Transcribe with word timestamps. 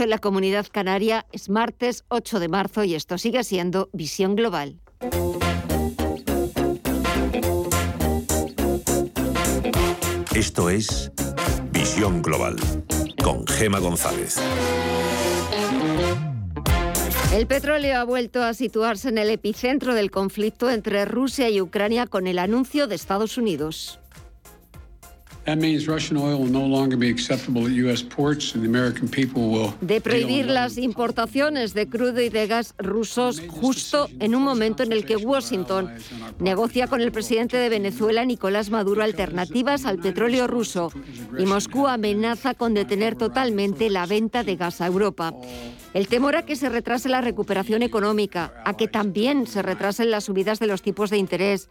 En 0.00 0.10
la 0.10 0.18
comunidad 0.18 0.68
canaria 0.70 1.26
es 1.32 1.48
martes 1.48 2.04
8 2.06 2.38
de 2.38 2.46
marzo 2.46 2.84
y 2.84 2.94
esto 2.94 3.18
sigue 3.18 3.42
siendo 3.42 3.90
Visión 3.92 4.36
Global. 4.36 4.78
Esto 10.32 10.70
es 10.70 11.10
Visión 11.72 12.22
Global 12.22 12.54
con 13.24 13.44
Gema 13.48 13.80
González. 13.80 14.36
El 17.34 17.48
petróleo 17.48 17.98
ha 17.98 18.04
vuelto 18.04 18.44
a 18.44 18.54
situarse 18.54 19.08
en 19.08 19.18
el 19.18 19.30
epicentro 19.30 19.94
del 19.94 20.12
conflicto 20.12 20.70
entre 20.70 21.06
Rusia 21.06 21.50
y 21.50 21.60
Ucrania 21.60 22.06
con 22.06 22.28
el 22.28 22.38
anuncio 22.38 22.86
de 22.86 22.94
Estados 22.94 23.36
Unidos 23.36 23.98
de 29.80 30.00
prohibir 30.02 30.44
las 30.44 30.76
importaciones 30.76 31.72
de 31.72 31.88
crudo 31.88 32.20
y 32.20 32.28
de 32.28 32.46
gas 32.46 32.74
rusos 32.76 33.42
justo 33.48 34.10
en 34.20 34.34
un 34.34 34.42
momento 34.42 34.82
en 34.82 34.92
el 34.92 35.06
que 35.06 35.16
Washington 35.16 35.90
negocia 36.38 36.86
con 36.86 37.00
el 37.00 37.12
presidente 37.12 37.56
de 37.56 37.70
Venezuela, 37.70 38.26
Nicolás 38.26 38.68
Maduro, 38.68 39.02
alternativas 39.02 39.86
al 39.86 39.98
petróleo 39.98 40.46
ruso. 40.46 40.92
y 41.38 41.46
Moscú 41.46 41.86
amenaza 41.86 42.52
con 42.52 42.74
detener 42.74 43.16
totalmente 43.16 43.88
la 43.88 44.04
venta 44.04 44.44
de 44.44 44.56
gas 44.56 44.82
a 44.82 44.86
Europa. 44.86 45.32
El 45.94 46.08
temor 46.08 46.36
a 46.36 46.44
que 46.44 46.56
se 46.56 46.68
retrase 46.68 47.08
la 47.08 47.22
recuperación 47.22 47.82
económica, 47.82 48.52
a 48.66 48.76
que 48.76 48.86
también 48.86 49.46
se 49.46 49.62
retrasen 49.62 50.10
las 50.10 50.24
subidas 50.24 50.58
de 50.58 50.66
los 50.66 50.82
tipos 50.82 51.08
de 51.08 51.16
interés 51.16 51.70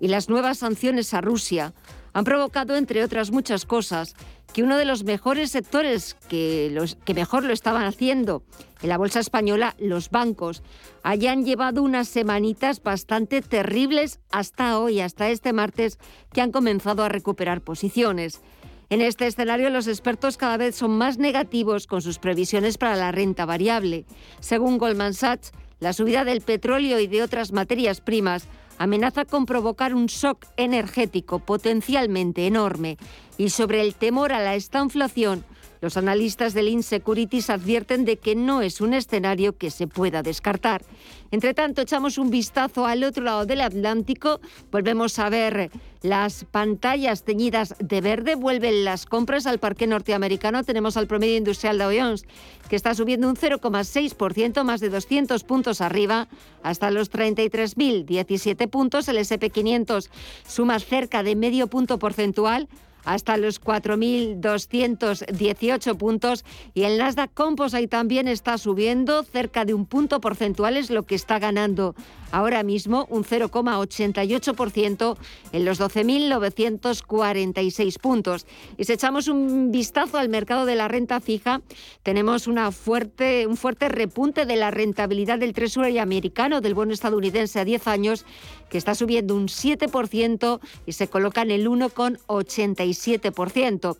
y 0.00 0.08
las 0.08 0.30
nuevas 0.30 0.58
sanciones 0.58 1.12
a 1.12 1.20
Rusia 1.20 1.74
han 2.12 2.24
provocado, 2.24 2.76
entre 2.76 3.04
otras 3.04 3.30
muchas 3.30 3.64
cosas, 3.64 4.14
que 4.52 4.62
uno 4.62 4.76
de 4.76 4.84
los 4.84 5.04
mejores 5.04 5.50
sectores 5.50 6.16
que, 6.28 6.74
mejor 7.14 7.44
lo 7.44 7.52
estaban 7.52 7.84
haciendo 7.84 8.42
en 8.82 8.88
la 8.88 8.98
bolsa 8.98 9.20
española, 9.20 9.74
los 9.78 10.10
bancos, 10.10 10.62
hayan 11.02 11.44
llevado 11.44 11.82
unas 11.82 12.08
semanitas 12.08 12.82
bastante 12.82 13.42
terribles 13.42 14.20
hasta 14.30 14.78
hoy, 14.78 15.00
hasta 15.00 15.28
este 15.28 15.52
martes, 15.52 15.98
que 16.32 16.40
han 16.40 16.50
comenzado 16.50 17.04
a 17.04 17.08
recuperar 17.08 17.60
posiciones. 17.60 18.40
En 18.88 19.02
este 19.02 19.26
escenario, 19.26 19.70
los 19.70 19.86
expertos 19.86 20.36
cada 20.36 20.56
vez 20.56 20.74
son 20.74 20.92
más 20.98 21.18
negativos 21.18 21.86
con 21.86 22.02
sus 22.02 22.18
previsiones 22.18 22.76
para 22.76 22.96
la 22.96 23.12
renta 23.12 23.44
variable. 23.44 24.04
Según 24.40 24.78
Goldman 24.78 25.14
Sachs, 25.14 25.52
la 25.78 25.92
subida 25.92 26.24
del 26.24 26.40
petróleo 26.40 26.98
y 26.98 27.06
de 27.06 27.22
otras 27.22 27.52
materias 27.52 28.00
primas 28.00 28.48
amenaza 28.80 29.26
con 29.26 29.44
provocar 29.44 29.94
un 29.94 30.06
shock 30.06 30.46
energético 30.56 31.38
potencialmente 31.38 32.46
enorme. 32.46 32.96
Y 33.36 33.50
sobre 33.50 33.82
el 33.82 33.94
temor 33.94 34.32
a 34.32 34.40
la 34.40 34.54
estanflación, 34.54 35.44
los 35.80 35.96
analistas 35.96 36.54
del 36.54 36.68
Insecurities 36.68 37.50
advierten 37.50 38.04
de 38.04 38.18
que 38.18 38.34
no 38.34 38.62
es 38.62 38.80
un 38.80 38.94
escenario 38.94 39.56
que 39.56 39.70
se 39.70 39.86
pueda 39.86 40.22
descartar. 40.22 40.82
Entre 41.30 41.54
tanto, 41.54 41.82
echamos 41.82 42.18
un 42.18 42.30
vistazo 42.30 42.86
al 42.86 43.04
otro 43.04 43.22
lado 43.22 43.46
del 43.46 43.60
Atlántico, 43.60 44.40
volvemos 44.70 45.18
a 45.18 45.28
ver 45.28 45.70
las 46.02 46.44
pantallas 46.44 47.24
teñidas 47.24 47.74
de 47.78 48.00
verde, 48.00 48.34
vuelven 48.34 48.84
las 48.84 49.06
compras 49.06 49.46
al 49.46 49.58
parque 49.58 49.86
norteamericano, 49.86 50.64
tenemos 50.64 50.96
al 50.96 51.06
promedio 51.06 51.36
industrial 51.36 51.78
de 51.78 52.00
Jones 52.00 52.24
que 52.68 52.76
está 52.76 52.94
subiendo 52.94 53.28
un 53.28 53.36
0,6%, 53.36 54.64
más 54.64 54.80
de 54.80 54.88
200 54.88 55.44
puntos 55.44 55.80
arriba, 55.80 56.28
hasta 56.62 56.90
los 56.90 57.10
33.017 57.10 58.68
puntos, 58.68 59.08
el 59.08 59.18
SP500 59.18 60.08
suma 60.46 60.78
cerca 60.78 61.22
de 61.22 61.36
medio 61.36 61.66
punto 61.66 61.98
porcentual, 61.98 62.68
hasta 63.04 63.36
los 63.36 63.60
4.218 63.60 65.96
puntos. 65.96 66.44
Y 66.74 66.82
el 66.84 66.98
Nasdaq 66.98 67.32
Composite 67.34 67.88
también 67.88 68.28
está 68.28 68.56
subiendo 68.58 69.22
cerca 69.22 69.64
de 69.64 69.74
un 69.74 69.86
punto 69.86 70.20
porcentual, 70.20 70.76
es 70.76 70.90
lo 70.90 71.04
que 71.04 71.14
está 71.14 71.38
ganando 71.38 71.94
ahora 72.32 72.62
mismo 72.62 73.06
un 73.10 73.24
0,88% 73.24 75.16
en 75.52 75.64
los 75.64 75.80
12.946 75.80 77.98
puntos. 77.98 78.46
Y 78.76 78.84
si 78.84 78.92
echamos 78.92 79.26
un 79.28 79.72
vistazo 79.72 80.18
al 80.18 80.28
mercado 80.28 80.66
de 80.66 80.74
la 80.74 80.88
renta 80.88 81.20
fija, 81.20 81.62
tenemos 82.02 82.46
una 82.46 82.70
fuerte, 82.72 83.46
un 83.46 83.56
fuerte 83.56 83.88
repunte 83.88 84.44
de 84.46 84.56
la 84.56 84.70
rentabilidad 84.70 85.38
del 85.38 85.52
Treasury 85.52 85.98
americano, 85.98 86.60
del 86.60 86.74
bono 86.74 86.92
estadounidense 86.92 87.60
a 87.60 87.64
10 87.64 87.86
años, 87.88 88.26
que 88.68 88.76
está 88.78 88.94
subiendo 88.94 89.34
un 89.34 89.48
7% 89.48 90.60
y 90.86 90.92
se 90.92 91.08
coloca 91.08 91.42
en 91.42 91.50
el 91.50 91.68
1,87%. 91.68 93.96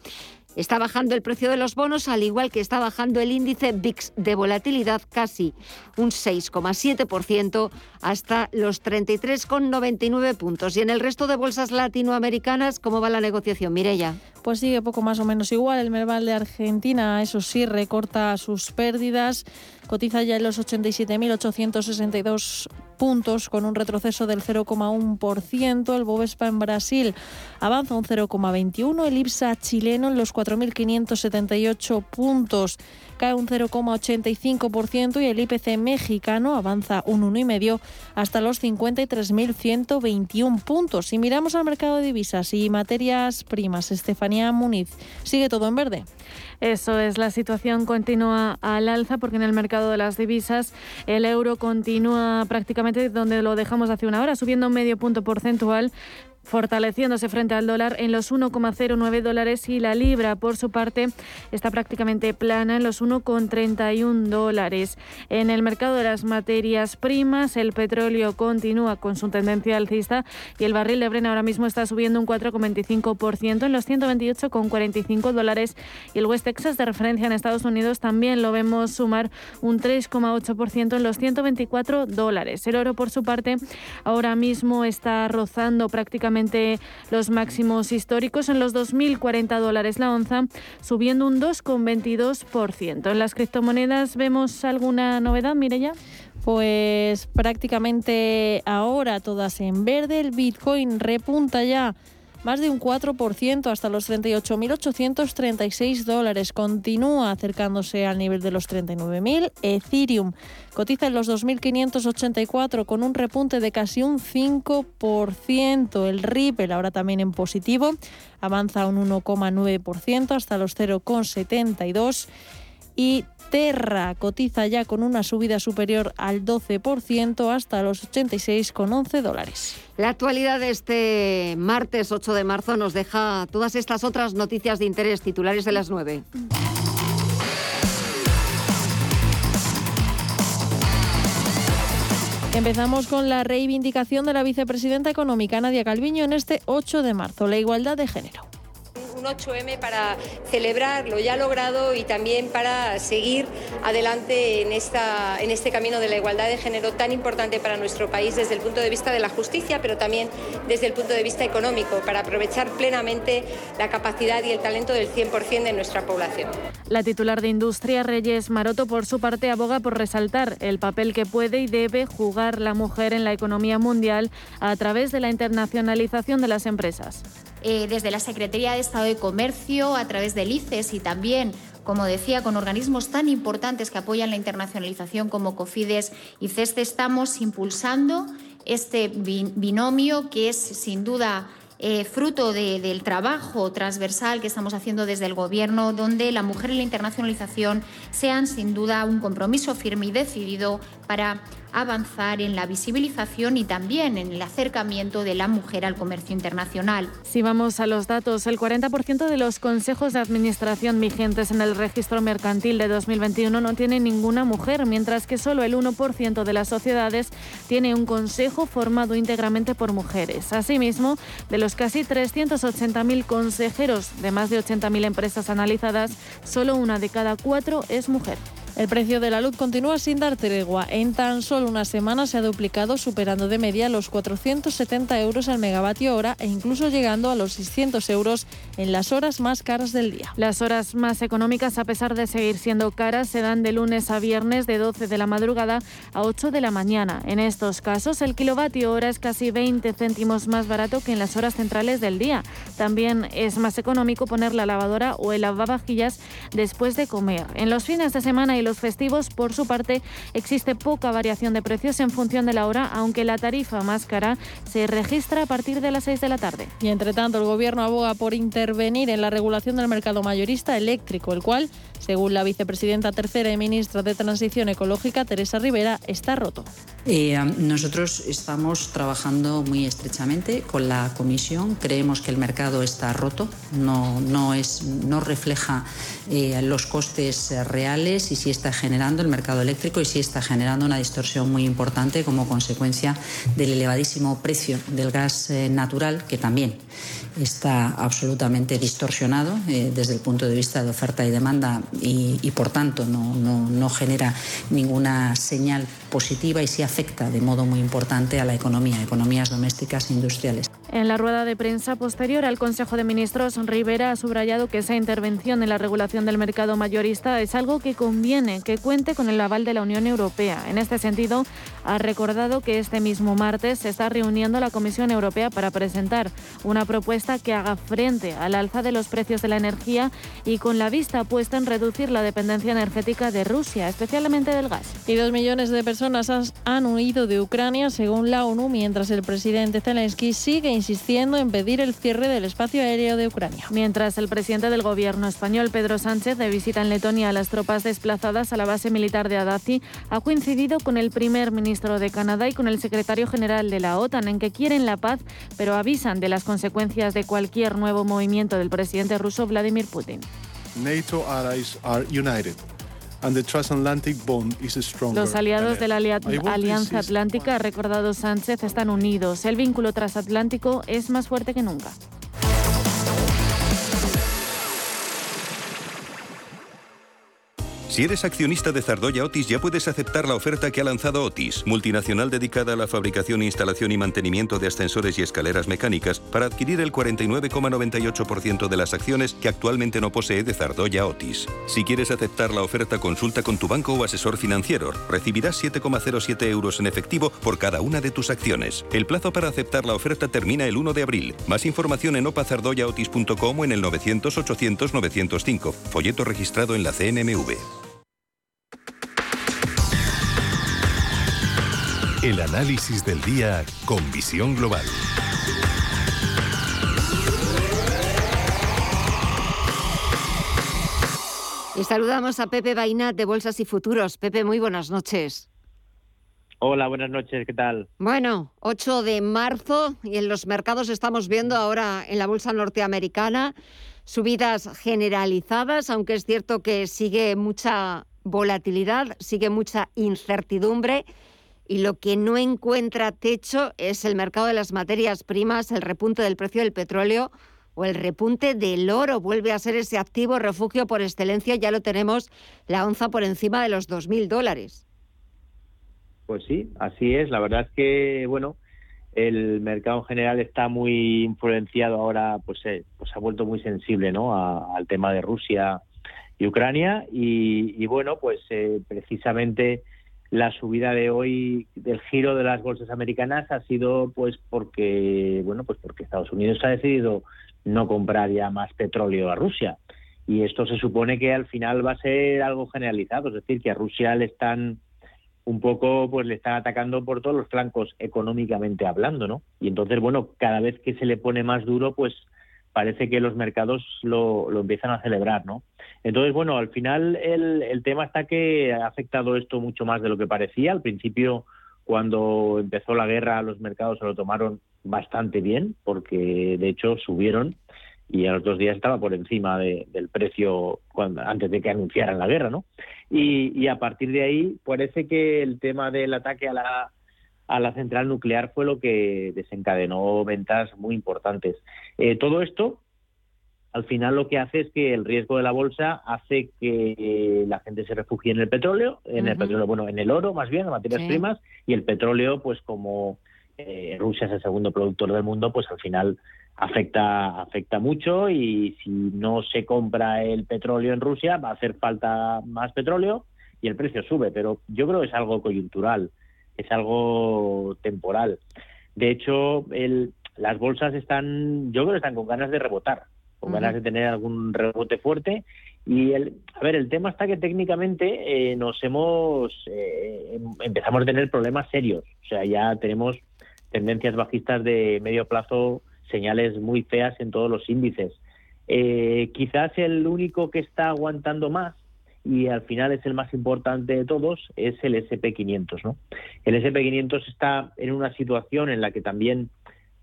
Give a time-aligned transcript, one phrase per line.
[0.57, 4.13] Está bajando el precio de los bonos, al igual que está bajando el índice VIX
[4.17, 5.55] de volatilidad casi
[5.97, 10.77] un 6,7% hasta los 33,99 puntos.
[10.77, 14.15] Y en el resto de bolsas latinoamericanas, ¿cómo va la negociación, Mirella?
[14.43, 15.81] Pues sigue poco más o menos igual.
[15.81, 19.45] El Merval de Argentina, eso sí, recorta sus pérdidas.
[19.87, 25.97] Cotiza ya en los 87.862 puntos con un retroceso del 0,1%.
[25.97, 27.15] El Bovespa en Brasil
[27.59, 29.07] avanza un 0,21%.
[29.07, 32.77] El IPSA chileno en los 4.578 puntos
[33.21, 37.79] cae un 0,85% y el IPC mexicano avanza un 1,5%
[38.15, 41.09] hasta los 53.121 puntos.
[41.09, 44.89] Si miramos al mercado de divisas y materias primas, Estefanía Muniz,
[45.23, 46.07] ¿sigue todo en verde?
[46.63, 50.73] Eso es, la situación continúa al alza porque en el mercado de las divisas
[51.07, 55.93] el euro continúa prácticamente donde lo dejamos hace una hora, subiendo medio punto porcentual
[56.51, 61.09] fortaleciéndose frente al dólar en los 1,09 dólares y la libra, por su parte,
[61.53, 64.99] está prácticamente plana en los 1,31 dólares.
[65.29, 70.25] En el mercado de las materias primas, el petróleo continúa con su tendencia alcista
[70.59, 75.77] y el barril de Brent ahora mismo está subiendo un 4,25% en los 128,45 dólares
[76.15, 79.31] y el West Texas de referencia en Estados Unidos también lo vemos sumar
[79.61, 82.67] un 3,8% en los 124 dólares.
[82.67, 83.57] El oro, por su parte,
[84.03, 86.40] ahora mismo está rozando prácticamente
[87.11, 90.47] los máximos históricos en los 2.040 dólares la onza,
[90.81, 93.11] subiendo un 2,22%.
[93.11, 95.93] En las criptomonedas vemos alguna novedad, Mireya.
[96.45, 101.95] Pues prácticamente ahora todas en verde, el Bitcoin repunta ya
[102.43, 106.53] más de un 4% hasta los 38.836 dólares.
[106.53, 109.53] Continúa acercándose al nivel de los 39.000.
[109.63, 110.33] Ethereum
[110.75, 116.09] cotiza en los 2.584 con un repunte de casi un 5%.
[116.09, 117.93] El Ripple ahora también en positivo
[118.41, 122.29] avanza un 1,9% hasta los 0,72
[122.97, 129.77] y Terra cotiza ya con una subida superior al 12% hasta los 86,11 dólares.
[129.97, 134.85] La actualidad de este martes 8 de marzo nos deja todas estas otras noticias de
[134.85, 136.23] interés titulares de las 9.
[142.55, 147.47] Empezamos con la reivindicación de la vicepresidenta económica Nadia Calviño en este 8 de marzo,
[147.47, 148.51] la igualdad de género
[149.17, 150.17] un 8M para
[150.51, 153.47] celebrar lo ya logrado y también para seguir
[153.83, 158.11] adelante en, esta, en este camino de la igualdad de género tan importante para nuestro
[158.11, 160.29] país desde el punto de vista de la justicia, pero también
[160.69, 163.45] desde el punto de vista económico, para aprovechar plenamente
[163.79, 166.51] la capacidad y el talento del 100% de nuestra población.
[166.89, 171.27] La titular de Industria, Reyes Maroto, por su parte, aboga por resaltar el papel que
[171.27, 174.31] puede y debe jugar la mujer en la economía mundial
[174.61, 177.23] a través de la internacionalización de las empresas.
[177.63, 181.53] Eh, desde la Secretaría de Estado de Comercio, a través del ICES y también
[181.85, 187.41] como decía, con organismos tan importantes que apoyan la internacionalización como COFIDES y CESTE, estamos
[187.41, 188.27] impulsando
[188.65, 191.49] este binomio que es sin duda
[191.83, 196.77] eh, fruto del trabajo transversal que estamos haciendo desde el Gobierno, donde la mujer y
[196.77, 201.41] la internacionalización sean sin duda un compromiso firme y decidido para
[201.73, 207.11] avanzar en la visibilización y también en el acercamiento de la mujer al comercio internacional.
[207.23, 211.77] Si vamos a los datos, el 40% de los consejos de administración vigentes en el
[211.77, 216.69] registro mercantil de 2021 no tiene ninguna mujer, mientras que solo el 1% de las
[216.69, 217.31] sociedades
[217.69, 220.53] tiene un consejo formado íntegramente por mujeres.
[220.53, 221.17] Asimismo,
[221.49, 226.13] de los casi 380.000 consejeros de más de 80.000 empresas analizadas,
[226.45, 228.39] solo una de cada cuatro es mujer.
[228.77, 230.87] El precio de la luz continúa sin dar tregua.
[230.89, 235.59] En tan solo una semana se ha duplicado, superando de media los 470 euros al
[235.59, 238.47] megavatio hora e incluso llegando a los 600 euros
[238.77, 240.33] en las horas más caras del día.
[240.37, 244.19] Las horas más económicas, a pesar de seguir siendo caras, se dan de lunes a
[244.19, 245.81] viernes de 12 de la madrugada
[246.15, 247.23] a 8 de la mañana.
[247.27, 251.37] En estos casos, el kilovatio hora es casi 20 céntimos más barato que en las
[251.37, 252.43] horas centrales del día.
[252.77, 256.21] También es más económico poner la lavadora o el lavavajillas
[256.53, 257.47] después de comer.
[257.55, 260.03] En los fines de semana y los festivos, por su parte,
[260.35, 264.39] existe poca variación de precios en función de la hora, aunque la tarifa más cara
[264.71, 266.69] se registra a partir de las 6 de la tarde.
[266.81, 271.33] Y entre tanto, el Gobierno aboga por intervenir en la regulación del mercado mayorista eléctrico,
[271.33, 276.65] el cual, según la vicepresidenta tercera y ministra de Transición Ecológica, Teresa Rivera, está roto.
[277.07, 281.77] Eh, nosotros estamos trabajando muy estrechamente con la Comisión.
[281.77, 285.85] Creemos que el mercado está roto, no, no, es, no refleja
[286.31, 290.87] eh, los costes reales y si está generando el mercado eléctrico y sí está generando
[290.87, 293.17] una distorsión muy importante como consecuencia
[293.57, 296.77] del elevadísimo precio del gas eh, natural, que también
[297.41, 302.71] está absolutamente distorsionado eh, desde el punto de vista de oferta y demanda y, por
[302.71, 304.35] tanto no, no, genera
[304.71, 310.11] ninguna señal positiva y sí afecta de modo muy importante a la economía, economías domésticas
[310.11, 310.71] e industriales.
[310.93, 314.97] En la rueda de prensa posterior al Consejo de Ministros, Rivera ha subrayado que esa
[314.97, 319.39] intervención en la regulación del mercado mayorista es algo que conviene que cuente con el
[319.39, 320.65] aval de la Unión Europea.
[320.69, 321.45] En este sentido,
[321.85, 326.31] ha recordado que este mismo martes se está reuniendo la Comisión Europea para presentar
[326.65, 330.11] una propuesta que haga frente al alza de los precios de la energía
[330.47, 334.87] y con la vista puesta en reducir la dependencia energética de Rusia, especialmente del gas.
[335.07, 336.31] Y dos millones de personas
[336.65, 341.83] han huido de Ucrania, según la ONU, mientras el presidente Zelensky sigue insistiendo en pedir
[341.83, 343.67] el cierre del espacio aéreo de Ucrania.
[343.71, 347.83] Mientras el presidente del gobierno español, Pedro Sánchez, de visita en Letonia a las tropas
[347.83, 352.49] desplazadas a la base militar de Adazi, ha coincidido con el primer ministro de Canadá
[352.49, 355.19] y con el secretario general de la OTAN en que quieren la paz,
[355.57, 360.21] pero avisan de las consecuencias de cualquier nuevo movimiento del presidente ruso Vladimir Putin.
[360.77, 362.55] NATO allies are united.
[363.23, 368.63] And the transatlantic bond is stronger Los aliados de la Alianza Atlántica, ha recordado Sánchez,
[368.63, 369.45] están unidos.
[369.45, 371.91] El vínculo transatlántico es más fuerte que nunca.
[377.91, 381.65] Si eres accionista de Zardoya Otis ya puedes aceptar la oferta que ha lanzado Otis,
[381.67, 386.81] multinacional dedicada a la fabricación, instalación y mantenimiento de ascensores y escaleras mecánicas, para adquirir
[386.81, 391.49] el 49,98% de las acciones que actualmente no posee de Zardoya Otis.
[391.67, 394.93] Si quieres aceptar la oferta, consulta con tu banco o asesor financiero.
[395.09, 398.85] Recibirás 7,07 euros en efectivo por cada una de tus acciones.
[398.93, 401.35] El plazo para aceptar la oferta termina el 1 de abril.
[401.49, 405.73] Más información en opazardoyaotis.com o en el 900 800 905.
[405.73, 407.80] Folleto registrado en la CNMV.
[412.23, 414.85] El análisis del día con visión global.
[421.77, 424.19] Y saludamos a Pepe Bainat de Bolsas y Futuros.
[424.19, 425.49] Pepe, muy buenas noches.
[426.59, 427.89] Hola, buenas noches, ¿qué tal?
[427.99, 433.55] Bueno, 8 de marzo y en los mercados estamos viendo ahora en la bolsa norteamericana
[434.05, 441.07] subidas generalizadas, aunque es cierto que sigue mucha volatilidad, sigue mucha incertidumbre
[441.71, 446.21] y lo que no encuentra techo es el mercado de las materias primas, el repunte
[446.21, 447.31] del precio del petróleo
[447.75, 451.55] o el repunte del oro vuelve a ser ese activo refugio por excelencia.
[451.55, 452.29] Ya lo tenemos
[452.67, 454.85] la onza por encima de los 2.000 dólares.
[456.27, 457.31] Pues sí, así es.
[457.31, 458.57] La verdad es que, bueno,
[459.13, 464.11] el mercado en general está muy influenciado ahora, pues, eh, pues ha vuelto muy sensible,
[464.11, 464.35] ¿no?
[464.75, 465.83] al tema de Rusia
[466.37, 469.85] y Ucrania y, bueno, pues eh, precisamente
[470.31, 475.65] la subida de hoy del giro de las bolsas americanas ha sido pues porque bueno
[475.65, 477.25] pues porque Estados Unidos ha decidido
[477.65, 479.77] no comprar ya más petróleo a Rusia.
[480.27, 483.71] Y esto se supone que al final va a ser algo generalizado es decir que
[483.71, 484.79] a Rusia le están
[485.45, 489.99] un poco pues le están atacando por todos los flancos económicamente hablando no y entonces
[489.99, 492.15] bueno cada vez que se le pone más duro pues
[492.73, 495.63] parece que los mercados lo, lo empiezan a celebrar, ¿no?
[496.05, 500.09] Entonces, bueno, al final el, el tema está que ha afectado esto mucho más de
[500.09, 500.73] lo que parecía.
[500.73, 501.45] Al principio,
[501.85, 507.57] cuando empezó la guerra, los mercados se lo tomaron bastante bien, porque de hecho subieron
[508.09, 512.27] y a los dos días estaba por encima del precio antes de que anunciaran la
[512.27, 512.65] guerra, ¿no?
[513.09, 516.91] Y, y a partir de ahí parece que el tema del ataque a la
[517.51, 521.57] a la central nuclear fue lo que desencadenó ventas muy importantes.
[521.99, 522.79] Eh, todo esto,
[523.73, 527.59] al final, lo que hace es que el riesgo de la bolsa hace que la
[527.59, 530.67] gente se refugie en el petróleo, en el petróleo, bueno, en el oro más bien,
[530.67, 533.19] en materias primas, y el petróleo, pues como
[533.59, 536.19] eh, Rusia es el segundo productor del mundo, pues al final
[536.57, 541.75] afecta afecta mucho y si no se compra el petróleo en Rusia va a hacer
[541.75, 543.25] falta más petróleo
[543.63, 546.11] y el precio sube, pero yo creo que es algo coyuntural
[546.61, 548.39] es algo temporal.
[548.95, 553.05] De hecho, el, las bolsas están, yo creo que están con ganas de rebotar,
[553.39, 555.45] con ganas de tener algún rebote fuerte.
[555.87, 561.03] Y el, a ver, el tema está que técnicamente eh, nos hemos eh, em, empezamos
[561.03, 562.05] a tener problemas serios.
[562.25, 563.17] O sea, ya tenemos
[563.71, 568.13] tendencias bajistas de medio plazo, señales muy feas en todos los índices.
[568.69, 571.75] Eh, quizás el único que está aguantando más
[572.25, 575.83] y al final es el más importante de todos, es el SP500.
[575.85, 575.97] ¿no?
[576.45, 579.51] El SP500 está en una situación en la que también,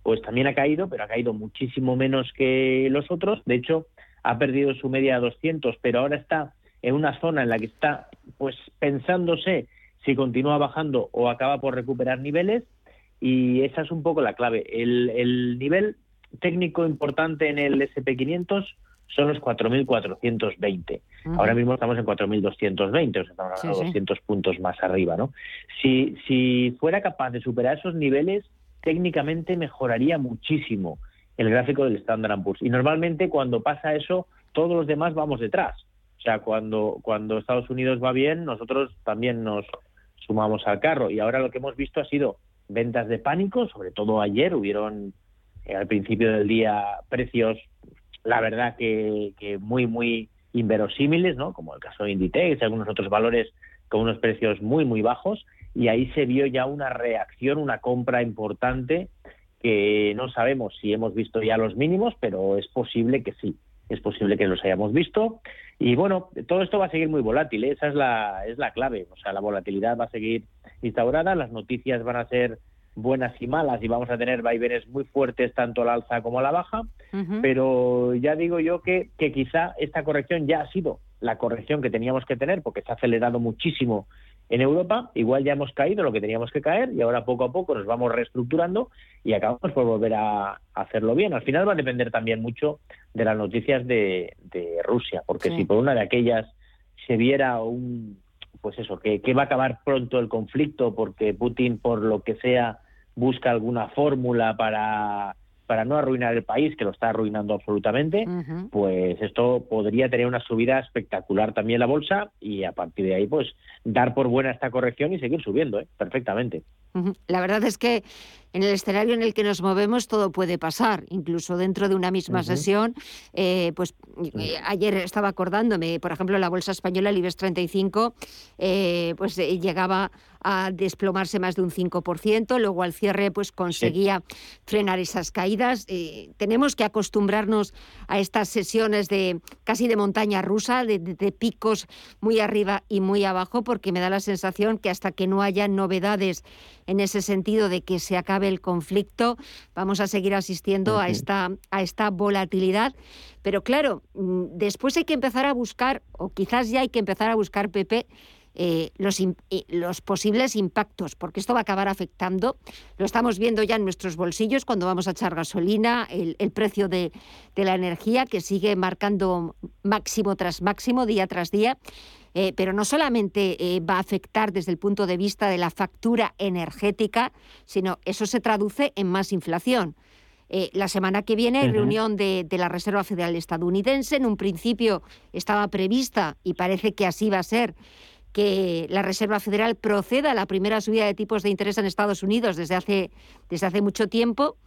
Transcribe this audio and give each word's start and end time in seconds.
pues 0.03 0.21
también 0.21 0.47
ha 0.47 0.55
caído, 0.55 0.89
pero 0.89 1.03
ha 1.03 1.07
caído 1.07 1.33
muchísimo 1.33 1.95
menos 1.95 2.31
que 2.33 2.87
los 2.91 3.09
otros. 3.11 3.41
De 3.45 3.55
hecho, 3.55 3.87
ha 4.23 4.37
perdido 4.37 4.73
su 4.75 4.89
media 4.89 5.15
de 5.15 5.21
200, 5.21 5.77
pero 5.81 5.99
ahora 5.99 6.17
está 6.17 6.53
en 6.81 6.95
una 6.95 7.19
zona 7.19 7.43
en 7.43 7.49
la 7.49 7.59
que 7.59 7.65
está 7.65 8.07
pues 8.37 8.55
pensándose 8.79 9.67
si 10.05 10.15
continúa 10.15 10.57
bajando 10.57 11.09
o 11.11 11.29
acaba 11.29 11.59
por 11.59 11.75
recuperar 11.75 12.19
niveles 12.19 12.63
y 13.19 13.61
esa 13.61 13.81
es 13.81 13.91
un 13.91 14.03
poco 14.03 14.21
la 14.21 14.33
clave. 14.33 14.63
El, 14.69 15.09
el 15.09 15.59
nivel 15.59 15.97
técnico 16.39 16.85
importante 16.85 17.49
en 17.49 17.59
el 17.59 17.81
SP500 17.81 18.65
son 19.07 19.29
los 19.29 19.39
4.420. 19.39 21.01
Ahora 21.37 21.53
mismo 21.53 21.73
estamos 21.73 21.97
en 21.97 22.05
4.220, 22.05 23.09
o 23.09 23.23
sea, 23.23 23.31
estamos 23.31 23.65
a 23.65 23.67
200 23.67 24.19
puntos 24.21 24.59
más 24.59 24.81
arriba, 24.81 25.17
¿no? 25.17 25.33
Si, 25.81 26.15
si 26.27 26.75
fuera 26.79 27.01
capaz 27.01 27.31
de 27.31 27.41
superar 27.41 27.77
esos 27.77 27.95
niveles, 27.95 28.45
técnicamente 28.81 29.57
mejoraría 29.57 30.17
muchísimo 30.17 30.99
el 31.37 31.49
gráfico 31.49 31.83
del 31.83 31.97
Standard 31.97 32.41
Poor's. 32.43 32.61
Y 32.61 32.69
normalmente 32.69 33.29
cuando 33.29 33.61
pasa 33.61 33.95
eso, 33.95 34.27
todos 34.53 34.75
los 34.75 34.87
demás 34.87 35.13
vamos 35.13 35.39
detrás. 35.39 35.75
O 36.17 36.21
sea, 36.21 36.39
cuando, 36.39 36.99
cuando 37.01 37.37
Estados 37.37 37.69
Unidos 37.69 38.03
va 38.03 38.11
bien, 38.11 38.45
nosotros 38.45 38.95
también 39.03 39.43
nos 39.43 39.65
sumamos 40.25 40.65
al 40.65 40.79
carro. 40.79 41.09
Y 41.09 41.19
ahora 41.19 41.39
lo 41.39 41.51
que 41.51 41.59
hemos 41.59 41.75
visto 41.75 42.01
ha 42.01 42.05
sido 42.05 42.37
ventas 42.67 43.07
de 43.07 43.19
pánico, 43.19 43.67
sobre 43.67 43.91
todo 43.91 44.19
ayer 44.19 44.55
hubieron 44.55 45.13
eh, 45.65 45.75
al 45.75 45.87
principio 45.87 46.31
del 46.31 46.47
día 46.47 46.83
precios 47.09 47.57
la 48.27 48.41
verdad 48.41 48.75
que, 48.75 49.57
muy, 49.59 49.87
muy 49.87 50.29
inverosímiles, 50.53 51.37
¿no? 51.37 51.53
Como 51.53 51.73
el 51.73 51.79
caso 51.79 52.03
de 52.03 52.11
Inditex 52.11 52.61
y 52.61 52.63
algunos 52.63 52.89
otros 52.89 53.09
valores 53.09 53.47
con 53.87 54.01
unos 54.01 54.19
precios 54.19 54.61
muy, 54.61 54.83
muy 54.83 55.01
bajos. 55.01 55.45
Y 55.73 55.87
ahí 55.87 56.11
se 56.11 56.25
vio 56.25 56.45
ya 56.45 56.65
una 56.65 56.89
reacción, 56.89 57.57
una 57.57 57.79
compra 57.79 58.21
importante 58.21 59.07
que 59.61 60.13
no 60.15 60.29
sabemos 60.29 60.75
si 60.81 60.91
hemos 60.91 61.15
visto 61.15 61.41
ya 61.41 61.57
los 61.57 61.75
mínimos, 61.75 62.15
pero 62.19 62.57
es 62.57 62.67
posible 62.67 63.23
que 63.23 63.33
sí, 63.33 63.55
es 63.89 64.01
posible 64.01 64.37
que 64.37 64.47
los 64.47 64.63
hayamos 64.63 64.91
visto. 64.91 65.39
Y 65.79 65.95
bueno, 65.95 66.29
todo 66.47 66.63
esto 66.63 66.79
va 66.79 66.87
a 66.87 66.91
seguir 66.91 67.07
muy 67.07 67.21
volátil, 67.21 67.63
¿eh? 67.63 67.71
esa 67.71 67.87
es 67.87 67.95
la, 67.95 68.45
es 68.45 68.57
la 68.57 68.71
clave. 68.71 69.07
O 69.09 69.17
sea, 69.17 69.31
la 69.31 69.39
volatilidad 69.39 69.97
va 69.97 70.05
a 70.05 70.09
seguir 70.09 70.43
instaurada, 70.81 71.33
las 71.33 71.51
noticias 71.51 72.03
van 72.03 72.17
a 72.17 72.27
ser 72.27 72.59
buenas 72.97 73.39
y 73.39 73.45
malas 73.45 73.81
y 73.83 73.87
vamos 73.87 74.09
a 74.09 74.17
tener 74.17 74.41
vaivenes 74.41 74.87
muy 74.87 75.03
fuertes 75.03 75.53
tanto 75.53 75.83
a 75.83 75.85
la 75.85 75.93
alza 75.93 76.21
como 76.21 76.39
a 76.39 76.41
la 76.41 76.51
baja, 76.51 76.81
pero 77.43 78.15
ya 78.15 78.35
digo 78.35 78.59
yo 78.59 78.81
que, 78.81 79.09
que 79.19 79.31
quizá 79.31 79.75
esta 79.77 80.03
corrección 80.03 80.47
ya 80.47 80.61
ha 80.61 80.71
sido 80.71 80.99
la 81.21 81.37
corrección 81.37 81.81
que 81.81 81.91
teníamos 81.91 82.25
que 82.25 82.35
tener 82.35 82.63
porque 82.63 82.81
se 82.81 82.91
ha 82.91 82.95
acelerado 82.95 83.39
muchísimo 83.39 84.07
en 84.49 84.61
Europa, 84.61 85.11
igual 85.13 85.43
ya 85.43 85.53
hemos 85.53 85.71
caído 85.73 86.03
lo 86.03 86.11
que 86.11 86.21
teníamos 86.21 86.51
que 86.51 86.61
caer 86.61 86.91
y 86.91 87.01
ahora 87.01 87.23
poco 87.23 87.43
a 87.43 87.51
poco 87.51 87.75
nos 87.75 87.85
vamos 87.85 88.11
reestructurando 88.11 88.89
y 89.23 89.33
acabamos 89.33 89.71
por 89.73 89.85
volver 89.85 90.15
a 90.15 90.59
hacerlo 90.73 91.13
bien. 91.13 91.33
Al 91.33 91.43
final 91.43 91.67
va 91.67 91.73
a 91.73 91.75
depender 91.75 92.09
también 92.09 92.41
mucho 92.41 92.79
de 93.13 93.25
las 93.25 93.37
noticias 93.37 93.85
de, 93.85 94.33
de 94.51 94.81
Rusia, 94.83 95.21
porque 95.25 95.49
si 95.49 95.65
por 95.65 95.77
una 95.77 95.93
de 95.93 96.01
aquellas 96.01 96.47
se 97.05 97.15
viera 97.15 97.61
un, 97.61 98.17
pues 98.61 98.79
eso, 98.79 98.97
que, 98.99 99.21
que 99.21 99.33
va 99.33 99.43
a 99.43 99.45
acabar 99.45 99.79
pronto 99.85 100.17
el 100.17 100.29
conflicto 100.29 100.95
porque 100.95 101.33
Putin, 101.33 101.77
por 101.77 102.01
lo 102.01 102.21
que 102.21 102.35
sea, 102.35 102.79
busca 103.17 103.49
alguna 103.49 103.89
fórmula 103.89 104.55
para, 104.55 105.35
para 105.65 105.83
no 105.83 105.97
arruinar 105.97 106.35
el 106.35 106.43
país, 106.43 106.77
que 106.77 106.85
lo 106.85 106.91
está 106.91 107.09
arruinando 107.09 107.55
absolutamente, 107.55 108.25
pues 108.71 109.21
esto 109.21 109.65
podría 109.69 110.07
tener 110.07 110.27
una 110.27 110.39
subida 110.39 110.79
espectacular 110.79 111.53
también 111.53 111.79
la 111.79 111.87
bolsa 111.87 112.31
y 112.39 112.63
a 112.63 112.71
partir 112.71 113.05
de 113.05 113.15
ahí, 113.15 113.27
pues 113.27 113.47
dar 113.83 114.13
por 114.13 114.27
buena 114.27 114.51
esta 114.51 114.69
corrección 114.69 115.13
y 115.13 115.19
seguir 115.19 115.41
subiendo, 115.41 115.79
¿eh? 115.79 115.87
perfectamente. 115.97 116.63
La 117.27 117.41
verdad 117.41 117.63
es 117.63 117.77
que 117.77 118.03
en 118.53 118.63
el 118.63 118.73
escenario 118.73 119.13
en 119.13 119.21
el 119.21 119.33
que 119.33 119.43
nos 119.43 119.61
movemos 119.61 120.07
todo 120.07 120.31
puede 120.31 120.57
pasar, 120.57 121.05
incluso 121.09 121.57
dentro 121.57 121.89
de 121.89 121.95
una 121.95 122.11
misma 122.11 122.43
sesión. 122.43 122.95
Eh, 123.33 123.73
pues 123.75 123.93
eh, 124.39 124.55
ayer 124.63 124.95
estaba 124.95 125.27
acordándome, 125.27 125.99
por 125.99 126.11
ejemplo, 126.11 126.37
la 126.39 126.49
bolsa 126.49 126.71
española, 126.71 127.09
el 127.09 127.17
IBEX 127.17 127.35
35, 127.35 128.15
eh, 128.57 129.13
pues 129.17 129.35
llegaba 129.35 130.11
a 130.41 130.71
desplomarse 130.71 131.39
más 131.39 131.55
de 131.55 131.63
un 131.63 131.71
5%, 131.71 132.59
luego 132.59 132.83
al 132.83 132.93
cierre 132.93 133.31
pues 133.31 133.51
conseguía 133.51 134.23
frenar 134.65 134.99
esas 134.99 135.31
caídas. 135.31 135.85
tenemos 136.37 136.75
que 136.75 136.83
acostumbrarnos 136.83 137.73
a 138.07 138.19
estas 138.19 138.47
sesiones 138.47 139.09
de 139.09 139.41
casi 139.63 139.87
de 139.87 139.97
montaña 139.97 140.41
rusa, 140.41 140.85
de, 140.85 140.99
de 140.99 141.31
picos 141.31 141.87
muy 142.21 142.39
arriba 142.39 142.83
y 142.87 143.01
muy 143.01 143.25
abajo, 143.25 143.63
porque 143.63 143.91
me 143.91 143.99
da 143.99 144.09
la 144.09 144.19
sensación 144.19 144.77
que 144.77 144.91
hasta 144.91 145.11
que 145.11 145.27
no 145.27 145.41
haya 145.41 145.67
novedades 145.67 146.43
en 146.85 147.01
ese 147.01 147.21
sentido 147.21 147.67
de 147.67 147.81
que 147.81 147.99
se 147.99 148.15
acabe 148.15 148.36
el 148.43 148.61
conflicto, 148.61 149.37
vamos 149.73 149.99
a 149.99 150.07
seguir 150.07 150.35
asistiendo 150.35 150.99
a, 150.99 151.09
esta, 151.09 151.51
a 151.71 151.81
esta 151.81 152.09
volatilidad. 152.09 152.95
Pero 153.41 153.63
claro, 153.63 154.03
mm, 154.13 154.57
después 154.57 154.97
hay 154.97 155.05
que 155.05 155.13
empezar 155.13 155.45
a 155.45 155.53
buscar, 155.53 156.03
o 156.11 156.29
quizás 156.29 156.69
ya 156.69 156.81
hay 156.81 156.89
que 156.89 156.99
empezar 156.99 157.29
a 157.29 157.35
buscar, 157.35 157.69
Pepe, 157.69 158.07
eh, 158.59 158.89
los, 158.97 159.21
los, 159.67 160.01
posibles 160.01 160.55
impactos, 160.55 161.15
porque 161.15 161.39
esto 161.39 161.53
va 161.53 161.59
a 161.59 161.61
acabar 161.61 161.87
afectando. 161.87 162.57
Lo 162.97 163.05
estamos 163.05 163.37
viendo 163.37 163.61
ya 163.61 163.75
en 163.75 163.83
nuestros 163.83 164.15
bolsillos 164.15 164.65
cuando 164.65 164.87
vamos 164.87 165.07
a 165.07 165.11
echar 165.11 165.35
gasolina, 165.35 166.07
el, 166.09 166.35
precio 166.51 166.89
de, 166.89 167.11
la 167.55 167.75
energía 167.75 168.25
que 168.25 168.41
sigue 168.41 168.75
marcando 168.75 169.55
máximo 169.83 170.35
tras 170.35 170.63
máximo, 170.63 171.05
día 171.05 171.27
tras 171.27 171.51
día. 171.51 171.77
Eh, 172.39 172.53
pero 172.55 172.71
no 172.71 172.85
solamente 172.85 173.57
eh, 173.59 173.79
va 173.79 173.95
a 173.95 173.99
afectar 173.99 174.53
desde 174.53 174.71
el 174.71 174.77
punto 174.77 175.07
de 175.07 175.17
vista 175.17 175.49
de 175.49 175.57
la 175.57 175.71
factura 175.71 176.35
energética, 176.37 177.31
sino 177.65 177.97
eso 178.05 178.27
se 178.27 178.39
traduce 178.39 178.93
en 178.95 179.07
más 179.07 179.33
inflación. 179.33 179.95
la 180.73 180.87
semana 180.87 181.23
que 181.23 181.35
viene 181.35 181.61
hay 181.61 181.71
reunión 181.71 182.15
de, 182.15 182.45
de, 182.47 182.57
la 182.59 182.69
Reserva 182.69 183.03
Federal 183.03 183.35
estadounidense. 183.35 184.17
En 184.17 184.25
un 184.27 184.37
principio 184.37 185.01
estaba 185.33 185.67
prevista, 185.69 186.37
y 186.43 186.53
parece 186.53 186.93
que 186.93 187.07
así 187.07 187.31
va 187.31 187.39
a 187.39 187.43
ser, 187.43 187.73
que 188.33 188.85
la 188.91 189.01
Reserva 189.01 189.39
Federal 189.39 189.75
proceda 189.75 190.29
a 190.29 190.35
la 190.35 190.45
primera 190.45 190.79
subida 190.79 191.07
de 191.07 191.15
tipos 191.15 191.41
de 191.41 191.49
interés 191.49 191.79
en 191.79 191.87
Estados 191.87 192.21
Unidos 192.21 192.55
desde 192.55 192.75
hace, 192.75 193.09
desde 193.49 193.65
hace 193.65 193.81
mucho 193.81 194.09
tiempo, 194.09 194.57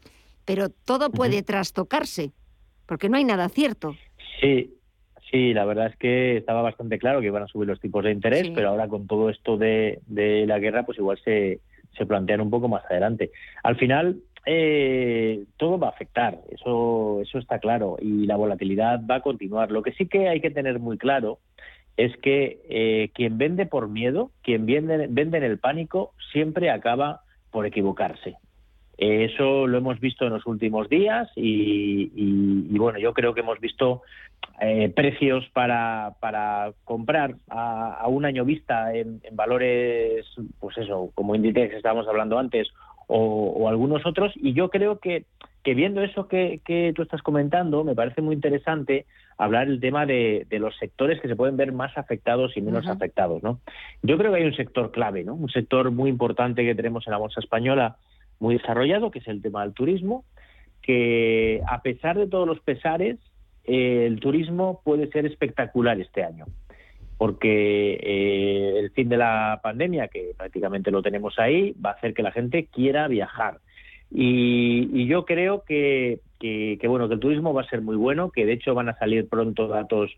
pero 0.45 0.71
todo 0.71 1.13
puede 1.13 1.45
trastocarse, 1.45 2.33
porque 2.87 3.09
no 3.09 3.17
hay 3.17 3.23
nada 3.23 3.49
cierto. 3.49 3.95
Sí, 4.41 4.75
sí, 5.31 5.55
la 5.55 5.65
verdad 5.65 5.87
es 5.87 5.97
que 5.97 6.37
estaba 6.37 6.63
bastante 6.63 6.99
claro 6.99 7.21
que 7.21 7.27
iban 7.27 7.43
a 7.43 7.49
subir 7.49 7.69
los 7.69 7.81
tipos 7.81 8.05
de 8.05 8.13
interés, 8.13 8.51
pero 8.55 8.71
ahora 8.71 8.89
con 8.89 9.07
todo 9.07 9.31
esto 9.31 9.57
de, 9.57 10.01
la 10.09 10.59
guerra, 10.59 10.85
pues 10.85 10.99
igual 10.99 11.19
se, 11.25 11.61
se 11.97 12.07
plantean 12.07 12.41
un 12.41 12.51
poco 12.51 12.69
más 12.69 12.85
adelante. 12.87 13.31
Al 13.63 13.77
final, 13.77 14.21
eh, 14.47 15.45
todo 15.57 15.79
va 15.79 15.89
a 15.89 15.91
afectar, 15.91 16.39
eso, 16.51 17.21
eso 17.23 17.39
está 17.39 17.59
claro, 17.59 17.97
y 18.01 18.27
la 18.27 18.37
volatilidad 18.37 19.01
va 19.09 19.17
a 19.17 19.23
continuar. 19.23 19.71
Lo 19.71 19.83
que 19.83 19.93
sí 19.93 20.07
que 20.07 20.29
hay 20.29 20.41
que 20.41 20.51
tener 20.51 20.79
muy 20.79 20.99
claro 20.99 21.39
es 21.97 22.17
que 22.19 22.61
eh, 22.69 23.11
quien 23.15 23.37
vende 23.39 23.67
por 23.67 23.89
miedo, 23.89 24.31
quien 24.43 24.67
vende, 24.67 25.07
vende 25.11 25.39
en 25.39 25.45
el 25.45 25.59
pánico, 25.59 26.13
siempre 26.33 26.71
acaba 26.71 27.21
por 27.51 27.67
equivocarse. 27.67 28.37
Eso 29.01 29.67
lo 29.67 29.79
hemos 29.79 29.99
visto 29.99 30.27
en 30.27 30.35
los 30.35 30.45
últimos 30.45 30.91
días 30.91 31.27
y, 31.35 32.77
bueno, 32.77 32.99
yo 32.99 33.15
creo 33.15 33.33
que 33.33 33.41
hemos 33.41 33.59
visto 33.59 34.03
eh, 34.61 34.93
precios 34.95 35.49
para, 35.55 36.13
para 36.21 36.73
comprar 36.85 37.37
a, 37.49 38.07
un 38.09 38.27
año 38.27 38.45
vista 38.45 38.95
en, 38.95 39.23
valores, 39.33 40.27
pues 40.59 40.77
eso, 40.77 41.11
como 41.15 41.35
Inditex 41.35 41.77
estábamos 41.77 42.09
hablando 42.09 42.39
antes, 42.39 42.69
o, 43.07 43.71
algunos 43.71 44.05
otros, 44.05 44.35
y 44.37 44.53
yo 44.53 44.69
creo 44.69 44.99
que, 44.99 45.25
que 45.65 45.75
viendo 45.75 46.03
eso 46.03 46.29
que, 46.29 46.61
que 46.63 46.93
tú 46.95 47.01
estás 47.01 47.23
comentando, 47.23 47.85
me 47.85 47.95
parece 47.95 48.21
muy 48.21 48.35
interesante 48.35 49.07
hablar 49.39 49.69
el 49.69 49.81
tema 49.81 50.05
de, 50.05 50.47
los 50.51 50.77
sectores 50.77 51.23
que 51.23 51.29
se 51.29 51.37
pueden 51.37 51.57
ver 51.57 51.73
más 51.73 51.97
afectados 51.97 52.55
y 52.55 52.61
menos 52.61 52.87
afectados, 52.87 53.43
¿no? 53.43 53.61
Yo 54.03 54.19
creo 54.19 54.31
que 54.31 54.41
hay 54.41 54.45
un 54.45 54.55
sector 54.55 54.91
clave, 54.91 55.25
¿no? 55.25 55.33
Un 55.33 55.49
sector 55.49 55.91
muy 55.91 56.11
importante 56.11 56.67
que 56.67 56.75
tenemos 56.75 57.07
en 57.07 57.13
la 57.13 57.17
bolsa 57.17 57.41
española, 57.41 57.97
muy 58.41 58.59
desarrollado, 58.59 59.11
que 59.11 59.21
es 59.21 59.29
el 59.29 59.43
tema 59.43 59.63
del 59.63 59.75
turismo, 59.75 60.25
que 60.83 61.61
a 61.69 61.83
pesar 61.83 62.19
de 62.19 62.27
todos 62.27 62.47
los 62.47 62.59
pesares, 62.61 63.19
eh, 63.65 64.07
el 64.07 64.19
turismo 64.19 64.81
puede 64.83 65.09
ser 65.09 65.27
espectacular 65.27 66.01
este 66.01 66.25
año, 66.25 66.47
porque 67.19 68.01
eh, 68.03 68.79
el 68.79 68.91
fin 68.91 69.09
de 69.09 69.19
la 69.19 69.61
pandemia, 69.63 70.09
que 70.09 70.33
prácticamente 70.37 70.91
lo 70.91 71.03
tenemos 71.03 71.39
ahí, 71.39 71.75
va 71.85 71.91
a 71.91 71.95
hacer 71.95 72.15
que 72.15 72.23
la 72.23 72.33
gente 72.33 72.67
quiera 72.67 73.07
viajar. 73.07 73.59
y 74.11 75.07
yo 75.07 75.25
creo 75.25 75.63
que, 75.63 76.19
que, 76.41 76.89
bueno, 76.89 77.07
que 77.07 77.15
el 77.15 77.21
turismo 77.21 77.53
va 77.53 77.63
a 77.63 77.69
ser 77.69 77.83
muy 77.83 77.97
bueno, 77.97 78.31
que 78.31 78.47
de 78.47 78.55
hecho 78.55 78.75
van 78.75 78.89
a 78.89 78.99
salir 78.99 79.29
pronto 79.29 79.69
datos 79.69 80.11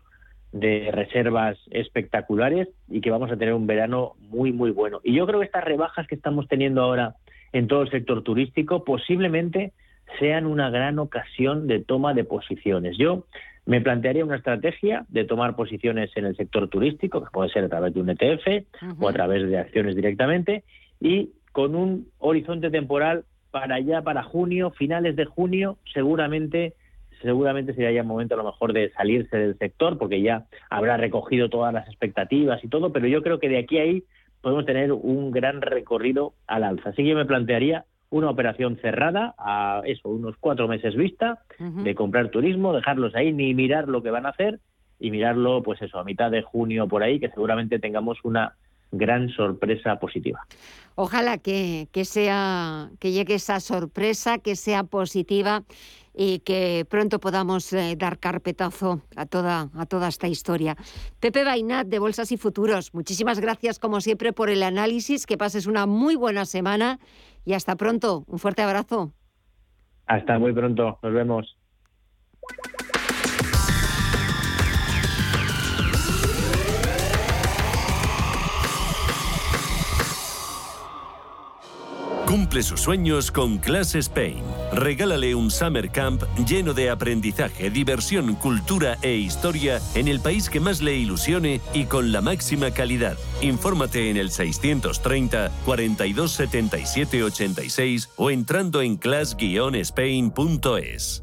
de 0.53 0.89
reservas 0.91 1.57
espectaculares 1.71 2.69
y 2.89 3.01
que 3.01 3.11
vamos 3.11 3.31
a 3.31 3.37
tener 3.37 3.53
un 3.53 3.67
verano 3.67 4.13
muy, 4.19 4.53
muy 4.53 4.71
bueno. 4.71 5.01
Y 5.03 5.13
yo 5.13 5.27
creo 5.27 5.39
que 5.39 5.45
estas 5.45 5.65
rebajas 5.65 6.07
que 6.07 6.15
estamos 6.15 6.47
teniendo 6.47 6.81
ahora 6.81 7.15
en 7.53 7.67
todo 7.67 7.83
el 7.83 7.91
sector 7.91 8.23
turístico 8.23 8.83
posiblemente 8.83 9.71
sean 10.19 10.45
una 10.45 10.69
gran 10.69 10.99
ocasión 10.99 11.67
de 11.67 11.79
toma 11.79 12.13
de 12.13 12.23
posiciones. 12.23 12.97
Yo 12.97 13.25
me 13.65 13.79
plantearía 13.79 14.25
una 14.25 14.35
estrategia 14.35 15.05
de 15.07 15.23
tomar 15.23 15.55
posiciones 15.55 16.11
en 16.15 16.25
el 16.25 16.35
sector 16.35 16.67
turístico, 16.67 17.23
que 17.23 17.31
puede 17.31 17.49
ser 17.49 17.63
a 17.63 17.69
través 17.69 17.93
de 17.93 18.01
un 18.01 18.09
ETF 18.09 18.65
o 18.99 19.07
a 19.07 19.13
través 19.13 19.47
de 19.47 19.57
acciones 19.57 19.95
directamente, 19.95 20.63
y 20.99 21.29
con 21.51 21.75
un 21.75 22.07
horizonte 22.19 22.69
temporal 22.69 23.23
para 23.51 23.75
allá, 23.75 24.01
para 24.01 24.23
junio, 24.23 24.71
finales 24.71 25.15
de 25.15 25.25
junio, 25.25 25.77
seguramente 25.93 26.73
seguramente 27.21 27.73
sería 27.73 27.91
ya 27.91 28.01
el 28.01 28.07
momento 28.07 28.33
a 28.33 28.37
lo 28.37 28.43
mejor 28.43 28.73
de 28.73 28.91
salirse 28.91 29.37
del 29.37 29.57
sector 29.57 29.97
porque 29.97 30.21
ya 30.21 30.45
habrá 30.69 30.97
recogido 30.97 31.49
todas 31.49 31.73
las 31.73 31.87
expectativas 31.87 32.61
y 32.63 32.67
todo, 32.67 32.91
pero 32.91 33.07
yo 33.07 33.23
creo 33.23 33.39
que 33.39 33.47
de 33.47 33.59
aquí 33.59 33.77
a 33.79 33.83
ahí 33.83 34.03
podemos 34.43 34.65
tener 34.65 34.91
un 34.91 35.31
gran 35.31 35.61
recorrido 35.61 36.33
al 36.47 36.65
alza. 36.65 36.89
Así 36.89 37.01
que 37.01 37.09
yo 37.09 37.15
me 37.15 37.25
plantearía 37.25 37.85
una 38.09 38.29
operación 38.29 38.77
cerrada 38.81 39.33
a 39.37 39.81
eso, 39.85 40.09
unos 40.09 40.35
cuatro 40.37 40.67
meses 40.67 40.95
vista, 40.95 41.39
de 41.57 41.95
comprar 41.95 42.29
turismo, 42.29 42.73
dejarlos 42.73 43.15
ahí, 43.15 43.31
ni 43.31 43.53
mirar 43.53 43.87
lo 43.87 44.03
que 44.03 44.11
van 44.11 44.25
a 44.25 44.29
hacer 44.29 44.59
y 44.99 45.11
mirarlo, 45.11 45.63
pues 45.63 45.81
eso, 45.81 45.97
a 45.97 46.03
mitad 46.03 46.29
de 46.29 46.41
junio 46.41 46.87
por 46.89 47.03
ahí, 47.03 47.21
que 47.21 47.29
seguramente 47.29 47.79
tengamos 47.79 48.19
una 48.23 48.53
gran 48.91 49.29
sorpresa 49.29 49.97
positiva. 49.97 50.45
Ojalá 50.95 51.37
que, 51.37 51.87
sea, 52.03 52.89
que 52.99 53.11
llegue 53.11 53.35
esa 53.35 53.61
sorpresa, 53.61 54.39
que 54.39 54.55
sea 54.55 54.83
positiva 54.83 55.63
y 56.13 56.39
que 56.39 56.85
pronto 56.89 57.19
podamos 57.19 57.71
eh, 57.73 57.95
dar 57.97 58.19
carpetazo 58.19 59.01
a 59.15 59.25
toda, 59.25 59.69
a 59.75 59.85
toda 59.85 60.07
esta 60.07 60.27
historia. 60.27 60.75
Pepe 61.19 61.43
Bainat, 61.43 61.87
de 61.87 61.99
Bolsas 61.99 62.31
y 62.31 62.37
Futuros, 62.37 62.93
muchísimas 62.93 63.39
gracias 63.39 63.79
como 63.79 64.01
siempre 64.01 64.33
por 64.33 64.49
el 64.49 64.63
análisis, 64.63 65.25
que 65.25 65.37
pases 65.37 65.65
una 65.65 65.85
muy 65.85 66.15
buena 66.15 66.45
semana 66.45 66.99
y 67.45 67.53
hasta 67.53 67.75
pronto. 67.75 68.23
Un 68.27 68.39
fuerte 68.39 68.61
abrazo. 68.61 69.13
Hasta 70.05 70.37
muy 70.37 70.53
pronto, 70.53 70.99
nos 71.01 71.13
vemos. 71.13 71.57
Cumple 82.33 82.63
sus 82.63 82.81
sueños 82.81 83.29
con 83.29 83.59
Class 83.59 83.93
Spain. 83.93 84.41
Regálale 84.71 85.35
un 85.35 85.51
summer 85.51 85.91
camp 85.91 86.23
lleno 86.47 86.73
de 86.73 86.89
aprendizaje, 86.89 87.69
diversión, 87.69 88.33
cultura 88.33 88.97
e 89.03 89.13
historia 89.13 89.79
en 89.93 90.07
el 90.07 90.19
país 90.19 90.49
que 90.49 90.59
más 90.59 90.81
le 90.81 90.95
ilusione 90.95 91.61
y 91.75 91.85
con 91.85 92.11
la 92.11 92.21
máxima 92.21 92.71
calidad. 92.71 93.19
Infórmate 93.41 94.09
en 94.09 94.17
el 94.17 94.31
630 94.31 95.51
42 95.63 96.31
77 96.31 97.23
86 97.23 98.09
o 98.15 98.31
entrando 98.31 98.81
en 98.81 98.97
class-spain.es. 98.97 101.22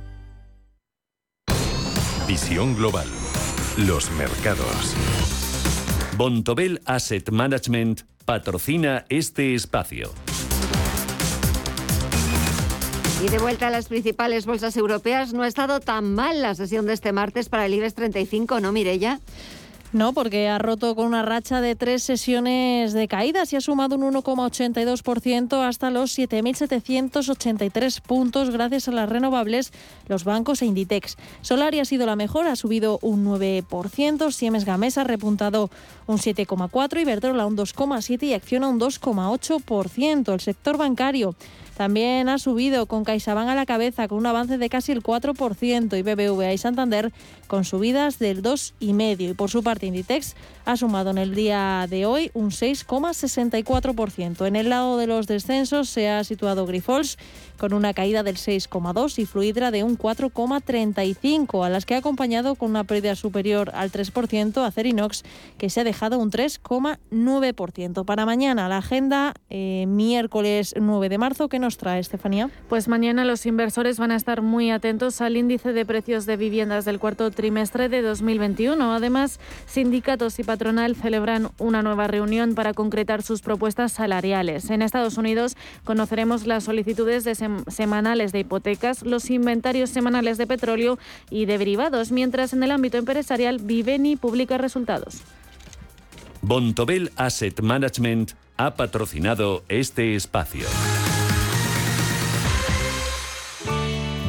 Visión 2.31 2.77
global. 2.77 3.07
Los 3.75 4.09
mercados. 4.11 4.95
Bontobel 6.15 6.79
Asset 6.85 7.29
Management 7.29 8.03
patrocina 8.23 9.03
este 9.09 9.53
espacio. 9.53 10.13
Y 13.21 13.27
de 13.27 13.37
vuelta 13.37 13.67
a 13.67 13.69
las 13.69 13.89
principales 13.89 14.45
bolsas 14.45 14.77
europeas, 14.77 15.33
no 15.33 15.43
ha 15.43 15.47
estado 15.49 15.81
tan 15.81 16.15
mal 16.15 16.41
la 16.41 16.55
sesión 16.55 16.85
de 16.85 16.93
este 16.93 17.11
martes 17.11 17.49
para 17.49 17.65
el 17.65 17.73
IBEX 17.73 17.95
35, 17.95 18.61
¿no, 18.61 18.71
Mirella? 18.71 19.19
No, 19.93 20.13
porque 20.13 20.47
ha 20.47 20.57
roto 20.57 20.95
con 20.95 21.05
una 21.05 21.21
racha 21.21 21.59
de 21.59 21.75
tres 21.75 22.01
sesiones 22.03 22.93
de 22.93 23.09
caídas 23.09 23.51
y 23.51 23.57
ha 23.57 23.61
sumado 23.61 23.97
un 23.97 24.13
1,82% 24.13 25.67
hasta 25.67 25.89
los 25.89 26.17
7.783 26.17 28.01
puntos 28.01 28.51
gracias 28.51 28.87
a 28.87 28.91
las 28.91 29.09
renovables, 29.09 29.73
los 30.07 30.23
bancos 30.23 30.61
e 30.61 30.67
Inditex. 30.67 31.17
Solari 31.41 31.81
ha 31.81 31.85
sido 31.85 32.05
la 32.05 32.15
mejor, 32.15 32.47
ha 32.47 32.55
subido 32.55 32.99
un 33.01 33.25
9%, 33.25 34.31
Siemens 34.31 34.63
Gamesa 34.63 35.01
ha 35.01 35.03
repuntado 35.03 35.69
un 36.07 36.19
7,4%, 36.19 37.01
Iberdrola 37.01 37.45
un 37.45 37.57
2,7% 37.57 38.23
y 38.23 38.33
Acciona 38.33 38.69
un 38.69 38.79
2,8%. 38.79 40.33
El 40.33 40.39
sector 40.39 40.77
bancario 40.77 41.35
también 41.75 42.29
ha 42.29 42.37
subido 42.37 42.85
con 42.85 43.03
CaixaBank 43.03 43.49
a 43.49 43.55
la 43.55 43.65
cabeza 43.65 44.07
con 44.07 44.17
un 44.17 44.25
avance 44.25 44.57
de 44.57 44.69
casi 44.69 44.91
el 44.91 45.01
4% 45.01 45.97
y 45.97 46.01
BBVA 46.01 46.53
y 46.53 46.57
Santander 46.57 47.11
con 47.47 47.65
subidas 47.65 48.19
del 48.19 48.41
2,5%. 48.41 49.31
Y 49.31 49.33
por 49.33 49.49
su 49.49 49.63
parte 49.63 49.85
Inditex 49.85 50.35
ha 50.65 50.77
sumado 50.77 51.09
en 51.11 51.17
el 51.17 51.35
día 51.35 51.87
de 51.89 52.05
hoy 52.05 52.31
un 52.33 52.51
6,64%. 52.51 54.45
En 54.47 54.55
el 54.55 54.69
lado 54.69 54.97
de 54.97 55.07
los 55.07 55.27
descensos 55.27 55.89
se 55.89 56.09
ha 56.09 56.23
situado 56.23 56.65
Grifols 56.65 57.17
con 57.57 57.73
una 57.73 57.93
caída 57.93 58.23
del 58.23 58.37
6,2 58.37 59.19
y 59.19 59.25
Fluidra 59.25 59.69
de 59.69 59.83
un 59.83 59.97
4,35, 59.97 61.63
a 61.63 61.69
las 61.69 61.85
que 61.85 61.93
ha 61.93 61.99
acompañado 61.99 62.55
con 62.55 62.71
una 62.71 62.83
pérdida 62.85 63.15
superior 63.15 63.71
al 63.75 63.91
3% 63.91 64.65
a 64.65 64.71
Cerinox, 64.71 65.23
que 65.59 65.69
se 65.69 65.81
ha 65.81 65.83
dejado 65.83 66.17
un 66.17 66.31
3,9%. 66.31 68.03
Para 68.03 68.25
mañana, 68.25 68.67
la 68.67 68.77
agenda 68.77 69.35
eh, 69.49 69.85
miércoles 69.87 70.73
9 70.79 71.09
de 71.09 71.17
marzo, 71.19 71.49
¿qué 71.49 71.59
nos 71.61 71.77
trae, 71.77 72.01
Estefanía? 72.01 72.49
Pues 72.67 72.89
mañana 72.89 73.23
los 73.23 73.45
inversores 73.45 73.97
van 73.97 74.11
a 74.11 74.17
estar 74.17 74.41
muy 74.41 74.69
atentos 74.69 75.21
al 75.21 75.37
índice 75.37 75.71
de 75.71 75.85
precios 75.85 76.25
de 76.25 76.35
viviendas 76.35 76.83
del 76.83 76.99
cuarto 76.99 77.31
trimestre 77.31 77.87
de 77.87 78.01
2021. 78.01 78.93
Además, 78.93 79.39
sindicatos 79.65 80.37
y 80.39 80.43
patronal 80.43 80.97
celebran 80.97 81.51
una 81.57 81.81
nueva 81.81 82.07
reunión 82.07 82.53
para 82.53 82.73
concretar 82.73 83.23
sus 83.23 83.41
propuestas 83.41 83.93
salariales. 83.93 84.69
En 84.69 84.81
Estados 84.81 85.17
Unidos 85.17 85.55
conoceremos 85.85 86.45
las 86.45 86.65
solicitudes 86.65 87.23
de 87.23 87.35
semanales 87.67 88.33
de 88.33 88.39
hipotecas, 88.39 89.03
los 89.03 89.29
inventarios 89.29 89.89
semanales 89.89 90.37
de 90.37 90.47
petróleo 90.47 90.99
y 91.29 91.45
de 91.45 91.61
derivados, 91.61 92.11
mientras 92.11 92.53
en 92.53 92.63
el 92.63 92.71
ámbito 92.71 92.97
empresarial 92.97 93.59
Viveni 93.59 94.15
publica 94.15 94.57
resultados. 94.57 95.21
Bontobel 96.41 97.11
Asset 97.15 97.61
Management 97.61 98.31
ha 98.57 98.73
patrocinado 98.73 99.63
este 99.69 100.15
espacio. 100.15 100.65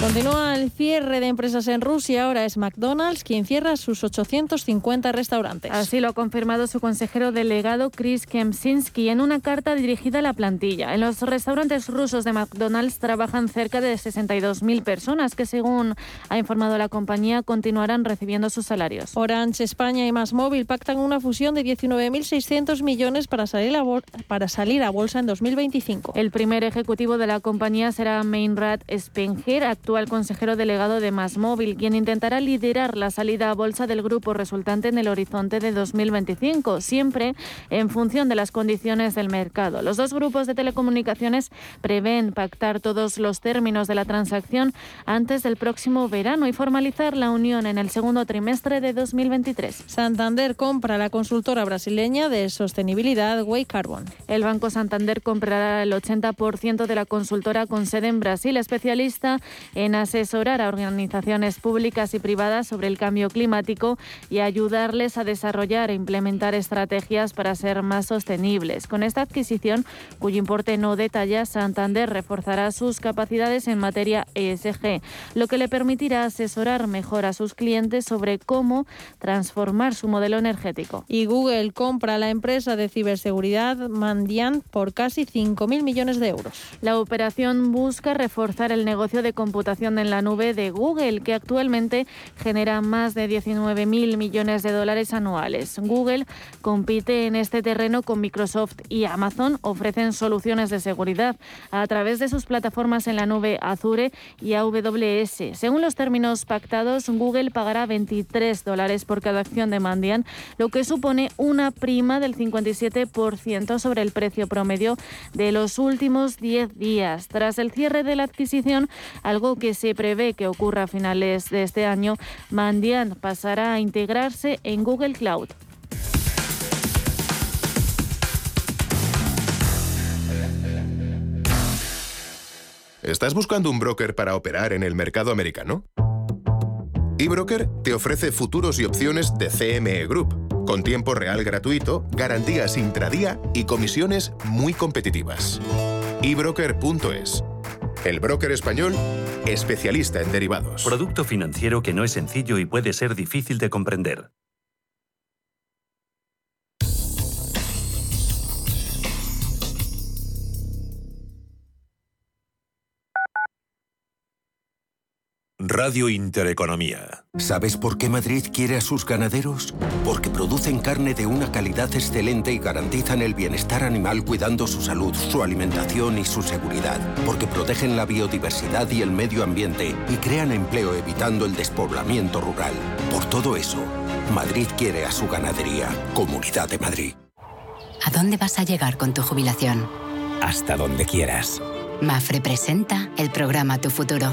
Continúa 0.00 0.54
el 0.54 0.70
cierre 0.70 1.18
de 1.18 1.26
empresas 1.26 1.66
en 1.66 1.80
Rusia. 1.80 2.26
Ahora 2.26 2.44
es 2.44 2.56
McDonald's 2.56 3.24
quien 3.24 3.44
cierra 3.44 3.76
sus 3.76 4.04
850 4.04 5.10
restaurantes. 5.10 5.72
Así 5.72 5.98
lo 5.98 6.10
ha 6.10 6.12
confirmado 6.12 6.68
su 6.68 6.78
consejero 6.78 7.32
delegado 7.32 7.90
Chris 7.90 8.24
Kemsinski 8.24 9.08
en 9.08 9.20
una 9.20 9.40
carta 9.40 9.74
dirigida 9.74 10.20
a 10.20 10.22
la 10.22 10.34
plantilla. 10.34 10.94
En 10.94 11.00
los 11.00 11.20
restaurantes 11.22 11.88
rusos 11.88 12.22
de 12.22 12.32
McDonald's 12.32 13.00
trabajan 13.00 13.48
cerca 13.48 13.80
de 13.80 13.92
62.000 13.94 14.84
personas 14.84 15.34
que, 15.34 15.46
según 15.46 15.96
ha 16.28 16.38
informado 16.38 16.78
la 16.78 16.88
compañía, 16.88 17.42
continuarán 17.42 18.04
recibiendo 18.04 18.50
sus 18.50 18.66
salarios. 18.66 19.16
Orange 19.16 19.64
España 19.64 20.06
y 20.06 20.12
Móvil 20.12 20.64
pactan 20.64 20.98
una 20.98 21.18
fusión 21.18 21.56
de 21.56 21.64
19.600 21.64 22.84
millones 22.84 23.26
para 23.26 23.48
salir, 23.48 23.76
a 23.76 23.82
para 24.28 24.46
salir 24.46 24.84
a 24.84 24.90
bolsa 24.90 25.18
en 25.18 25.26
2025. 25.26 26.12
El 26.14 26.30
primer 26.30 26.62
ejecutivo 26.62 27.18
de 27.18 27.26
la 27.26 27.40
compañía 27.40 27.90
será 27.90 28.22
Mainrad 28.22 28.80
Spenger, 28.96 29.64
actual 29.64 29.87
consejero 30.08 30.56
delegado 30.56 31.00
de 31.00 31.10
Móvil, 31.38 31.76
quien 31.76 31.94
intentará 31.94 32.40
liderar 32.40 32.96
la 32.96 33.10
salida 33.10 33.50
a 33.50 33.54
bolsa 33.54 33.86
del 33.86 34.02
grupo 34.02 34.34
resultante 34.34 34.88
en 34.88 34.98
el 34.98 35.08
horizonte 35.08 35.60
de 35.60 35.72
2025, 35.72 36.80
siempre 36.80 37.34
en 37.70 37.88
función 37.88 38.28
de 38.28 38.34
las 38.34 38.52
condiciones 38.52 39.14
del 39.14 39.30
mercado. 39.30 39.80
Los 39.80 39.96
dos 39.96 40.12
grupos 40.12 40.46
de 40.46 40.54
telecomunicaciones 40.54 41.50
prevén 41.80 42.32
pactar 42.32 42.80
todos 42.80 43.18
los 43.18 43.40
términos 43.40 43.88
de 43.88 43.94
la 43.94 44.04
transacción 44.04 44.74
antes 45.06 45.42
del 45.42 45.56
próximo 45.56 46.08
verano 46.08 46.46
y 46.46 46.52
formalizar 46.52 47.16
la 47.16 47.30
unión 47.30 47.66
en 47.66 47.78
el 47.78 47.88
segundo 47.88 48.26
trimestre 48.26 48.80
de 48.80 48.92
2023. 48.92 49.84
Santander 49.86 50.54
compra 50.54 50.98
la 50.98 51.08
consultora 51.08 51.64
brasileña 51.64 52.28
de 52.28 52.50
sostenibilidad 52.50 53.42
Way 53.42 53.64
Carbon. 53.64 54.04
El 54.26 54.44
Banco 54.44 54.68
Santander 54.68 55.22
comprará 55.22 55.82
el 55.82 55.92
80% 55.92 56.86
de 56.86 56.94
la 56.94 57.06
consultora 57.06 57.66
con 57.66 57.86
sede 57.86 58.08
en 58.08 58.20
Brasil, 58.20 58.56
especialista 58.56 59.40
en 59.78 59.94
asesorar 59.94 60.60
a 60.60 60.66
organizaciones 60.66 61.60
públicas 61.60 62.12
y 62.12 62.18
privadas 62.18 62.66
sobre 62.66 62.88
el 62.88 62.98
cambio 62.98 63.30
climático 63.30 63.96
y 64.28 64.40
ayudarles 64.40 65.16
a 65.18 65.22
desarrollar 65.22 65.92
e 65.92 65.94
implementar 65.94 66.56
estrategias 66.56 67.32
para 67.32 67.54
ser 67.54 67.82
más 67.82 68.06
sostenibles. 68.06 68.88
Con 68.88 69.04
esta 69.04 69.20
adquisición, 69.22 69.86
cuyo 70.18 70.38
importe 70.38 70.76
no 70.78 70.96
detalla, 70.96 71.46
Santander 71.46 72.10
reforzará 72.10 72.72
sus 72.72 72.98
capacidades 72.98 73.68
en 73.68 73.78
materia 73.78 74.26
ESG, 74.34 75.00
lo 75.36 75.46
que 75.46 75.58
le 75.58 75.68
permitirá 75.68 76.24
asesorar 76.24 76.88
mejor 76.88 77.24
a 77.24 77.32
sus 77.32 77.54
clientes 77.54 78.04
sobre 78.04 78.40
cómo 78.40 78.84
transformar 79.20 79.94
su 79.94 80.08
modelo 80.08 80.38
energético. 80.38 81.04
Y 81.06 81.26
Google 81.26 81.70
compra 81.70 82.18
la 82.18 82.30
empresa 82.30 82.74
de 82.74 82.88
ciberseguridad 82.88 83.76
Mandiant 83.88 84.64
por 84.64 84.92
casi 84.92 85.24
5.000 85.24 85.84
millones 85.84 86.18
de 86.18 86.30
euros. 86.30 86.60
La 86.80 86.98
operación 86.98 87.70
busca 87.70 88.12
reforzar 88.12 88.72
el 88.72 88.84
negocio 88.84 89.22
de 89.22 89.32
computación 89.32 89.67
en 89.68 90.08
la 90.08 90.22
nube 90.22 90.54
de 90.54 90.70
Google, 90.70 91.20
que 91.20 91.34
actualmente 91.34 92.06
genera 92.42 92.80
más 92.80 93.12
de 93.14 93.28
19.000 93.28 94.16
millones 94.16 94.62
de 94.62 94.72
dólares 94.72 95.12
anuales. 95.12 95.78
Google 95.78 96.24
compite 96.62 97.26
en 97.26 97.36
este 97.36 97.62
terreno 97.62 98.02
con 98.02 98.18
Microsoft 98.18 98.76
y 98.88 99.04
Amazon, 99.04 99.58
ofrecen 99.60 100.14
soluciones 100.14 100.70
de 100.70 100.80
seguridad 100.80 101.36
a 101.70 101.86
través 101.86 102.18
de 102.18 102.28
sus 102.28 102.46
plataformas 102.46 103.06
en 103.08 103.16
la 103.16 103.26
nube 103.26 103.58
Azure 103.60 104.10
y 104.40 104.54
AWS. 104.54 105.52
Según 105.52 105.82
los 105.82 105.94
términos 105.94 106.46
pactados, 106.46 107.06
Google 107.10 107.50
pagará 107.50 107.84
23 107.84 108.64
dólares 108.64 109.04
por 109.04 109.20
cada 109.20 109.40
acción 109.40 109.68
de 109.68 109.80
Mandiant, 109.80 110.26
lo 110.56 110.70
que 110.70 110.82
supone 110.82 111.30
una 111.36 111.72
prima 111.72 112.20
del 112.20 112.34
57% 112.34 113.78
sobre 113.78 114.00
el 114.00 114.12
precio 114.12 114.46
promedio 114.46 114.96
de 115.34 115.52
los 115.52 115.78
últimos 115.78 116.38
10 116.38 116.78
días. 116.78 117.28
Tras 117.28 117.58
el 117.58 117.70
cierre 117.70 118.02
de 118.02 118.16
la 118.16 118.24
adquisición, 118.24 118.88
algo 119.22 119.57
que 119.58 119.74
se 119.74 119.94
prevé 119.94 120.34
que 120.34 120.46
ocurra 120.46 120.84
a 120.84 120.86
finales 120.86 121.50
de 121.50 121.62
este 121.62 121.86
año, 121.86 122.16
Mandiant 122.50 123.16
pasará 123.16 123.74
a 123.74 123.80
integrarse 123.80 124.60
en 124.62 124.84
Google 124.84 125.14
Cloud. 125.14 125.48
¿Estás 133.02 133.32
buscando 133.32 133.70
un 133.70 133.78
broker 133.78 134.14
para 134.14 134.36
operar 134.36 134.74
en 134.74 134.82
el 134.82 134.94
mercado 134.94 135.32
americano? 135.32 135.84
eBroker 137.16 137.66
te 137.82 137.94
ofrece 137.94 138.32
futuros 138.32 138.78
y 138.78 138.84
opciones 138.84 139.32
de 139.38 139.48
CME 139.48 140.06
Group, 140.06 140.66
con 140.66 140.82
tiempo 140.82 141.14
real 141.14 141.42
gratuito, 141.42 142.06
garantías 142.12 142.76
intradía 142.76 143.40
y 143.54 143.64
comisiones 143.64 144.32
muy 144.44 144.74
competitivas. 144.74 145.60
ebroker.es 146.22 147.42
el 148.04 148.20
broker 148.20 148.52
español, 148.52 148.94
especialista 149.46 150.20
en 150.20 150.32
derivados. 150.32 150.84
Producto 150.84 151.24
financiero 151.24 151.82
que 151.82 151.92
no 151.92 152.04
es 152.04 152.12
sencillo 152.12 152.58
y 152.58 152.64
puede 152.64 152.92
ser 152.92 153.14
difícil 153.14 153.58
de 153.58 153.70
comprender. 153.70 154.30
Radio 165.60 166.08
Intereconomía. 166.08 167.24
¿Sabes 167.36 167.76
por 167.76 167.98
qué 167.98 168.08
Madrid 168.08 168.46
quiere 168.52 168.76
a 168.76 168.80
sus 168.80 169.04
ganaderos? 169.04 169.74
Porque 170.04 170.30
producen 170.30 170.78
carne 170.78 171.14
de 171.14 171.26
una 171.26 171.50
calidad 171.50 171.92
excelente 171.96 172.52
y 172.52 172.58
garantizan 172.58 173.22
el 173.22 173.34
bienestar 173.34 173.82
animal 173.82 174.24
cuidando 174.24 174.68
su 174.68 174.80
salud, 174.80 175.12
su 175.16 175.42
alimentación 175.42 176.16
y 176.16 176.24
su 176.24 176.42
seguridad. 176.42 177.00
Porque 177.26 177.48
protegen 177.48 177.96
la 177.96 178.06
biodiversidad 178.06 178.88
y 178.92 179.02
el 179.02 179.10
medio 179.10 179.42
ambiente 179.42 179.96
y 180.08 180.14
crean 180.18 180.52
empleo 180.52 180.94
evitando 180.94 181.44
el 181.44 181.56
despoblamiento 181.56 182.40
rural. 182.40 182.74
Por 183.10 183.24
todo 183.24 183.56
eso, 183.56 183.78
Madrid 184.32 184.68
quiere 184.76 185.06
a 185.06 185.10
su 185.10 185.26
ganadería. 185.26 185.88
Comunidad 186.14 186.68
de 186.68 186.78
Madrid. 186.78 187.14
¿A 188.04 188.10
dónde 188.12 188.36
vas 188.36 188.60
a 188.60 188.62
llegar 188.62 188.96
con 188.96 189.12
tu 189.12 189.22
jubilación? 189.22 189.90
Hasta 190.40 190.76
donde 190.76 191.04
quieras. 191.04 191.60
Mafre 192.00 192.40
presenta 192.40 193.10
el 193.16 193.32
programa 193.32 193.80
Tu 193.80 193.90
Futuro 193.90 194.32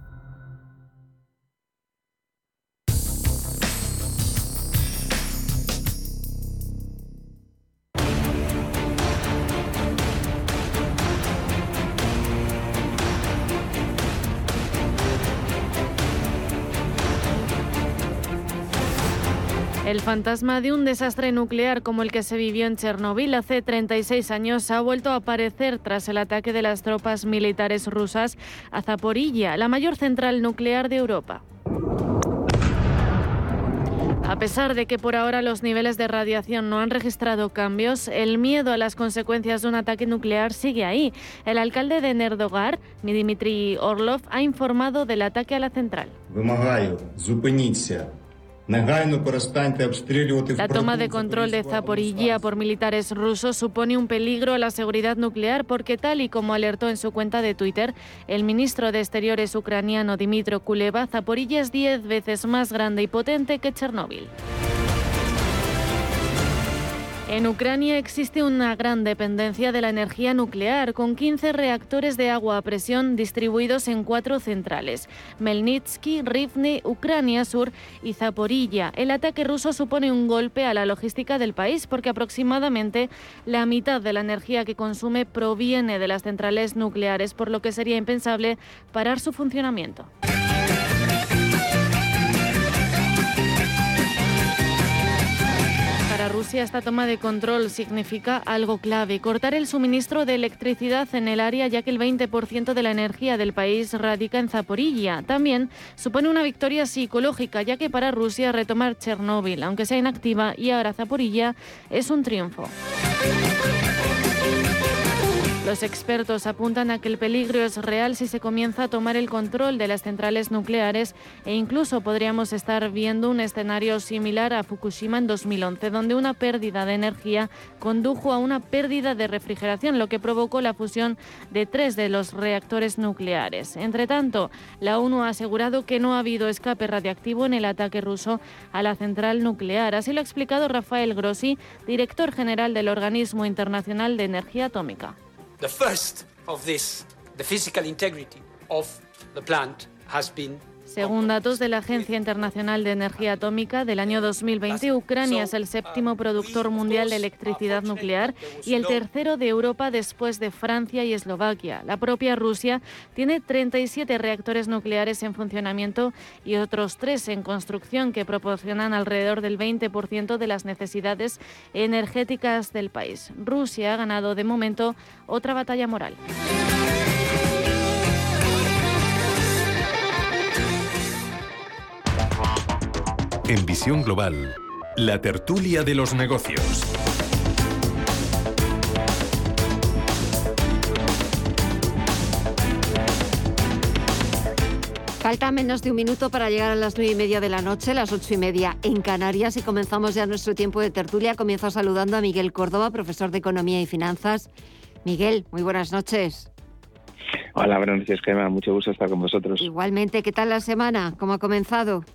El 19.85 19.99
fantasma 19.99 20.61
de 20.61 20.73
un 20.73 20.85
desastre 20.85 21.31
nuclear 21.31 21.81
como 21.81 22.03
el 22.03 22.11
que 22.11 22.21
se 22.21 22.37
vivió 22.37 22.67
en 22.67 22.75
Chernóbil 22.75 23.33
hace 23.33 23.63
36 23.63 24.29
años 24.29 24.69
ha 24.69 24.79
vuelto 24.79 25.09
a 25.09 25.15
aparecer 25.15 25.79
tras 25.79 26.07
el 26.07 26.19
ataque 26.19 26.53
de 26.53 26.61
las 26.61 26.83
tropas 26.83 27.25
militares 27.25 27.87
rusas 27.87 28.37
a 28.69 28.83
Zaporilla, 28.83 29.57
la 29.57 29.67
mayor 29.67 29.95
central 29.95 30.43
nuclear 30.43 30.87
de 30.87 30.97
Europa. 30.97 31.41
A 34.23 34.37
pesar 34.37 34.75
de 34.75 34.85
que 34.85 34.99
por 34.99 35.15
ahora 35.15 35.41
los 35.41 35.63
niveles 35.63 35.97
de 35.97 36.07
radiación 36.07 36.69
no 36.69 36.79
han 36.79 36.91
registrado 36.91 37.49
cambios, 37.49 38.07
el 38.07 38.37
miedo 38.37 38.71
a 38.71 38.77
las 38.77 38.95
consecuencias 38.95 39.63
de 39.63 39.67
un 39.67 39.75
ataque 39.75 40.05
nuclear 40.05 40.53
sigue 40.53 40.85
ahí. 40.85 41.11
El 41.43 41.57
alcalde 41.57 42.01
de 42.01 42.13
Nerdogar, 42.13 42.79
Dmitry 43.01 43.77
Orlov, 43.81 44.21
ha 44.29 44.43
informado 44.43 45.05
del 45.05 45.23
ataque 45.23 45.55
a 45.55 45.59
la 45.59 45.71
central. 45.71 46.07
La 50.57 50.67
toma 50.67 50.97
de 50.97 51.09
control 51.09 51.51
de 51.51 51.63
Zaporilla 51.63 52.39
por 52.39 52.55
militares 52.55 53.11
rusos 53.11 53.57
supone 53.57 53.97
un 53.97 54.07
peligro 54.07 54.53
a 54.53 54.57
la 54.57 54.71
seguridad 54.71 55.17
nuclear 55.17 55.65
porque 55.65 55.97
tal 55.97 56.21
y 56.21 56.29
como 56.29 56.53
alertó 56.53 56.89
en 56.89 56.97
su 56.97 57.11
cuenta 57.11 57.41
de 57.41 57.55
Twitter 57.55 57.93
el 58.27 58.43
ministro 58.43 58.91
de 58.91 58.99
Exteriores 58.99 59.55
ucraniano 59.55 60.15
Dimitro 60.15 60.59
Kuleva, 60.61 61.07
Zaporilla 61.07 61.59
es 61.59 61.71
10 61.71 62.07
veces 62.07 62.45
más 62.45 62.71
grande 62.71 63.01
y 63.03 63.07
potente 63.07 63.59
que 63.59 63.73
Chernóbil. 63.73 64.27
En 67.31 67.47
Ucrania 67.47 67.97
existe 67.97 68.43
una 68.43 68.75
gran 68.75 69.05
dependencia 69.05 69.71
de 69.71 69.79
la 69.79 69.87
energía 69.87 70.33
nuclear, 70.33 70.93
con 70.93 71.15
15 71.15 71.53
reactores 71.53 72.17
de 72.17 72.29
agua 72.29 72.57
a 72.57 72.61
presión 72.61 73.15
distribuidos 73.15 73.87
en 73.87 74.03
cuatro 74.03 74.41
centrales: 74.41 75.07
Melnitsky, 75.39 76.23
Rivne, 76.23 76.81
Ucrania 76.83 77.45
Sur 77.45 77.71
y 78.03 78.15
Zaporilla. 78.15 78.91
El 78.97 79.11
ataque 79.11 79.45
ruso 79.45 79.71
supone 79.71 80.11
un 80.11 80.27
golpe 80.27 80.65
a 80.65 80.73
la 80.73 80.85
logística 80.85 81.37
del 81.37 81.53
país 81.53 81.87
porque 81.87 82.09
aproximadamente 82.09 83.09
la 83.45 83.65
mitad 83.65 84.01
de 84.01 84.11
la 84.11 84.19
energía 84.19 84.65
que 84.65 84.75
consume 84.75 85.25
proviene 85.25 85.99
de 85.99 86.09
las 86.09 86.23
centrales 86.23 86.75
nucleares, 86.75 87.33
por 87.33 87.49
lo 87.49 87.61
que 87.61 87.71
sería 87.71 87.95
impensable 87.95 88.57
parar 88.91 89.21
su 89.21 89.31
funcionamiento. 89.31 90.05
Rusia 96.31 96.63
esta 96.63 96.81
toma 96.81 97.05
de 97.05 97.17
control 97.17 97.69
significa 97.69 98.37
algo 98.37 98.77
clave, 98.77 99.19
cortar 99.19 99.53
el 99.53 99.67
suministro 99.67 100.25
de 100.25 100.35
electricidad 100.35 101.13
en 101.13 101.27
el 101.27 101.39
área 101.41 101.67
ya 101.67 101.81
que 101.81 101.89
el 101.89 101.99
20% 101.99 102.73
de 102.73 102.83
la 102.83 102.91
energía 102.91 103.37
del 103.37 103.53
país 103.53 103.93
radica 103.93 104.39
en 104.39 104.47
Zaporilla. 104.47 105.23
También 105.23 105.69
supone 105.95 106.29
una 106.29 106.43
victoria 106.43 106.85
psicológica 106.85 107.61
ya 107.63 107.75
que 107.75 107.89
para 107.89 108.11
Rusia 108.11 108.51
retomar 108.51 108.97
Chernóbil, 108.97 109.61
aunque 109.63 109.85
sea 109.85 109.97
inactiva, 109.97 110.53
y 110.57 110.69
ahora 110.69 110.93
Zaporilla, 110.93 111.55
es 111.89 112.09
un 112.09 112.23
triunfo. 112.23 112.69
Los 115.63 115.83
expertos 115.83 116.47
apuntan 116.47 116.89
a 116.89 116.97
que 116.97 117.07
el 117.07 117.19
peligro 117.19 117.59
es 117.59 117.77
real 117.77 118.15
si 118.15 118.25
se 118.25 118.39
comienza 118.39 118.85
a 118.85 118.87
tomar 118.87 119.15
el 119.15 119.29
control 119.29 119.77
de 119.77 119.87
las 119.87 120.01
centrales 120.01 120.49
nucleares 120.49 121.13
e 121.45 121.53
incluso 121.53 122.01
podríamos 122.01 122.51
estar 122.51 122.89
viendo 122.89 123.29
un 123.29 123.39
escenario 123.39 123.99
similar 123.99 124.53
a 124.53 124.63
Fukushima 124.63 125.19
en 125.19 125.27
2011, 125.27 125.91
donde 125.91 126.15
una 126.15 126.33
pérdida 126.33 126.85
de 126.85 126.95
energía 126.95 127.51
condujo 127.77 128.33
a 128.33 128.39
una 128.39 128.59
pérdida 128.59 129.13
de 129.13 129.27
refrigeración, 129.27 129.99
lo 129.99 130.07
que 130.07 130.19
provocó 130.19 130.61
la 130.61 130.73
fusión 130.73 131.15
de 131.51 131.67
tres 131.67 131.95
de 131.95 132.09
los 132.09 132.33
reactores 132.33 132.97
nucleares. 132.97 133.77
Entre 133.77 134.07
tanto, 134.07 134.49
la 134.79 134.97
ONU 134.97 135.21
ha 135.21 135.29
asegurado 135.29 135.85
que 135.85 135.99
no 135.99 136.15
ha 136.15 136.19
habido 136.19 136.49
escape 136.49 136.87
radiactivo 136.87 137.45
en 137.45 137.53
el 137.53 137.65
ataque 137.65 138.01
ruso 138.01 138.41
a 138.71 138.81
la 138.81 138.95
central 138.95 139.43
nuclear. 139.43 139.93
Así 139.93 140.11
lo 140.11 140.21
ha 140.21 140.23
explicado 140.23 140.67
Rafael 140.67 141.13
Grossi, 141.13 141.59
director 141.85 142.31
general 142.31 142.73
del 142.73 142.89
Organismo 142.89 143.45
Internacional 143.45 144.17
de 144.17 144.23
Energía 144.23 144.65
Atómica. 144.65 145.15
The 145.61 145.69
first 145.69 146.25
of 146.47 146.65
this, 146.65 147.05
the 147.37 147.43
physical 147.43 147.85
integrity 147.85 148.41
of 148.71 148.89
the 149.35 149.43
plant 149.43 149.85
has 150.07 150.27
been 150.27 150.59
según 150.93 151.27
datos 151.29 151.57
de 151.57 151.69
la 151.69 151.77
Agencia 151.77 152.17
Internacional 152.17 152.83
de 152.83 152.91
Energía 152.91 153.33
Atómica 153.33 153.85
del 153.85 153.99
año 153.99 154.19
2020, 154.19 154.91
Ucrania 154.91 155.43
es 155.43 155.53
el 155.53 155.65
séptimo 155.65 156.17
productor 156.17 156.69
mundial 156.69 157.09
de 157.09 157.15
electricidad 157.15 157.83
nuclear 157.83 158.35
y 158.65 158.73
el 158.73 158.85
tercero 158.85 159.37
de 159.37 159.47
Europa 159.47 159.89
después 159.89 160.39
de 160.39 160.51
Francia 160.51 161.05
y 161.05 161.13
Eslovaquia. 161.13 161.81
La 161.85 161.95
propia 161.95 162.35
Rusia 162.35 162.81
tiene 163.13 163.39
37 163.39 164.17
reactores 164.17 164.67
nucleares 164.67 165.23
en 165.23 165.33
funcionamiento 165.33 166.13
y 166.43 166.55
otros 166.55 166.97
tres 166.97 167.27
en 167.29 167.41
construcción 167.41 168.11
que 168.11 168.25
proporcionan 168.25 168.93
alrededor 168.93 169.39
del 169.39 169.57
20% 169.57 170.37
de 170.37 170.47
las 170.47 170.65
necesidades 170.65 171.39
energéticas 171.73 172.73
del 172.73 172.89
país. 172.89 173.31
Rusia 173.37 173.93
ha 173.93 173.97
ganado 173.97 174.35
de 174.35 174.43
momento 174.43 174.95
otra 175.25 175.53
batalla 175.53 175.87
moral. 175.87 176.15
En 183.51 183.65
Visión 183.65 184.01
Global, 184.01 184.55
la 184.95 185.19
tertulia 185.19 185.83
de 185.83 185.93
los 185.93 186.13
negocios. 186.13 186.61
Falta 195.19 195.51
menos 195.51 195.81
de 195.81 195.89
un 195.89 195.97
minuto 195.97 196.29
para 196.29 196.49
llegar 196.49 196.71
a 196.71 196.75
las 196.75 196.95
nueve 196.95 197.11
y 197.11 197.15
media 197.15 197.41
de 197.41 197.49
la 197.49 197.61
noche, 197.61 197.93
las 197.93 198.13
ocho 198.13 198.35
y 198.35 198.37
media 198.37 198.77
en 198.83 199.01
Canarias 199.01 199.57
y 199.57 199.61
comenzamos 199.61 200.15
ya 200.15 200.25
nuestro 200.25 200.55
tiempo 200.55 200.79
de 200.79 200.89
tertulia. 200.89 201.35
Comienzo 201.35 201.69
saludando 201.71 202.15
a 202.15 202.21
Miguel 202.21 202.53
Córdoba, 202.53 202.89
profesor 202.89 203.31
de 203.31 203.39
Economía 203.39 203.81
y 203.81 203.85
Finanzas. 203.85 204.49
Miguel, 205.03 205.45
muy 205.51 205.61
buenas 205.61 205.91
noches. 205.91 206.49
Hola, 207.53 207.77
buenas 207.77 207.99
noches, 207.99 208.21
Crema. 208.21 208.47
Mucho 208.47 208.73
gusto 208.73 208.91
estar 208.91 209.09
con 209.09 209.19
vosotros. 209.19 209.61
Igualmente, 209.61 210.23
¿qué 210.23 210.31
tal 210.31 210.47
la 210.47 210.61
semana? 210.61 211.15
¿Cómo 211.19 211.33
ha 211.33 211.37
comenzado? 211.37 212.05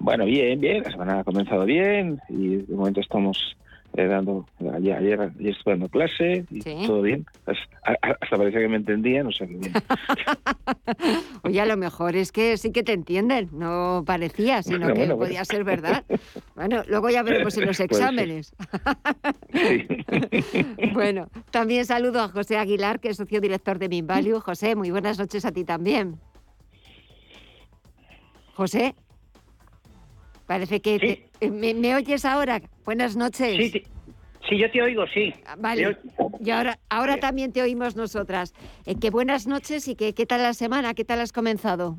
Bueno, 0.00 0.24
bien, 0.24 0.60
bien. 0.60 0.82
La 0.82 0.90
semana 0.90 1.20
ha 1.20 1.24
comenzado 1.24 1.64
bien 1.64 2.20
y 2.28 2.56
de 2.56 2.74
momento 2.74 3.00
estamos 3.00 3.56
eh, 3.96 4.06
dando 4.06 4.46
ayer, 4.76 4.96
ayer, 4.96 5.20
ayer 5.20 5.50
estuve 5.50 5.72
dando 5.72 5.88
clase 5.88 6.44
y 6.50 6.60
todo 6.86 7.02
bien. 7.02 7.26
Hasta, 7.46 8.36
parecía 8.36 8.60
que 8.60 8.68
me 8.68 8.76
entendían, 8.76 9.26
o 9.26 9.32
sea 9.32 9.46
que 9.46 9.54
bien. 9.56 9.72
Oye, 11.42 11.60
a 11.60 11.66
lo 11.66 11.76
mejor 11.76 12.14
es 12.14 12.30
que 12.30 12.56
sí 12.58 12.70
que 12.70 12.84
te 12.84 12.92
entienden, 12.92 13.48
no 13.52 14.04
parecía, 14.06 14.62
sino 14.62 14.92
que 14.92 15.06
podía 15.08 15.44
ser 15.44 15.64
verdad. 15.64 16.04
Bueno, 16.54 16.82
luego 16.86 17.10
ya 17.10 17.22
veremos 17.22 17.56
en 17.56 17.66
los 17.66 17.80
exámenes. 17.80 18.54
bueno, 20.92 21.28
también 21.50 21.84
saludo 21.84 22.20
a 22.20 22.28
José 22.28 22.56
Aguilar, 22.56 23.00
que 23.00 23.08
es 23.08 23.16
socio 23.16 23.40
director 23.40 23.78
de 23.78 23.88
Minvalue. 23.88 24.38
José, 24.38 24.76
muy 24.76 24.90
buenas 24.90 25.18
noches 25.18 25.44
a 25.44 25.50
ti 25.50 25.64
también. 25.64 26.20
José. 28.54 28.94
Parece 30.48 30.80
que... 30.80 31.28
Eh, 31.42 31.50
¿me, 31.50 31.94
oyes 31.94 32.24
ahora? 32.24 32.62
Buenas 32.86 33.16
noches. 33.16 33.70
Sí, 33.70 33.84
sí. 34.48 34.58
yo 34.58 34.70
te 34.70 34.80
oigo, 34.80 35.06
sí. 35.08 35.34
Ah, 35.46 35.56
vale. 35.58 35.98
Y 36.40 36.50
ahora, 36.50 36.78
ahora 36.88 37.18
también 37.18 37.52
te 37.52 37.60
oímos 37.60 37.96
nosotras. 37.96 38.54
Eh, 38.86 38.94
que 38.98 39.10
buenas 39.10 39.46
noches 39.46 39.86
y 39.88 39.94
que 39.94 40.14
qué 40.14 40.24
tal 40.24 40.42
la 40.42 40.54
semana, 40.54 40.94
qué 40.94 41.04
tal 41.04 41.20
has 41.20 41.32
comenzado. 41.32 41.98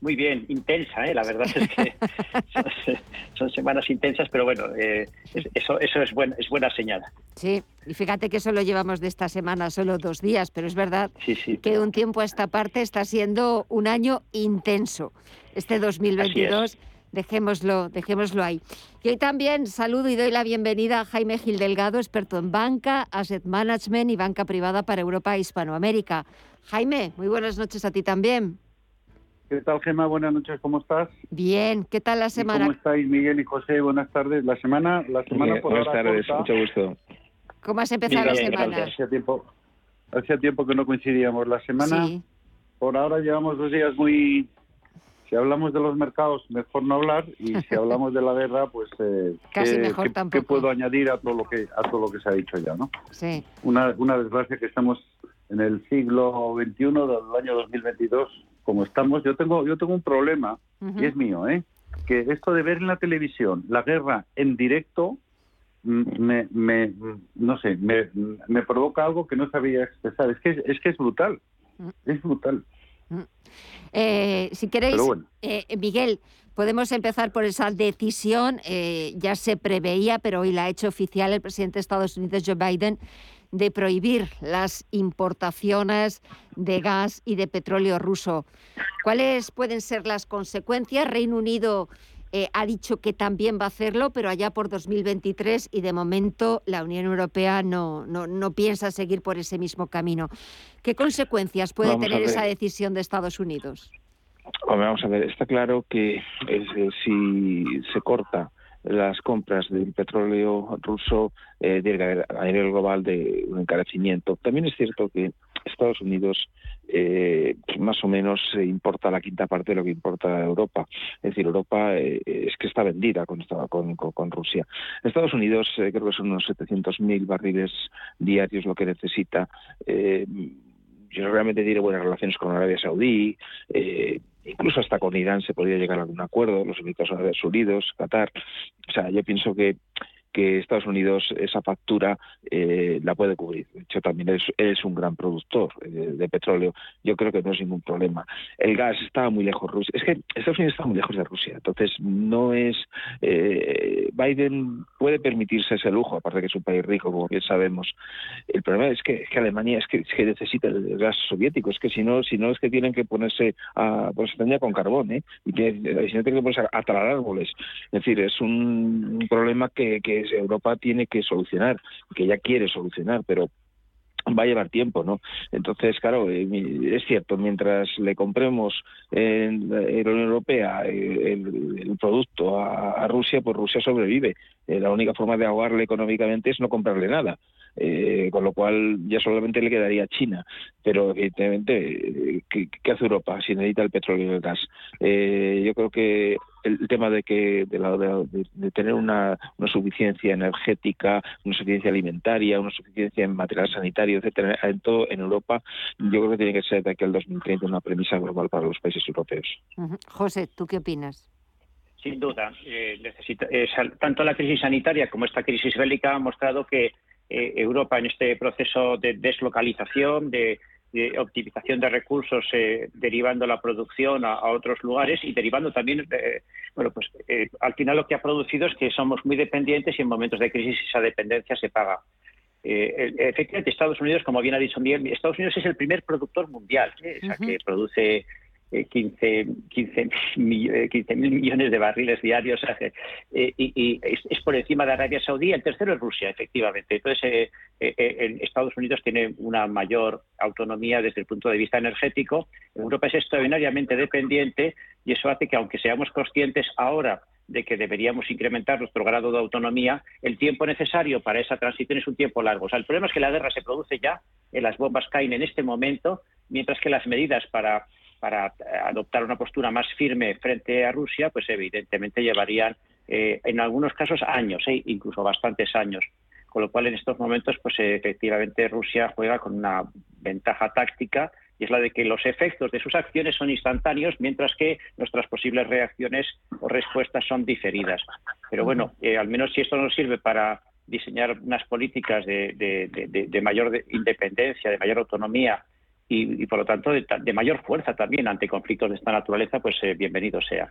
Muy 0.00 0.16
bien, 0.16 0.46
intensa, 0.48 1.04
¿eh? 1.04 1.14
la 1.14 1.22
verdad 1.22 1.46
es 1.54 1.68
que 1.68 1.94
son, 3.34 3.50
semanas 3.50 3.88
intensas, 3.88 4.28
pero 4.30 4.44
bueno, 4.44 4.64
eh, 4.74 5.06
eso, 5.54 5.78
eso 5.78 6.02
es, 6.02 6.12
buena, 6.12 6.34
es 6.38 6.48
buena 6.48 6.70
señal. 6.74 7.02
Sí, 7.36 7.62
y 7.86 7.94
fíjate 7.94 8.30
que 8.30 8.40
solo 8.40 8.62
llevamos 8.62 9.00
de 9.00 9.06
esta 9.06 9.28
semana 9.28 9.70
solo 9.70 9.98
dos 9.98 10.20
días, 10.20 10.50
pero 10.50 10.66
es 10.66 10.74
verdad 10.74 11.10
que 11.62 11.78
un 11.78 11.92
tiempo 11.92 12.20
a 12.20 12.24
esta 12.24 12.48
parte 12.48 12.80
está 12.80 13.04
siendo 13.04 13.66
un 13.68 13.86
año 13.86 14.22
intenso. 14.32 15.12
Este 15.54 15.78
2022 15.78 16.78
Dejémoslo, 17.12 17.88
dejémoslo 17.88 18.42
ahí. 18.42 18.60
Y 19.02 19.08
hoy 19.08 19.16
también 19.16 19.66
saludo 19.66 20.08
y 20.08 20.16
doy 20.16 20.30
la 20.30 20.44
bienvenida 20.44 21.00
a 21.00 21.04
Jaime 21.04 21.38
Gil 21.38 21.58
Delgado, 21.58 21.98
experto 21.98 22.38
en 22.38 22.52
banca, 22.52 23.08
asset 23.10 23.44
management 23.44 24.10
y 24.10 24.16
banca 24.16 24.44
privada 24.44 24.84
para 24.84 25.00
Europa 25.00 25.34
e 25.34 25.40
Hispanoamérica. 25.40 26.24
Jaime, 26.66 27.12
muy 27.16 27.26
buenas 27.26 27.58
noches 27.58 27.84
a 27.84 27.90
ti 27.90 28.02
también. 28.02 28.58
¿Qué 29.48 29.60
tal, 29.62 29.80
Gemma? 29.80 30.06
Buenas 30.06 30.32
noches, 30.32 30.60
¿cómo 30.60 30.78
estás? 30.78 31.08
Bien, 31.30 31.84
¿qué 31.90 32.00
tal 32.00 32.20
la 32.20 32.30
semana? 32.30 32.66
¿Cómo 32.66 32.76
estáis, 32.76 33.08
Miguel 33.08 33.40
y 33.40 33.44
José? 33.44 33.80
Buenas 33.80 34.08
tardes. 34.10 34.44
La 34.44 34.54
semana, 34.60 35.04
la 35.08 35.24
semana 35.24 35.60
por 35.60 35.72
Buenas 35.72 35.92
tardes, 35.92 36.26
mucho 36.28 36.54
gusto. 36.56 36.96
¿Cómo 37.60 37.80
has 37.80 37.90
empezado 37.90 38.26
la 38.26 38.36
semana? 38.36 38.84
Hacía 38.84 39.08
tiempo, 39.08 39.44
hacía 40.12 40.38
tiempo 40.38 40.64
que 40.64 40.76
no 40.76 40.86
coincidíamos. 40.86 41.48
La 41.48 41.60
semana, 41.62 42.06
por 42.78 42.96
ahora 42.96 43.18
llevamos 43.18 43.58
dos 43.58 43.72
días 43.72 43.96
muy 43.96 44.48
si 45.30 45.36
hablamos 45.36 45.72
de 45.72 45.78
los 45.78 45.96
mercados, 45.96 46.44
mejor 46.50 46.82
no 46.82 46.96
hablar, 46.96 47.24
y 47.38 47.54
si 47.54 47.74
hablamos 47.76 48.12
de 48.12 48.20
la 48.20 48.34
guerra, 48.34 48.66
pues 48.66 48.90
eh, 48.98 49.36
Casi 49.54 49.76
¿qué, 49.76 49.78
mejor 49.78 50.10
¿qué, 50.28 50.42
puedo 50.42 50.68
añadir 50.68 51.08
a 51.08 51.18
todo 51.18 51.34
lo 51.34 51.44
que 51.44 51.68
a 51.76 51.88
todo 51.88 52.00
lo 52.00 52.10
que 52.10 52.18
se 52.18 52.28
ha 52.28 52.32
dicho 52.32 52.58
ya, 52.58 52.74
no? 52.74 52.90
Sí. 53.12 53.44
Una, 53.62 53.94
una 53.96 54.18
desgracia 54.18 54.58
que 54.58 54.66
estamos 54.66 54.98
en 55.48 55.60
el 55.60 55.88
siglo 55.88 56.56
XXI 56.56 56.84
del 56.84 57.36
año 57.40 57.54
2022, 57.54 58.28
como 58.64 58.82
estamos. 58.82 59.22
Yo 59.22 59.36
tengo 59.36 59.64
yo 59.64 59.78
tengo 59.78 59.94
un 59.94 60.02
problema 60.02 60.58
y 60.80 61.04
es 61.04 61.14
mío, 61.14 61.48
¿eh? 61.48 61.62
Que 62.06 62.20
esto 62.20 62.52
de 62.52 62.62
ver 62.62 62.78
en 62.78 62.88
la 62.88 62.96
televisión 62.96 63.64
la 63.68 63.82
guerra 63.82 64.24
en 64.34 64.56
directo 64.56 65.16
mm, 65.84 66.20
me, 66.20 66.48
me 66.50 66.92
no 67.36 67.56
sé, 67.58 67.76
me, 67.76 68.10
me 68.48 68.62
provoca 68.62 69.04
algo 69.04 69.28
que 69.28 69.36
no 69.36 69.48
sabía 69.50 69.84
expresar. 69.84 70.30
Es 70.30 70.40
que 70.40 70.60
es 70.66 70.80
que 70.80 70.88
es 70.88 70.96
brutal, 70.96 71.40
mm. 71.78 71.88
es 72.06 72.20
brutal. 72.20 72.64
Mm. 73.10 73.20
Eh, 73.92 74.50
si 74.52 74.68
queréis, 74.68 75.00
eh, 75.42 75.66
Miguel, 75.76 76.20
podemos 76.54 76.92
empezar 76.92 77.32
por 77.32 77.44
esa 77.44 77.70
decisión. 77.70 78.60
Eh, 78.64 79.14
ya 79.16 79.36
se 79.36 79.56
preveía, 79.56 80.18
pero 80.18 80.40
hoy 80.40 80.52
la 80.52 80.64
ha 80.64 80.68
hecho 80.68 80.88
oficial 80.88 81.32
el 81.32 81.40
presidente 81.40 81.74
de 81.74 81.80
Estados 81.80 82.16
Unidos, 82.16 82.42
Joe 82.46 82.54
Biden, 82.54 82.98
de 83.52 83.70
prohibir 83.70 84.30
las 84.40 84.84
importaciones 84.92 86.22
de 86.54 86.80
gas 86.80 87.20
y 87.24 87.34
de 87.34 87.48
petróleo 87.48 87.98
ruso. 87.98 88.46
¿Cuáles 89.02 89.50
pueden 89.50 89.80
ser 89.80 90.06
las 90.06 90.24
consecuencias? 90.24 91.08
Reino 91.08 91.36
Unido 91.36 91.88
eh, 92.32 92.48
ha 92.52 92.66
dicho 92.66 92.98
que 92.98 93.12
también 93.12 93.58
va 93.58 93.64
a 93.64 93.68
hacerlo, 93.68 94.10
pero 94.10 94.28
allá 94.28 94.50
por 94.50 94.68
2023 94.68 95.68
y 95.72 95.80
de 95.80 95.92
momento 95.92 96.62
la 96.66 96.84
Unión 96.84 97.06
Europea 97.06 97.62
no, 97.62 98.06
no, 98.06 98.26
no 98.26 98.52
piensa 98.52 98.90
seguir 98.90 99.22
por 99.22 99.38
ese 99.38 99.58
mismo 99.58 99.88
camino. 99.88 100.28
¿Qué 100.82 100.94
consecuencias 100.94 101.72
puede 101.72 101.96
tener 101.98 102.22
esa 102.22 102.42
decisión 102.42 102.94
de 102.94 103.00
Estados 103.00 103.40
Unidos? 103.40 103.90
vamos 104.66 105.02
a 105.04 105.08
ver, 105.08 105.24
está 105.24 105.46
claro 105.46 105.84
que 105.88 106.16
eh, 106.48 106.88
si 107.04 107.64
se 107.92 108.00
corta 108.00 108.50
las 108.82 109.20
compras 109.20 109.66
del 109.68 109.92
petróleo 109.92 110.78
ruso 110.80 111.32
eh, 111.60 111.82
a 112.28 112.44
nivel 112.44 112.70
global 112.70 113.02
de 113.02 113.44
un 113.48 113.60
encarecimiento. 113.60 114.36
También 114.36 114.66
es 114.66 114.74
cierto 114.76 115.08
que 115.10 115.32
Estados 115.64 116.00
Unidos 116.00 116.48
eh, 116.88 117.56
más 117.78 118.02
o 118.02 118.08
menos 118.08 118.40
importa 118.54 119.10
la 119.10 119.20
quinta 119.20 119.46
parte 119.46 119.72
de 119.72 119.76
lo 119.76 119.84
que 119.84 119.90
importa 119.90 120.44
Europa. 120.44 120.86
Es 121.16 121.30
decir, 121.30 121.46
Europa 121.46 121.96
eh, 121.96 122.20
es 122.24 122.56
que 122.56 122.66
está 122.66 122.82
vendida 122.82 123.26
con, 123.26 123.44
con, 123.68 123.94
con 123.94 124.30
Rusia. 124.30 124.66
Estados 125.04 125.32
Unidos 125.32 125.68
eh, 125.78 125.90
creo 125.92 126.06
que 126.06 126.12
son 126.12 126.30
unos 126.30 126.46
700.000 126.48 127.26
barriles 127.26 127.70
diarios 128.18 128.64
lo 128.64 128.74
que 128.74 128.86
necesita. 128.86 129.48
yo 129.86 131.30
realmente 131.30 131.64
tiene 131.64 131.80
buenas 131.80 132.02
relaciones 132.02 132.36
con 132.36 132.56
Arabia 132.56 132.78
Saudí, 132.78 133.36
incluso 134.44 134.80
hasta 134.80 134.98
con 134.98 135.16
Irán 135.16 135.42
se 135.42 135.54
podría 135.54 135.78
llegar 135.78 135.98
a 135.98 136.02
algún 136.02 136.20
acuerdo, 136.20 136.64
los 136.64 136.78
Emiratos 136.78 137.10
Árabes 137.12 137.42
Unidos, 137.44 137.92
Qatar. 137.96 138.32
O 138.88 138.92
sea, 138.92 139.10
yo 139.10 139.22
pienso 139.22 139.54
que 139.54 139.76
que 140.32 140.58
Estados 140.58 140.86
Unidos 140.86 141.32
esa 141.36 141.62
factura 141.62 142.18
eh, 142.50 143.00
la 143.02 143.14
puede 143.14 143.36
cubrir. 143.36 143.66
De 143.74 143.80
hecho, 143.80 144.00
también 144.00 144.28
es, 144.56 144.84
un 144.84 144.94
gran 144.94 145.16
productor 145.16 145.72
eh, 145.82 145.88
de, 145.88 146.28
petróleo. 146.28 146.74
Yo 147.04 147.16
creo 147.16 147.32
que 147.32 147.42
no 147.42 147.52
es 147.52 147.60
ningún 147.60 147.80
problema. 147.80 148.24
El 148.58 148.76
gas 148.76 148.96
está 149.02 149.28
muy 149.30 149.44
lejos. 149.44 149.70
Rusia. 149.70 149.92
Es 149.94 150.04
que 150.04 150.20
Estados 150.34 150.58
Unidos 150.58 150.74
está 150.74 150.86
muy 150.86 150.96
lejos 150.96 151.16
de 151.16 151.24
Rusia. 151.24 151.54
Entonces, 151.56 151.92
no 152.00 152.54
es. 152.54 152.76
Eh, 153.20 154.08
Biden 154.12 154.84
puede 154.98 155.18
permitirse 155.18 155.74
ese 155.74 155.90
lujo, 155.90 156.16
aparte 156.16 156.40
que 156.40 156.46
es 156.46 156.54
un 156.54 156.62
país 156.62 156.84
rico, 156.84 157.12
como 157.12 157.28
bien 157.28 157.42
sabemos. 157.42 157.94
El 158.48 158.62
problema 158.62 158.88
es 158.92 159.02
que, 159.02 159.26
Alemania 159.36 159.78
es 159.78 159.86
que, 159.86 160.24
necesita 160.24 160.68
el 160.68 160.98
gas 160.98 161.16
soviético. 161.28 161.70
Es 161.70 161.78
que 161.78 161.90
si 161.90 162.02
no, 162.02 162.22
si 162.22 162.38
no 162.38 162.50
es 162.50 162.58
que 162.58 162.70
tienen 162.70 162.92
que 162.92 163.04
ponerse 163.04 163.54
a. 163.74 164.10
Pues 164.14 164.30
tendría 164.36 164.58
con 164.58 164.72
carbón, 164.72 165.10
¿eh? 165.12 165.22
Y, 165.44 165.52
si 165.52 166.16
no 166.16 166.22
tienen 166.22 166.36
que 166.36 166.42
ponerse 166.42 166.62
a, 166.72 166.82
talar 166.82 167.06
árboles. 167.06 167.50
Es 167.86 167.90
decir, 167.90 168.20
es 168.20 168.40
un, 168.40 169.26
problema 169.28 169.68
que 169.68 170.00
Europa 170.30 170.76
tiene 170.76 171.06
que 171.06 171.22
solucionar, 171.22 171.80
que 172.14 172.26
ya 172.26 172.38
quiere 172.38 172.68
solucionar, 172.68 173.22
pero 173.26 173.50
va 174.26 174.42
a 174.42 174.46
llevar 174.46 174.68
tiempo, 174.68 175.04
¿no? 175.04 175.20
Entonces, 175.52 175.98
claro, 176.00 176.30
eh, 176.30 176.46
es 176.94 177.04
cierto, 177.06 177.36
mientras 177.36 177.88
le 177.98 178.14
compremos 178.14 178.82
en, 179.10 179.68
la 179.70 179.80
Unión 179.80 180.28
Europea 180.28 180.82
eh, 180.84 181.32
el, 181.32 181.96
producto 181.98 182.58
a, 182.60 183.06
Rusia, 183.08 183.40
pues 183.40 183.56
Rusia 183.56 183.80
sobrevive. 183.80 184.34
Eh, 184.66 184.80
la 184.80 184.90
única 184.90 185.14
forma 185.14 185.36
de 185.36 185.46
ahogarle 185.46 185.82
económicamente 185.82 186.50
es 186.50 186.60
no 186.60 186.68
comprarle 186.68 187.08
nada. 187.08 187.38
con 188.30 188.44
lo 188.44 188.52
cual 188.52 188.98
ya 189.06 189.20
solamente 189.20 189.60
le 189.60 189.70
quedaría 189.70 190.06
China. 190.06 190.44
Pero 190.82 191.10
evidentemente, 191.10 192.42
¿qué, 192.48 192.92
hace 192.92 193.04
Europa 193.04 193.40
si 193.40 193.54
necesita 193.54 193.82
el 193.82 193.90
petróleo 193.90 194.32
y 194.32 194.34
el 194.34 194.40
gas? 194.40 194.60
yo 195.00 195.74
creo 195.74 195.90
que 195.90 196.36
el 196.62 196.88
tema 196.88 197.10
de 197.10 197.22
que 197.22 197.64
de, 197.66 197.78
la, 197.78 197.96
de, 197.96 198.70
tener 198.72 198.94
una, 198.94 199.38
suficiencia 199.72 200.34
energética, 200.34 201.22
una 201.44 201.54
suficiencia 201.54 201.90
alimentaria, 201.90 202.60
una 202.60 202.70
suficiencia 202.70 203.24
en 203.24 203.36
material 203.36 203.68
sanitario, 203.68 204.18
etcétera, 204.18 204.58
en 204.62 204.80
todo 204.80 205.10
en 205.10 205.20
Europa, 205.20 205.62
yo 205.98 206.20
creo 206.20 206.30
que 206.30 206.36
tiene 206.36 206.52
que 206.52 206.62
ser 206.62 206.82
de 206.82 206.90
aquí 206.90 207.04
al 207.04 207.12
2030 207.12 207.66
una 207.66 207.80
premisa 207.80 208.18
global 208.18 208.48
para 208.48 208.66
los 208.66 208.78
países 208.78 209.02
europeos. 209.06 209.46
José, 210.08 210.46
¿tú 210.46 210.66
qué 210.66 210.78
opinas? 210.78 211.30
Sin 212.02 212.18
duda, 212.18 212.52
eh, 212.64 212.98
necesita, 213.02 213.46
tanto 213.98 214.24
la 214.24 214.34
crisis 214.34 214.60
sanitaria 214.60 215.10
como 215.10 215.26
esta 215.26 215.42
crisis 215.42 215.76
bélica 215.76 216.14
han 216.14 216.22
mostrado 216.22 216.64
que 216.64 216.92
eh, 217.28 217.52
Europa 217.56 217.98
en 217.98 218.06
este 218.06 218.36
proceso 218.36 218.96
de 218.96 219.14
deslocalización, 219.14 220.30
de 220.30 220.58
de 220.92 221.18
optimización 221.18 221.80
de 221.80 221.88
recursos 221.88 222.44
eh, 222.52 222.88
derivando 222.94 223.46
la 223.46 223.60
producción 223.60 224.24
a, 224.24 224.40
otros 224.50 224.82
lugares 224.82 225.20
y 225.22 225.32
derivando 225.32 225.72
también, 225.72 226.06
eh, 226.10 226.42
bueno, 226.74 226.90
pues 226.90 227.06
eh, 227.28 227.48
al 227.60 227.74
final 227.74 227.96
lo 227.96 228.06
que 228.06 228.14
ha 228.14 228.22
producido 228.22 228.66
es 228.66 228.74
que 228.76 228.90
somos 228.90 229.24
muy 229.24 229.36
dependientes 229.36 229.98
y 229.98 230.02
en 230.02 230.08
momentos 230.08 230.40
de 230.40 230.50
crisis 230.50 230.78
esa 230.88 231.00
dependencia 231.00 231.56
se 231.56 231.68
paga. 231.68 232.00
efectivamente, 232.62 233.70
Estados 233.70 234.00
Unidos, 234.00 234.22
como 234.24 234.40
bien 234.40 234.54
ha 234.54 234.58
dicho 234.58 234.80
Miguel, 234.80 235.06
Estados 235.06 235.38
Unidos 235.38 235.56
es 235.56 235.64
el 235.64 235.76
primer 235.76 236.02
productor 236.02 236.50
mundial, 236.50 236.92
o 236.98 237.26
sea, 237.26 237.36
que 237.36 237.58
produce 237.64 238.26
15, 238.70 239.46
15, 239.68 240.10
mil 240.36 241.32
millones 241.32 241.70
de 241.72 241.78
barriles 241.78 242.22
diarios 242.22 242.60
eh, 243.32 243.52
y, 243.56 244.00
es, 244.02 244.42
por 244.42 244.54
encima 244.54 244.86
de 244.86 244.92
Arabia 244.92 245.20
Saudí. 245.20 245.52
El 245.52 245.62
tercero 245.62 245.92
es 245.92 246.00
Rusia, 246.00 246.30
efectivamente. 246.30 246.96
Entonces, 246.96 247.50
eh, 247.80 247.94
eh, 247.96 248.38
Estados 248.42 248.76
Unidos 248.76 249.00
tiene 249.02 249.34
una 249.38 249.66
mayor 249.66 250.22
autonomía 250.38 251.02
desde 251.02 251.22
el 251.22 251.26
punto 251.26 251.48
de 251.48 251.58
vista 251.58 251.78
energético. 251.78 252.48
Europa 252.74 253.08
es 253.08 253.14
extraordinariamente 253.14 253.96
dependiente 253.96 254.76
y 255.04 255.12
eso 255.12 255.28
hace 255.28 255.48
que, 255.48 255.56
aunque 255.56 255.78
seamos 255.78 256.10
conscientes 256.12 256.66
ahora 256.76 257.22
de 257.48 257.64
que 257.64 257.76
deberíamos 257.76 258.30
incrementar 258.30 258.78
nuestro 258.78 259.02
grado 259.02 259.32
de 259.32 259.38
autonomía, 259.38 260.04
el 260.22 260.38
tiempo 260.38 260.64
necesario 260.64 261.20
para 261.20 261.40
esa 261.40 261.56
transición 261.56 261.98
es 261.98 262.06
un 262.06 262.14
tiempo 262.14 262.40
largo. 262.42 262.66
O 262.66 262.68
sea, 262.68 262.78
el 262.78 262.84
problema 262.84 263.08
es 263.08 263.12
que 263.12 263.18
la 263.18 263.32
guerra 263.32 263.50
se 263.50 263.62
produce 263.62 263.98
ya, 263.98 264.20
las 264.52 264.78
bombas 264.78 265.08
caen 265.08 265.32
en 265.32 265.42
este 265.42 265.64
momento, 265.64 266.22
mientras 266.48 266.78
que 266.78 266.90
las 266.90 267.08
medidas 267.08 267.44
para, 267.50 267.88
para 268.20 268.54
adoptar 268.84 269.24
una 269.24 269.36
postura 269.36 269.70
más 269.70 269.86
firme 269.96 270.36
frente 270.36 270.84
a 270.84 270.92
Rusia, 270.92 271.30
pues 271.30 271.48
evidentemente 271.48 272.22
llevarían 272.22 272.76
eh, 273.08 273.40
en 273.42 273.58
algunos 273.58 273.92
casos 273.94 274.22
años, 274.22 274.62
eh, 274.68 274.82
incluso 274.86 275.22
bastantes 275.22 275.74
años. 275.74 276.04
Con 276.48 276.62
lo 276.62 276.70
cual, 276.70 276.86
en 276.88 276.94
estos 276.94 277.18
momentos, 277.18 277.56
pues 277.62 277.74
efectivamente 277.78 278.68
Rusia 278.68 279.12
juega 279.14 279.38
con 279.38 279.54
una 279.54 279.84
ventaja 280.20 280.72
táctica 280.72 281.32
y 281.58 281.64
es 281.64 281.70
la 281.70 281.78
de 281.78 281.90
que 281.90 282.04
los 282.04 282.24
efectos 282.24 282.70
de 282.70 282.80
sus 282.80 282.94
acciones 282.94 283.36
son 283.36 283.50
instantáneos, 283.50 284.14
mientras 284.18 284.54
que 284.56 284.78
nuestras 284.96 285.26
posibles 285.28 285.66
reacciones 285.66 286.26
o 286.60 286.68
respuestas 286.68 287.24
son 287.26 287.44
diferidas. 287.44 288.02
Pero 288.50 288.64
bueno, 288.64 288.92
eh, 289.00 289.18
al 289.18 289.28
menos 289.28 289.52
si 289.52 289.60
esto 289.60 289.76
nos 289.76 289.94
sirve 289.94 290.18
para 290.18 290.62
diseñar 290.86 291.38
unas 291.40 291.64
políticas 291.68 292.26
de, 292.26 293.40
mayor 293.42 293.84
independencia, 293.90 294.70
de 294.70 294.78
mayor 294.78 294.98
autonomía 294.98 295.64
y, 296.12 296.44
por 296.46 296.58
lo 296.58 296.64
tanto 296.64 296.90
de, 296.90 297.32
mayor 297.32 297.62
fuerza 297.62 297.94
también 297.94 298.26
ante 298.26 298.48
conflictos 298.48 298.90
de 298.90 298.96
esta 298.96 299.12
naturaleza, 299.12 299.60
pues 299.60 299.76
eh, 299.82 299.94
bienvenido 299.94 300.40
sea. 300.42 300.68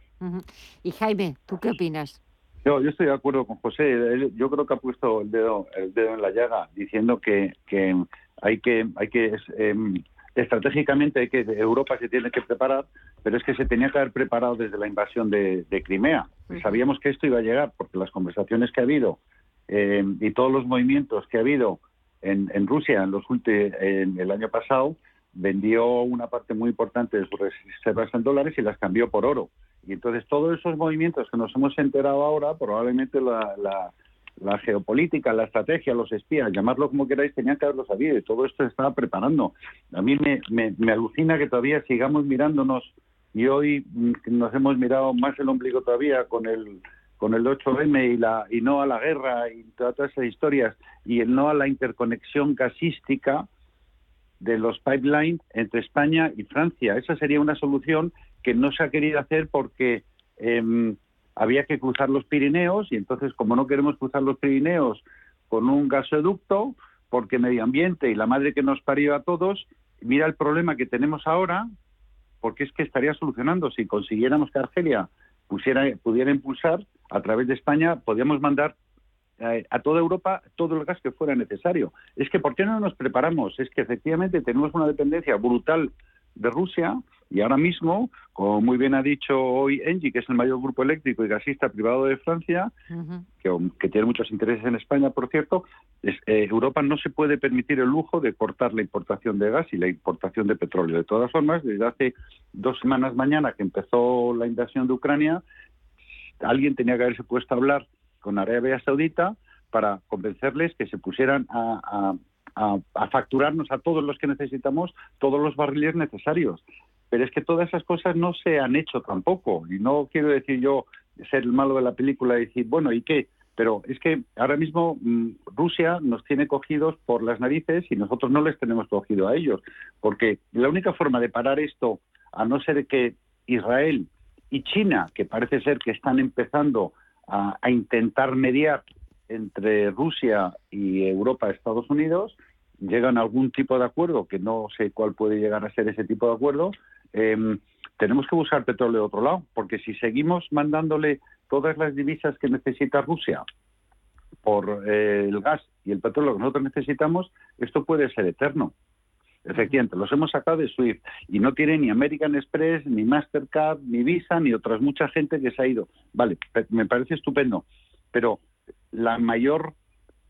Y 0.84 0.92
Jaime, 0.92 1.36
¿tú 1.46 1.58
qué 1.62 1.70
opinas? 1.72 2.22
Yo, 2.66 2.82
yo 2.82 2.90
estoy 2.90 3.06
de 3.06 3.14
acuerdo 3.14 3.46
con 3.46 3.56
José. 3.56 4.30
Yo 4.36 4.50
creo 4.50 4.66
que 4.66 4.74
ha 4.74 4.78
puesto 4.78 5.22
el 5.22 5.32
dedo, 5.32 5.68
el 5.78 5.94
dedo 5.94 6.14
en 6.14 6.22
la 6.22 6.32
llaga 6.32 6.70
diciendo 6.76 7.22
que, 7.22 7.54
que 7.68 7.96
hay 8.42 8.60
que, 8.60 8.86
hay 8.98 9.08
que 9.08 9.38
em, 9.58 10.04
estratégicamente 10.36 11.22
hay 11.22 11.30
que 11.30 11.40
Europa 11.40 11.98
se 11.98 12.10
tiene 12.10 12.32
que 12.32 12.42
preparar, 12.42 12.88
pero 13.24 13.38
es 13.38 13.44
que 13.44 13.56
se 13.56 13.66
tenía 13.66 13.92
que 13.92 13.98
haber 13.98 14.12
preparado 14.12 14.56
desde 14.56 14.78
la 14.78 14.88
invasión 14.88 15.30
de, 15.30 15.66
Crimea. 15.86 16.28
Sabíamos 16.62 17.00
que 17.00 17.12
esto 17.12 17.28
iba 17.28 17.40
a 17.40 17.44
llegar 17.44 17.72
porque 17.78 17.98
las 17.98 18.12
conversaciones 18.12 18.74
que 18.74 18.82
ha 18.82 18.84
habido 18.84 19.20
em, 19.70 20.18
y 20.20 20.32
todos 20.32 20.52
los 20.52 20.66
movimientos 20.66 21.26
que 21.28 21.38
ha 21.38 21.42
habido 21.42 21.80
en, 22.22 22.52
en 22.54 22.68
Rusia 22.68 23.04
en 23.04 23.12
los 23.12 23.24
últimos, 23.30 23.72
en 23.80 24.20
el 24.20 24.32
año 24.32 24.50
pasado 24.50 24.98
vendió 25.34 26.02
una 26.02 26.28
parte 26.28 26.54
muy 26.54 26.70
importante 26.70 27.18
de 27.18 27.28
sus 27.28 27.40
reservas 27.40 28.14
en 28.14 28.24
dólares 28.24 28.56
y 28.58 28.62
las 28.62 28.78
cambió 28.78 29.10
por 29.10 29.26
oro. 29.26 29.50
Y 29.88 29.94
entonces 29.94 30.26
todos 30.28 30.58
esos 30.58 30.78
movimientos 30.78 31.28
que 31.30 31.38
nos 31.38 31.56
hemos 31.56 31.78
enterado 31.78 32.24
ahora, 32.24 32.58
probablemente 32.58 33.22
la, 33.22 33.56
la, 33.58 34.58
geopolítica, 34.60 35.34
la 35.34 35.46
estrategia, 35.46 35.94
los 35.94 36.12
espías, 36.12 36.52
llamarlo 36.52 36.90
como 36.90 37.08
queráis, 37.08 37.34
tenían 37.36 37.58
que 37.58 37.66
haberlo 37.66 37.86
sabido 37.86 38.18
y 38.18 38.22
todo 38.22 38.46
esto 38.46 38.64
se 38.64 38.70
estaba 38.70 38.94
preparando. 38.94 39.54
A 39.94 40.02
mí 40.02 40.18
me, 40.18 40.42
me, 40.78 40.92
alucina 40.92 41.38
que 41.38 41.50
todavía 41.50 41.84
sigamos 41.84 42.26
mirándonos 42.26 42.84
y 43.34 43.48
hoy 43.48 43.86
mm, 43.92 44.14
nos 44.28 44.54
hemos 44.54 44.78
mirado 44.78 45.14
más 45.14 45.38
el 45.40 45.50
ombligo 45.50 45.82
todavía 45.82 46.26
con 46.26 46.48
el 46.48 46.82
con 47.18 47.34
el 47.34 47.46
8M 47.46 48.14
y 48.14 48.18
la 48.18 48.46
y 48.50 48.62
no 48.62 48.82
a 48.82 48.88
la 48.88 48.98
guerra 49.00 49.52
y 49.52 49.64
todas 49.78 50.00
esas 50.00 50.24
historias 50.24 50.76
y 51.04 51.20
el 51.20 51.36
no 51.36 51.50
a 51.50 51.54
la 51.54 51.68
interconexión 51.68 52.56
gasística 52.56 53.46
de 54.40 54.58
los 54.58 54.80
pipelines 54.80 55.42
entre 55.54 55.82
España 55.82 56.32
y 56.36 56.44
Francia. 56.44 56.98
Esa 56.98 57.16
sería 57.18 57.42
una 57.42 57.56
solución 57.56 58.14
que 58.44 58.54
no 58.54 58.72
se 58.72 58.84
ha 58.84 58.90
querido 58.90 59.20
hacer 59.20 59.50
porque 59.50 60.04
em, 60.38 60.96
había 61.36 61.66
que 61.66 61.80
cruzar 61.80 62.10
los 62.10 62.26
Pirineos 62.26 62.88
y 62.92 62.96
entonces 62.96 63.34
como 63.34 63.56
no 63.56 63.68
queremos 63.68 63.98
cruzar 63.98 64.24
los 64.24 64.38
Pirineos 64.40 65.04
con 65.48 65.70
un 65.70 65.88
gasoducto, 65.88 66.76
porque 67.10 67.40
medio 67.40 67.64
ambiente 67.64 68.10
y 68.10 68.16
la 68.16 68.28
madre 68.28 68.54
que 68.54 68.62
nos 68.62 68.82
parió 68.82 69.16
a 69.16 69.24
todos, 69.24 69.68
mira 70.02 70.26
el 70.28 70.36
problema 70.36 70.76
que 70.76 70.86
tenemos 70.86 71.26
ahora, 71.26 71.68
porque 72.40 72.64
es 72.64 72.72
que 72.72 72.84
estaría 72.84 73.14
solucionando. 73.16 73.72
Si 73.72 73.88
consiguiéramos 73.88 74.52
que 74.52 74.60
Argelia 74.60 75.10
pusiera, 75.48 75.84
pudiera 76.04 76.32
impulsar 76.32 76.86
a 77.10 77.22
través 77.22 77.48
de 77.48 77.56
España, 77.56 77.98
podríamos 77.98 78.40
mandar 78.40 78.76
a 79.42 79.80
toda 79.80 80.00
Europa 80.00 80.42
todo 80.56 80.78
el 80.78 80.86
gas 80.86 81.00
que 81.02 81.12
fuera 81.12 81.36
necesario. 81.36 81.94
Es 82.16 82.30
que 82.30 82.40
¿por 82.40 82.56
qué 82.56 82.66
no 82.66 82.80
nos 82.80 82.96
preparamos? 82.96 83.60
Es 83.60 83.70
que 83.70 83.82
efectivamente 83.82 84.42
tenemos 84.42 84.74
una 84.74 84.88
dependencia 84.88 85.36
brutal 85.38 85.92
de 86.36 86.50
Rusia 86.50 87.00
y 87.32 87.42
ahora 87.42 87.58
mismo, 87.58 88.10
como 88.34 88.60
muy 88.60 88.78
bien 88.78 88.96
ha 88.96 89.04
dicho 89.04 89.40
hoy 89.40 89.82
Engie, 89.86 90.12
que 90.12 90.20
es 90.20 90.30
el 90.30 90.36
mayor 90.36 90.60
grupo 90.60 90.82
eléctrico 90.82 91.24
y 91.24 91.28
gasista 91.28 91.70
privado 91.70 92.06
de 92.06 92.18
Francia, 92.18 92.72
que, 93.44 93.90
tiene 93.90 94.08
muchos 94.08 94.32
intereses 94.32 94.66
en 94.66 94.76
España, 94.76 95.12
por 95.12 95.30
cierto, 95.30 95.64
es, 96.02 96.16
eh, 96.26 96.48
Europa 96.50 96.82
no 96.82 96.98
se 96.98 97.12
puede 97.12 97.38
permitir 97.38 97.80
el 97.80 97.88
lujo 97.88 98.20
de 98.20 98.34
cortar 98.34 98.74
la 98.74 98.82
importación 98.82 99.38
de 99.38 99.52
gas 99.52 99.68
y 99.72 99.78
la 99.78 99.88
importación 99.88 100.48
de 100.48 100.56
petróleo. 100.56 100.98
De 100.98 101.04
todas 101.04 101.32
formas, 101.32 101.64
desde 101.64 101.86
hace 101.86 102.14
dos 102.52 102.80
semanas 102.80 103.14
mañana 103.14 103.54
que 103.54 103.62
empezó 103.62 104.34
la 104.34 104.48
invasión 104.48 104.88
de 104.88 104.94
Ucrania, 104.94 105.44
alguien 106.40 106.74
tenía 106.74 106.98
que 106.98 107.04
haberse 107.04 107.24
puesto 107.24 107.54
a 107.54 107.58
hablar 107.58 107.86
con 108.20 108.40
Arabia 108.40 108.80
Saudita 108.80 109.36
para 109.72 110.02
convencerles 110.08 110.76
que 110.76 110.88
se 110.88 110.98
pusieran 110.98 111.48
a, 111.50 112.16
facturarnos 113.12 113.72
a 113.72 113.78
todos 113.78 114.04
los 114.04 114.18
que 114.18 114.28
necesitamos 114.28 114.94
todos 115.20 115.40
los 115.40 115.56
barriles 115.56 115.96
necesarios. 115.96 116.62
Pero 117.10 117.24
es 117.24 117.32
que 117.32 117.42
todas 117.42 117.70
esas 117.70 117.84
cosas 117.84 118.16
no 118.16 118.34
se 118.34 118.60
han 118.60 118.76
hecho 118.76 119.02
tampoco. 119.02 119.64
Y 119.70 119.80
no 119.80 120.10
quiero 120.12 120.28
decir 120.28 120.60
yo 120.60 120.86
ser 121.30 121.44
el 121.44 121.54
malo 121.54 121.76
de 121.76 121.84
la 121.84 121.94
película 121.94 122.38
y 122.38 122.48
decir, 122.48 122.66
bueno, 122.68 122.92
¿y 122.92 123.02
qué? 123.02 123.30
Pero 123.56 123.82
es 123.88 124.00
que 124.00 124.24
ahora 124.36 124.58
mismo 124.58 124.98
mm, 125.02 125.32
Rusia 125.56 126.00
nos 126.02 126.24
tiene 126.26 126.48
cogidos 126.48 126.96
por 127.06 127.24
las 127.24 127.40
narices 127.40 127.86
y 127.90 127.96
nosotros 127.96 128.32
no 128.32 128.42
les 128.42 128.60
tenemos 128.60 128.88
cogido 128.88 129.28
a 129.28 129.36
ellos. 129.36 129.62
Porque 130.00 130.40
la 130.52 130.70
única 130.70 130.94
forma 130.94 131.20
de 131.20 131.30
parar 131.30 131.60
esto, 131.60 132.00
a 132.32 132.46
no 132.46 132.60
ser 132.62 132.86
que 132.88 133.16
Israel 133.48 134.08
y 134.50 134.64
China, 134.64 135.08
que 135.14 135.26
parece 135.26 135.62
ser 135.62 135.80
que 135.80 135.92
están 135.92 136.20
empezando 136.20 136.94
a, 137.30 137.70
intentar 137.70 138.36
mediar 138.36 138.84
entre 139.28 139.92
Rusia 139.92 140.54
y 140.72 141.08
Europa, 141.08 141.50
Estados 141.50 141.90
Unidos, 141.90 142.36
llegan 142.80 143.18
a 143.18 143.22
algún 143.22 143.52
tipo 143.52 143.78
de 143.78 143.86
acuerdo, 143.86 144.28
que 144.28 144.40
no 144.40 144.68
sé 144.76 144.92
cuál 144.92 145.14
puede 145.14 145.40
llegar 145.40 145.66
a 145.66 145.74
ser 145.74 145.88
ese 145.88 146.04
tipo 146.04 146.28
de 146.28 146.36
acuerdo, 146.36 146.72
em, 147.14 147.60
tenemos 147.98 148.26
que 148.28 148.36
buscar 148.36 148.64
petróleo 148.66 149.02
de 149.02 149.06
otro 149.08 149.22
lado, 149.22 149.44
porque 149.54 149.80
si 149.80 149.94
seguimos 149.96 150.48
mandándole 150.52 151.20
todas 151.50 151.78
las 151.78 151.96
divisas 151.96 152.38
que 152.40 152.50
necesita 152.50 153.02
Rusia 153.02 153.44
por 154.42 154.84
eh, 154.88 155.26
el 155.28 155.42
gas 155.42 155.62
y 155.84 155.92
el 155.92 156.00
petróleo 156.00 156.34
que 156.34 156.40
nosotros 156.40 156.64
necesitamos, 156.64 157.32
esto 157.58 157.84
puede 157.84 158.10
ser 158.12 158.26
eterno. 158.26 158.74
Efectivamente, 159.50 159.96
los 159.96 160.12
hemos 160.12 160.32
sacado 160.32 160.58
de 160.58 160.70
SWIFT 160.70 161.04
y 161.28 161.40
no 161.40 161.54
tiene 161.54 161.78
ni 161.78 161.90
American 161.90 162.36
Express, 162.36 162.86
ni 162.86 163.04
Mastercard, 163.04 163.80
ni 163.82 164.04
Visa, 164.04 164.40
ni 164.40 164.54
otras 164.54 164.82
mucha 164.82 165.08
gente 165.10 165.42
que 165.42 165.52
se 165.52 165.62
ha 165.62 165.68
ido. 165.68 165.88
Vale, 166.14 166.38
me 166.70 166.86
parece 166.86 167.16
estupendo, 167.16 167.66
pero 168.12 168.40
la 168.92 169.18
mayor 169.18 169.74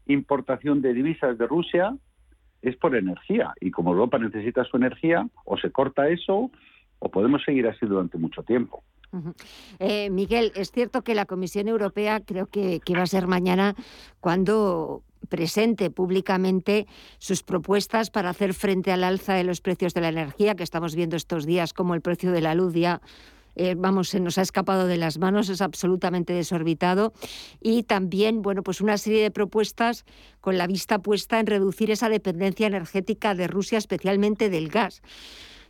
importación 0.08 0.82
de 0.82 0.94
divisas 0.94 1.38
de 1.38 1.48
Rusia 1.48 1.96
es 2.62 2.76
por 2.78 2.96
energía 2.96 3.54
y 3.62 3.72
como 3.72 3.92
Europa 3.92 4.18
necesita 4.20 4.64
su 4.64 4.78
energía, 4.78 5.28
o 5.46 5.58
se 5.58 5.72
corta 5.72 6.10
eso 6.10 6.52
o 7.00 7.10
podemos 7.10 7.44
seguir 7.44 7.68
así 7.68 7.86
durante 7.86 8.18
mucho 8.18 8.44
tiempo. 8.44 8.84
Eh, 9.80 10.10
Miguel, 10.10 10.52
es 10.56 10.72
cierto 10.72 11.02
que 11.02 11.16
la 11.16 11.26
Comisión 11.26 11.68
Europea 11.68 12.20
creo 12.20 12.48
que, 12.48 12.80
que 12.80 12.94
va 12.94 13.04
a 13.04 13.08
ser 13.08 13.26
mañana 13.28 13.76
cuando 14.20 15.04
presente 15.30 15.90
públicamente 15.90 16.88
sus 17.20 17.44
propuestas 17.44 18.10
para 18.10 18.30
hacer 18.30 18.54
frente 18.54 18.92
al 18.92 19.04
alza 19.04 19.34
de 19.36 19.44
los 19.44 19.62
precios 19.62 19.94
de 19.94 20.02
la 20.02 20.10
energía 20.10 20.56
que 20.56 20.64
estamos 20.64 20.96
viendo 20.96 21.16
estos 21.16 21.46
días, 21.46 21.74
como 21.74 21.94
el 21.94 22.02
precio 22.02 22.32
de 22.32 22.42
la 22.42 22.56
luz 22.56 22.74
ya 22.74 23.02
eh, 23.56 23.76
vamos, 23.78 24.08
se 24.10 24.22
nos 24.22 24.38
ha 24.38 24.42
escapado 24.42 24.88
de 24.88 24.96
las 24.96 25.18
manos, 25.18 25.50
es 25.50 25.62
absolutamente 25.62 26.32
desorbitado. 26.32 27.12
Y 27.62 27.84
también, 27.84 28.42
bueno, 28.42 28.64
pues 28.64 28.80
una 28.80 28.98
serie 28.98 29.22
de 29.22 29.32
propuestas 29.32 30.06
con 30.40 30.58
la 30.58 30.66
vista 30.66 31.00
puesta 31.00 31.40
en 31.40 31.46
reducir 31.46 31.92
esa 31.92 32.08
dependencia 32.08 32.68
energética 32.68 33.36
de 33.36 33.48
Rusia, 33.48 33.78
especialmente 33.78 34.50
del 34.50 34.70
gas. 34.70 35.02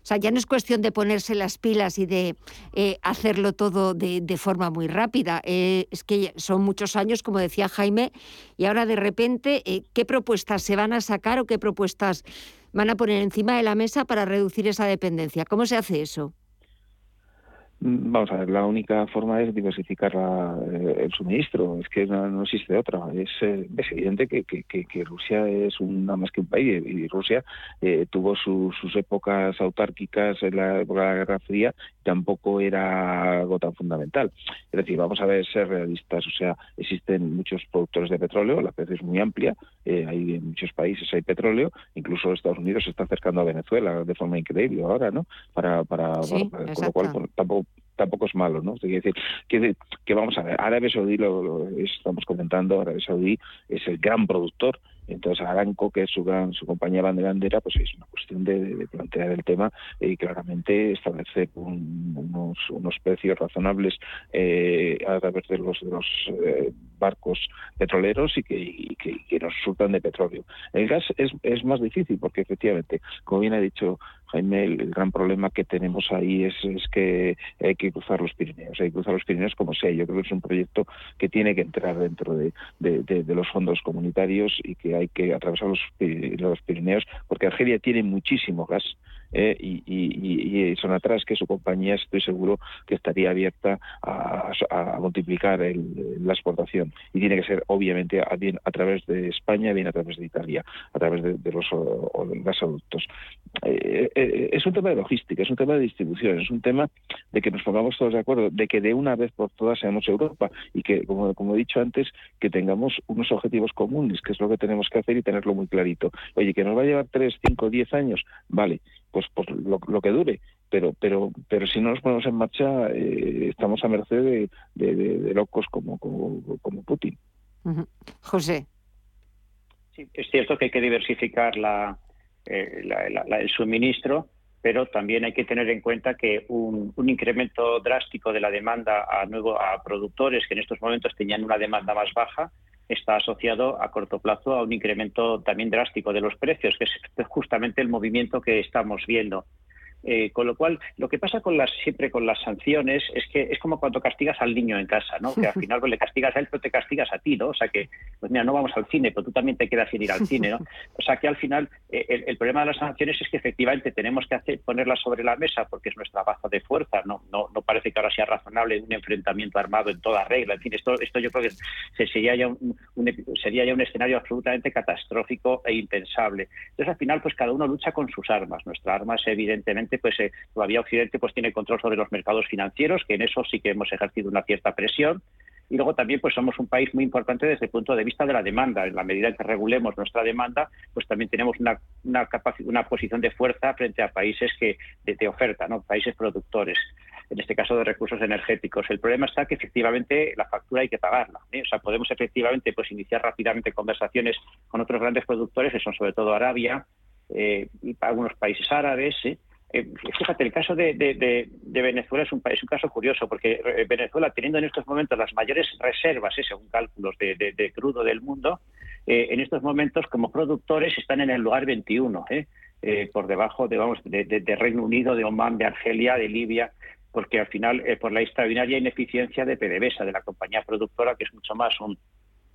O 0.03 0.05
sea, 0.05 0.17
ya 0.17 0.31
no 0.31 0.37
es 0.37 0.45
cuestión 0.45 0.81
de 0.81 0.91
ponerse 0.91 1.35
las 1.35 1.57
pilas 1.57 1.99
y 1.99 2.05
de 2.05 2.35
eh, 2.73 2.97
hacerlo 3.01 3.53
todo 3.53 3.93
de, 3.93 4.37
forma 4.37 4.69
muy 4.69 4.87
rápida. 4.87 5.41
Eh, 5.43 5.87
es 5.91 6.03
que 6.03 6.33
son 6.37 6.63
muchos 6.63 6.95
años, 6.95 7.23
como 7.23 7.39
decía 7.39 7.69
Jaime, 7.69 8.11
y 8.57 8.65
ahora 8.65 8.85
de 8.85 8.95
repente, 8.95 9.61
eh, 9.65 9.83
¿qué 9.93 10.05
propuestas 10.05 10.63
se 10.63 10.75
van 10.75 10.93
a 10.93 11.01
sacar 11.01 11.39
o 11.39 11.45
qué 11.45 11.59
propuestas 11.59 12.23
van 12.71 12.89
a 12.89 12.95
poner 12.95 13.21
encima 13.21 13.57
de 13.57 13.63
la 13.63 13.75
mesa 13.75 14.05
para 14.05 14.25
reducir 14.25 14.67
esa 14.67 14.85
dependencia? 14.85 15.45
¿Cómo 15.45 15.65
se 15.65 15.75
hace 15.77 16.01
eso? 16.01 16.33
Mm, 17.81 18.11
vamos 18.11 18.29
a 18.31 18.35
ver, 18.37 18.49
la 18.49 18.65
única 18.65 19.07
forma 19.07 19.41
es 19.41 19.55
diversificar 19.55 20.13
eh, 20.13 21.03
el 21.03 21.11
suministro, 21.13 21.79
es 21.79 21.87
que 21.87 22.05
no, 22.05 22.43
existe 22.43 22.75
otra. 22.75 22.99
Es, 23.13 23.29
eh, 23.41 23.69
es 23.77 23.91
evidente 23.91 24.27
que, 24.27 24.43
que, 24.43 25.03
Rusia 25.05 25.47
es 25.47 25.79
nada 25.79 26.17
más 26.17 26.31
que 26.31 26.41
un 26.41 26.47
país 26.47 26.83
y 26.85 27.07
Rusia 27.07 27.43
eh, 27.81 28.05
tuvo 28.09 28.35
sus 28.35 28.95
épocas 28.95 29.59
autárquicas 29.61 30.41
en 30.43 30.57
la 30.57 30.81
época 30.81 31.01
de 31.01 31.07
la 31.07 31.15
Guerra 31.15 31.39
Fría 31.39 31.73
tampoco 32.03 32.59
era 32.59 33.39
algo 33.41 33.59
tan 33.59 33.73
fundamental. 33.75 34.31
Es 34.71 34.77
decir, 34.77 34.97
vamos 34.97 35.21
a 35.21 35.25
ver, 35.25 35.45
ser 35.45 35.67
realistas, 35.67 36.25
o 36.25 36.31
sea, 36.31 36.57
existen 36.75 37.35
muchos 37.35 37.61
productores 37.71 38.09
de 38.09 38.19
petróleo, 38.19 38.61
la 38.61 38.71
pez 38.71 38.89
es 38.89 39.03
muy 39.03 39.19
amplia, 39.19 39.55
hay 39.85 40.35
en 40.35 40.47
muchos 40.47 40.73
países 40.73 41.07
hay 41.13 41.21
petróleo, 41.21 41.71
incluso 41.95 42.33
Estados 42.33 42.57
Unidos 42.57 42.83
se 42.83 42.89
está 42.89 43.03
acercando 43.03 43.41
a 43.41 43.45
Venezuela 43.45 44.03
de 44.03 44.15
forma 44.15 44.39
increíble 44.39 44.81
ahora, 44.83 45.11
¿no? 45.11 45.27
Para, 45.53 45.83
para, 45.83 46.13
con 46.13 46.85
lo 46.85 46.91
cual 46.91 47.29
tampoco 47.35 47.68
tampoco 47.99 48.25
es 48.25 48.33
malo, 48.33 48.61
¿no? 48.63 48.75
Quiere 48.75 49.01
decir 49.01 49.13
que, 49.47 49.75
que 50.05 50.13
vamos 50.13 50.37
a 50.37 50.41
ver, 50.41 50.55
Arabia 50.59 50.89
Saudí, 50.89 51.17
lo, 51.17 51.69
estamos 51.77 52.25
comentando, 52.25 52.81
Arabia 52.81 53.05
Saudí 53.05 53.37
es 53.67 53.87
el 53.87 53.97
gran 53.97 54.25
productor 54.25 54.79
entonces 55.09 55.45
Aranco, 55.45 55.91
que 55.91 56.03
es 56.03 56.11
su 56.11 56.23
gran, 56.23 56.53
su 56.53 56.65
compañía 56.65 57.01
bandera, 57.01 57.61
pues 57.61 57.75
es 57.77 57.93
una 57.95 58.05
cuestión 58.05 58.43
de, 58.43 58.87
plantear 58.91 59.31
el 59.31 59.43
tema 59.43 59.71
y 59.99 60.17
claramente 60.17 60.91
establecer 60.91 61.49
unos, 61.55 62.57
precios 63.03 63.37
razonables 63.37 63.95
eh, 64.33 64.97
a 65.07 65.19
través 65.19 65.47
de 65.47 65.57
los, 65.57 65.79
de 65.81 65.89
los 65.89 66.05
eh, 66.43 66.71
barcos 66.99 67.39
petroleros 67.77 68.37
y 68.37 68.43
que, 68.43 69.39
nos 69.39 69.53
surtan 69.63 69.93
de 69.93 70.01
petróleo. 70.01 70.43
El 70.73 70.87
gas 70.87 71.05
es, 71.17 71.63
más 71.63 71.81
difícil 71.81 72.17
porque 72.19 72.41
efectivamente, 72.41 73.01
como 73.23 73.41
bien 73.41 73.53
ha 73.53 73.61
dicho 73.61 73.99
Jaime, 74.27 74.63
el, 74.63 74.91
gran 74.91 75.11
problema 75.11 75.49
que 75.49 75.63
tenemos 75.63 76.11
ahí 76.11 76.43
es, 76.43 76.53
es, 76.63 76.87
que 76.89 77.37
hay 77.59 77.75
que 77.75 77.91
cruzar 77.91 78.21
los 78.21 78.33
Pirineos. 78.33 78.79
Hay 78.79 78.87
que 78.87 78.93
cruzar 78.93 79.13
los 79.13 79.23
Pirineos 79.23 79.55
como 79.55 79.73
sea. 79.73 79.89
Yo 79.91 80.05
creo 80.05 80.21
que 80.21 80.27
es 80.27 80.31
un 80.31 80.41
proyecto 80.41 80.85
que 81.17 81.29
tiene 81.29 81.55
que 81.55 81.61
entrar 81.61 81.97
dentro 81.97 82.35
de, 82.35 82.53
de, 82.79 83.35
los 83.35 83.49
fondos 83.49 83.79
comunitarios 83.81 84.59
y 84.63 84.75
que 84.75 84.95
hay 84.99 85.07
que 85.07 85.33
atravesar 85.33 85.67
los, 85.69 85.79
los 85.99 86.61
Pirineos 86.61 87.03
porque 87.27 87.47
Argelia 87.47 87.79
tiene 87.79 88.03
muchísimo 88.03 88.65
gas 88.65 88.83
eh, 89.31 89.55
y, 89.59 89.83
y, 89.85 90.71
y, 90.71 90.75
son 90.75 90.91
atrás 90.91 91.23
que 91.25 91.35
su 91.35 91.45
compañía 91.45 91.95
estoy 91.95 92.21
seguro 92.21 92.59
que 92.87 92.95
estaría 92.95 93.29
abierta 93.29 93.79
a, 94.01 94.51
multiplicar 94.99 95.59
la 95.59 96.33
exportación. 96.33 96.93
Y 97.13 97.19
tiene 97.19 97.37
que 97.37 97.43
ser 97.43 97.63
obviamente 97.67 98.21
a, 98.21 98.35
bien 98.35 98.59
a 98.63 98.71
través 98.71 99.05
de 99.05 99.29
España 99.29 99.73
bien 99.73 99.87
a 99.87 99.91
través 99.91 100.17
de 100.17 100.25
Italia 100.25 100.63
a 100.93 100.99
través 100.99 101.23
de, 101.23 101.51
los 101.51 101.65
gasoductos 102.43 103.05
eh, 103.63 104.09
eh, 104.15 104.49
es 104.51 104.65
un 104.65 104.73
tema 104.73 104.89
de 104.89 104.95
logística 104.95 105.43
es 105.43 105.49
un 105.49 105.55
tema 105.55 105.73
de 105.73 105.81
distribución 105.81 106.39
es 106.39 106.49
un 106.49 106.61
tema 106.61 106.89
de 107.31 107.41
que 107.41 107.51
nos 107.51 107.63
pongamos 107.63 107.97
todos 107.97 108.13
de 108.13 108.19
acuerdo 108.19 108.49
de 108.51 108.67
que 108.67 108.81
de 108.81 108.93
una 108.93 109.15
vez 109.15 109.31
por 109.31 109.49
todas 109.51 109.79
seamos 109.79 110.07
Europa 110.07 110.51
y 110.73 110.83
que 110.83 111.05
como, 111.05 111.33
como 111.33 111.55
he 111.55 111.57
dicho 111.57 111.79
antes 111.79 112.07
que 112.39 112.49
tengamos 112.49 113.01
unos 113.07 113.31
objetivos 113.31 113.71
comunes 113.73 114.21
que 114.21 114.33
es 114.33 114.39
lo 114.39 114.49
que 114.49 114.57
tenemos 114.57 114.87
que 114.89 114.99
hacer 114.99 115.17
y 115.17 115.21
tenerlo 115.21 115.53
muy 115.53 115.67
clarito. 115.67 116.11
Oye 116.35 116.53
que 116.53 116.63
nos 116.63 116.77
va 116.77 116.81
a 116.81 116.85
llevar 116.85 117.07
3, 117.11 117.33
5, 117.45 117.69
10 117.69 117.93
años 117.93 118.23
vale 118.47 118.81
pues 119.11 119.25
por 119.33 119.49
lo, 119.51 120.01
que 120.01 120.09
dure. 120.09 120.41
Pero 120.69 120.93
pero 120.99 121.31
pero 121.47 121.67
si 121.67 121.79
no 121.79 121.91
nos 121.91 122.01
ponemos 122.01 122.25
en 122.25 122.35
marcha 122.35 122.89
eh, 122.89 123.47
estamos 123.49 123.83
a 123.83 123.87
merced 123.87 124.49
de, 124.75 125.33
locos 125.33 125.65
como, 125.71 125.97
como, 125.97 126.41
como 126.61 126.83
Putin. 126.83 127.17
José. 128.21 128.65
Sí 129.95 130.07
es 130.13 130.29
cierto 130.29 130.57
que 130.57 130.65
hay 130.65 130.71
que 130.71 130.81
diversificar 130.81 131.57
la, 131.57 131.97
eh, 132.45 132.83
el 132.83 133.49
suministro 133.49 134.29
pero 134.61 134.87
también 134.87 135.23
hay 135.23 135.33
que 135.33 135.45
tener 135.45 135.69
en 135.69 135.79
cuenta 135.79 136.15
que 136.15 136.45
un, 136.49 136.91
un, 136.95 137.09
incremento 137.09 137.79
drástico 137.79 138.33
de 138.33 138.41
la 138.41 138.51
demanda 138.51 139.07
a 139.09 139.25
nuevo 139.25 139.59
a 139.59 139.81
productores 139.83 140.45
que 140.47 140.53
en 140.53 140.59
estos 140.59 140.81
momentos 140.81 141.15
tenían 141.15 141.45
una 141.45 141.57
demanda 141.57 141.93
más 141.93 142.13
baja 142.13 142.51
está 142.89 143.17
asociado 143.17 143.81
a 143.81 143.91
corto 143.91 144.19
plazo 144.19 144.55
a 144.55 144.63
un 144.63 144.73
incremento 144.73 145.41
también 145.41 145.69
drástico 145.69 146.11
de 146.11 146.21
los 146.21 146.35
precios, 146.35 146.75
que 146.77 146.85
es 146.85 147.27
justamente 147.27 147.81
el 147.81 147.87
movimiento 147.87 148.41
que 148.41 148.59
estamos 148.59 149.05
viendo. 149.07 149.45
Eh, 150.03 150.31
con 150.31 150.47
lo 150.47 150.55
cual, 150.55 150.79
lo 150.97 151.09
que 151.09 151.19
pasa 151.19 151.41
con 151.41 151.57
las 151.57 151.69
siempre 151.83 152.09
con 152.09 152.25
las 152.25 152.41
sanciones 152.41 153.03
es 153.13 153.25
que 153.31 153.49
es 153.51 153.59
como 153.59 153.79
cuando 153.79 153.99
castigas 153.99 154.37
al 154.39 154.55
niño 154.55 154.79
en 154.79 154.87
casa, 154.87 155.17
¿no? 155.19 155.33
Que 155.35 155.47
al 155.47 155.53
final 155.59 155.79
pues, 155.79 155.89
le 155.89 155.97
castigas 155.97 156.35
a 156.35 156.39
él, 156.39 156.47
pero 156.49 156.61
te 156.61 156.71
castigas 156.71 157.11
a 157.11 157.19
ti, 157.19 157.35
¿no? 157.35 157.49
O 157.49 157.53
sea 157.53 157.67
que, 157.67 157.89
pues 158.19 158.31
mira, 158.31 158.43
no 158.43 158.53
vamos 158.53 158.71
al 158.75 158.85
cine, 158.87 159.11
pero 159.11 159.25
tú 159.25 159.31
también 159.31 159.57
te 159.57 159.67
quedas 159.67 159.89
sin 159.89 160.01
ir 160.01 160.11
al 160.11 160.25
cine, 160.25 160.49
¿no? 160.51 160.59
O 160.97 161.01
sea 161.01 161.17
que 161.17 161.27
al 161.27 161.37
final 161.37 161.69
eh, 161.89 162.23
el, 162.27 162.37
problema 162.37 162.61
de 162.61 162.67
las 162.67 162.77
sanciones 162.77 163.19
es 163.21 163.29
que 163.29 163.37
efectivamente 163.37 163.91
tenemos 163.91 164.25
que 164.27 164.35
hacer, 164.35 164.59
ponerlas 164.61 164.99
sobre 164.99 165.23
la 165.23 165.35
mesa 165.35 165.65
porque 165.65 165.89
es 165.89 165.97
nuestra 165.97 166.23
baza 166.23 166.47
de 166.49 166.61
fuerza, 166.61 167.01
¿no? 167.05 167.23
No, 167.31 167.47
no 167.53 167.61
parece 167.61 167.91
que 167.91 167.99
ahora 167.99 168.13
sea 168.13 168.25
razonable 168.25 168.81
un 168.81 168.91
enfrentamiento 168.91 169.59
armado 169.59 169.89
en 169.89 169.99
toda 170.01 170.23
regla. 170.25 170.55
En 170.55 170.61
fin, 170.61 170.73
esto, 170.73 170.99
esto 170.99 171.19
yo 171.19 171.31
creo 171.31 171.49
que 171.97 172.05
sería 172.05 172.35
ya 172.35 172.47
un, 172.47 172.77
sería 173.41 173.65
ya 173.65 173.73
un 173.73 173.81
escenario 173.81 174.17
absolutamente 174.17 174.71
catastrófico 174.71 175.61
e 175.65 175.73
impensable. 175.73 176.49
Entonces 176.71 176.89
al 176.89 176.97
final 176.97 177.21
pues 177.21 177.35
cada 177.35 177.51
uno 177.51 177.67
lucha 177.67 177.91
con 177.91 178.09
sus 178.09 178.29
armas. 178.29 178.65
Nuestra 178.65 178.95
arma 178.95 179.15
es 179.15 179.27
evidentemente 179.27 179.88
pues 179.97 180.19
eh, 180.19 180.31
todavía 180.53 180.81
Occidente 180.81 181.19
pues 181.19 181.33
tiene 181.33 181.53
control 181.53 181.81
sobre 181.81 181.97
los 181.97 182.11
mercados 182.11 182.45
financieros, 182.47 183.03
que 183.07 183.15
en 183.15 183.23
eso 183.23 183.43
sí 183.49 183.59
que 183.59 183.71
hemos 183.71 183.91
ejercido 183.91 184.29
una 184.29 184.43
cierta 184.43 184.73
presión. 184.75 185.21
Y 185.69 185.77
luego 185.77 185.93
también 185.93 186.19
pues 186.19 186.33
somos 186.33 186.57
un 186.57 186.67
país 186.67 186.93
muy 186.95 187.03
importante 187.03 187.45
desde 187.45 187.67
el 187.67 187.71
punto 187.71 187.95
de 187.95 188.03
vista 188.03 188.25
de 188.25 188.33
la 188.33 188.41
demanda. 188.41 188.87
En 188.87 188.95
la 188.95 189.03
medida 189.03 189.27
en 189.27 189.35
que 189.35 189.43
regulemos 189.43 189.95
nuestra 189.97 190.23
demanda, 190.23 190.69
pues 190.93 191.07
también 191.07 191.29
tenemos 191.29 191.59
una, 191.59 191.79
una, 192.03 192.27
una 192.65 192.83
posición 192.87 193.21
de 193.21 193.31
fuerza 193.31 193.73
frente 193.75 194.01
a 194.01 194.11
países 194.11 194.51
que 194.59 194.77
de, 195.03 195.27
oferta, 195.27 195.67
¿no? 195.67 195.81
países 195.81 196.15
productores 196.15 196.77
en 197.29 197.39
este 197.39 197.55
caso 197.55 197.77
de 197.77 197.83
recursos 197.83 198.19
energéticos. 198.21 198.87
El 198.89 198.99
problema 198.99 199.27
está 199.27 199.45
que 199.45 199.53
efectivamente 199.53 200.33
la 200.35 200.45
factura 200.45 200.81
hay 200.81 200.89
que 200.89 200.97
pagarla. 200.97 201.39
¿eh? 201.51 201.61
O 201.61 201.65
sea, 201.65 201.77
podemos 201.77 202.09
efectivamente 202.09 202.73
pues 202.73 202.91
iniciar 202.91 203.21
rápidamente 203.21 203.71
conversaciones 203.71 204.35
con 204.67 204.81
otros 204.81 204.99
grandes 204.99 205.27
productores, 205.27 205.71
que 205.71 205.79
son 205.79 205.93
sobre 205.93 206.13
todo 206.13 206.33
Arabia 206.33 206.87
eh, 207.29 207.67
y 207.83 207.95
algunos 208.01 208.33
países 208.35 208.65
árabes, 208.71 209.15
¿eh? 209.25 209.37
Eh, 209.71 209.87
fíjate, 210.17 210.43
el 210.43 210.51
caso 210.51 210.75
de, 210.75 210.93
Venezuela 211.63 212.23
es 212.23 212.31
un, 212.31 212.41
es 212.45 212.63
un 212.63 212.67
caso 212.67 212.89
curioso, 212.89 213.27
porque 213.27 213.61
eh, 213.63 213.85
Venezuela, 213.87 214.31
teniendo 214.31 214.57
en 214.57 214.65
estos 214.65 214.85
momentos 214.87 215.17
las 215.17 215.33
mayores 215.33 215.67
reservas, 215.79 216.37
eh, 216.37 216.43
según 216.47 216.67
cálculos, 216.69 217.15
de, 217.19 217.71
crudo 217.73 218.03
del 218.03 218.21
mundo, 218.21 218.59
en 219.05 219.39
estos 219.39 219.63
momentos 219.63 220.05
como 220.07 220.31
productores 220.31 220.95
están 220.97 221.19
en 221.21 221.31
el 221.31 221.41
lugar 221.41 221.65
21, 221.65 222.25
por 223.11 223.25
debajo 223.25 223.67
de, 223.67 223.77
vamos, 223.77 223.99
de, 224.03 224.57
Reino 224.59 224.83
Unido, 224.83 225.15
de 225.15 225.23
Oman, 225.23 225.57
de 225.57 225.65
Argelia, 225.65 226.15
de 226.15 226.29
Libia, 226.29 226.71
porque 227.11 227.39
al 227.39 227.47
final, 227.47 227.83
por 227.99 228.11
la 228.11 228.21
extraordinaria 228.21 228.77
ineficiencia 228.77 229.45
de 229.45 229.57
PDVSA, 229.57 230.05
de 230.05 230.11
la 230.11 230.21
compañía 230.21 230.61
productora, 230.61 231.15
que 231.15 231.23
es 231.23 231.33
mucho 231.33 231.55
más 231.55 231.79
un, 231.81 231.97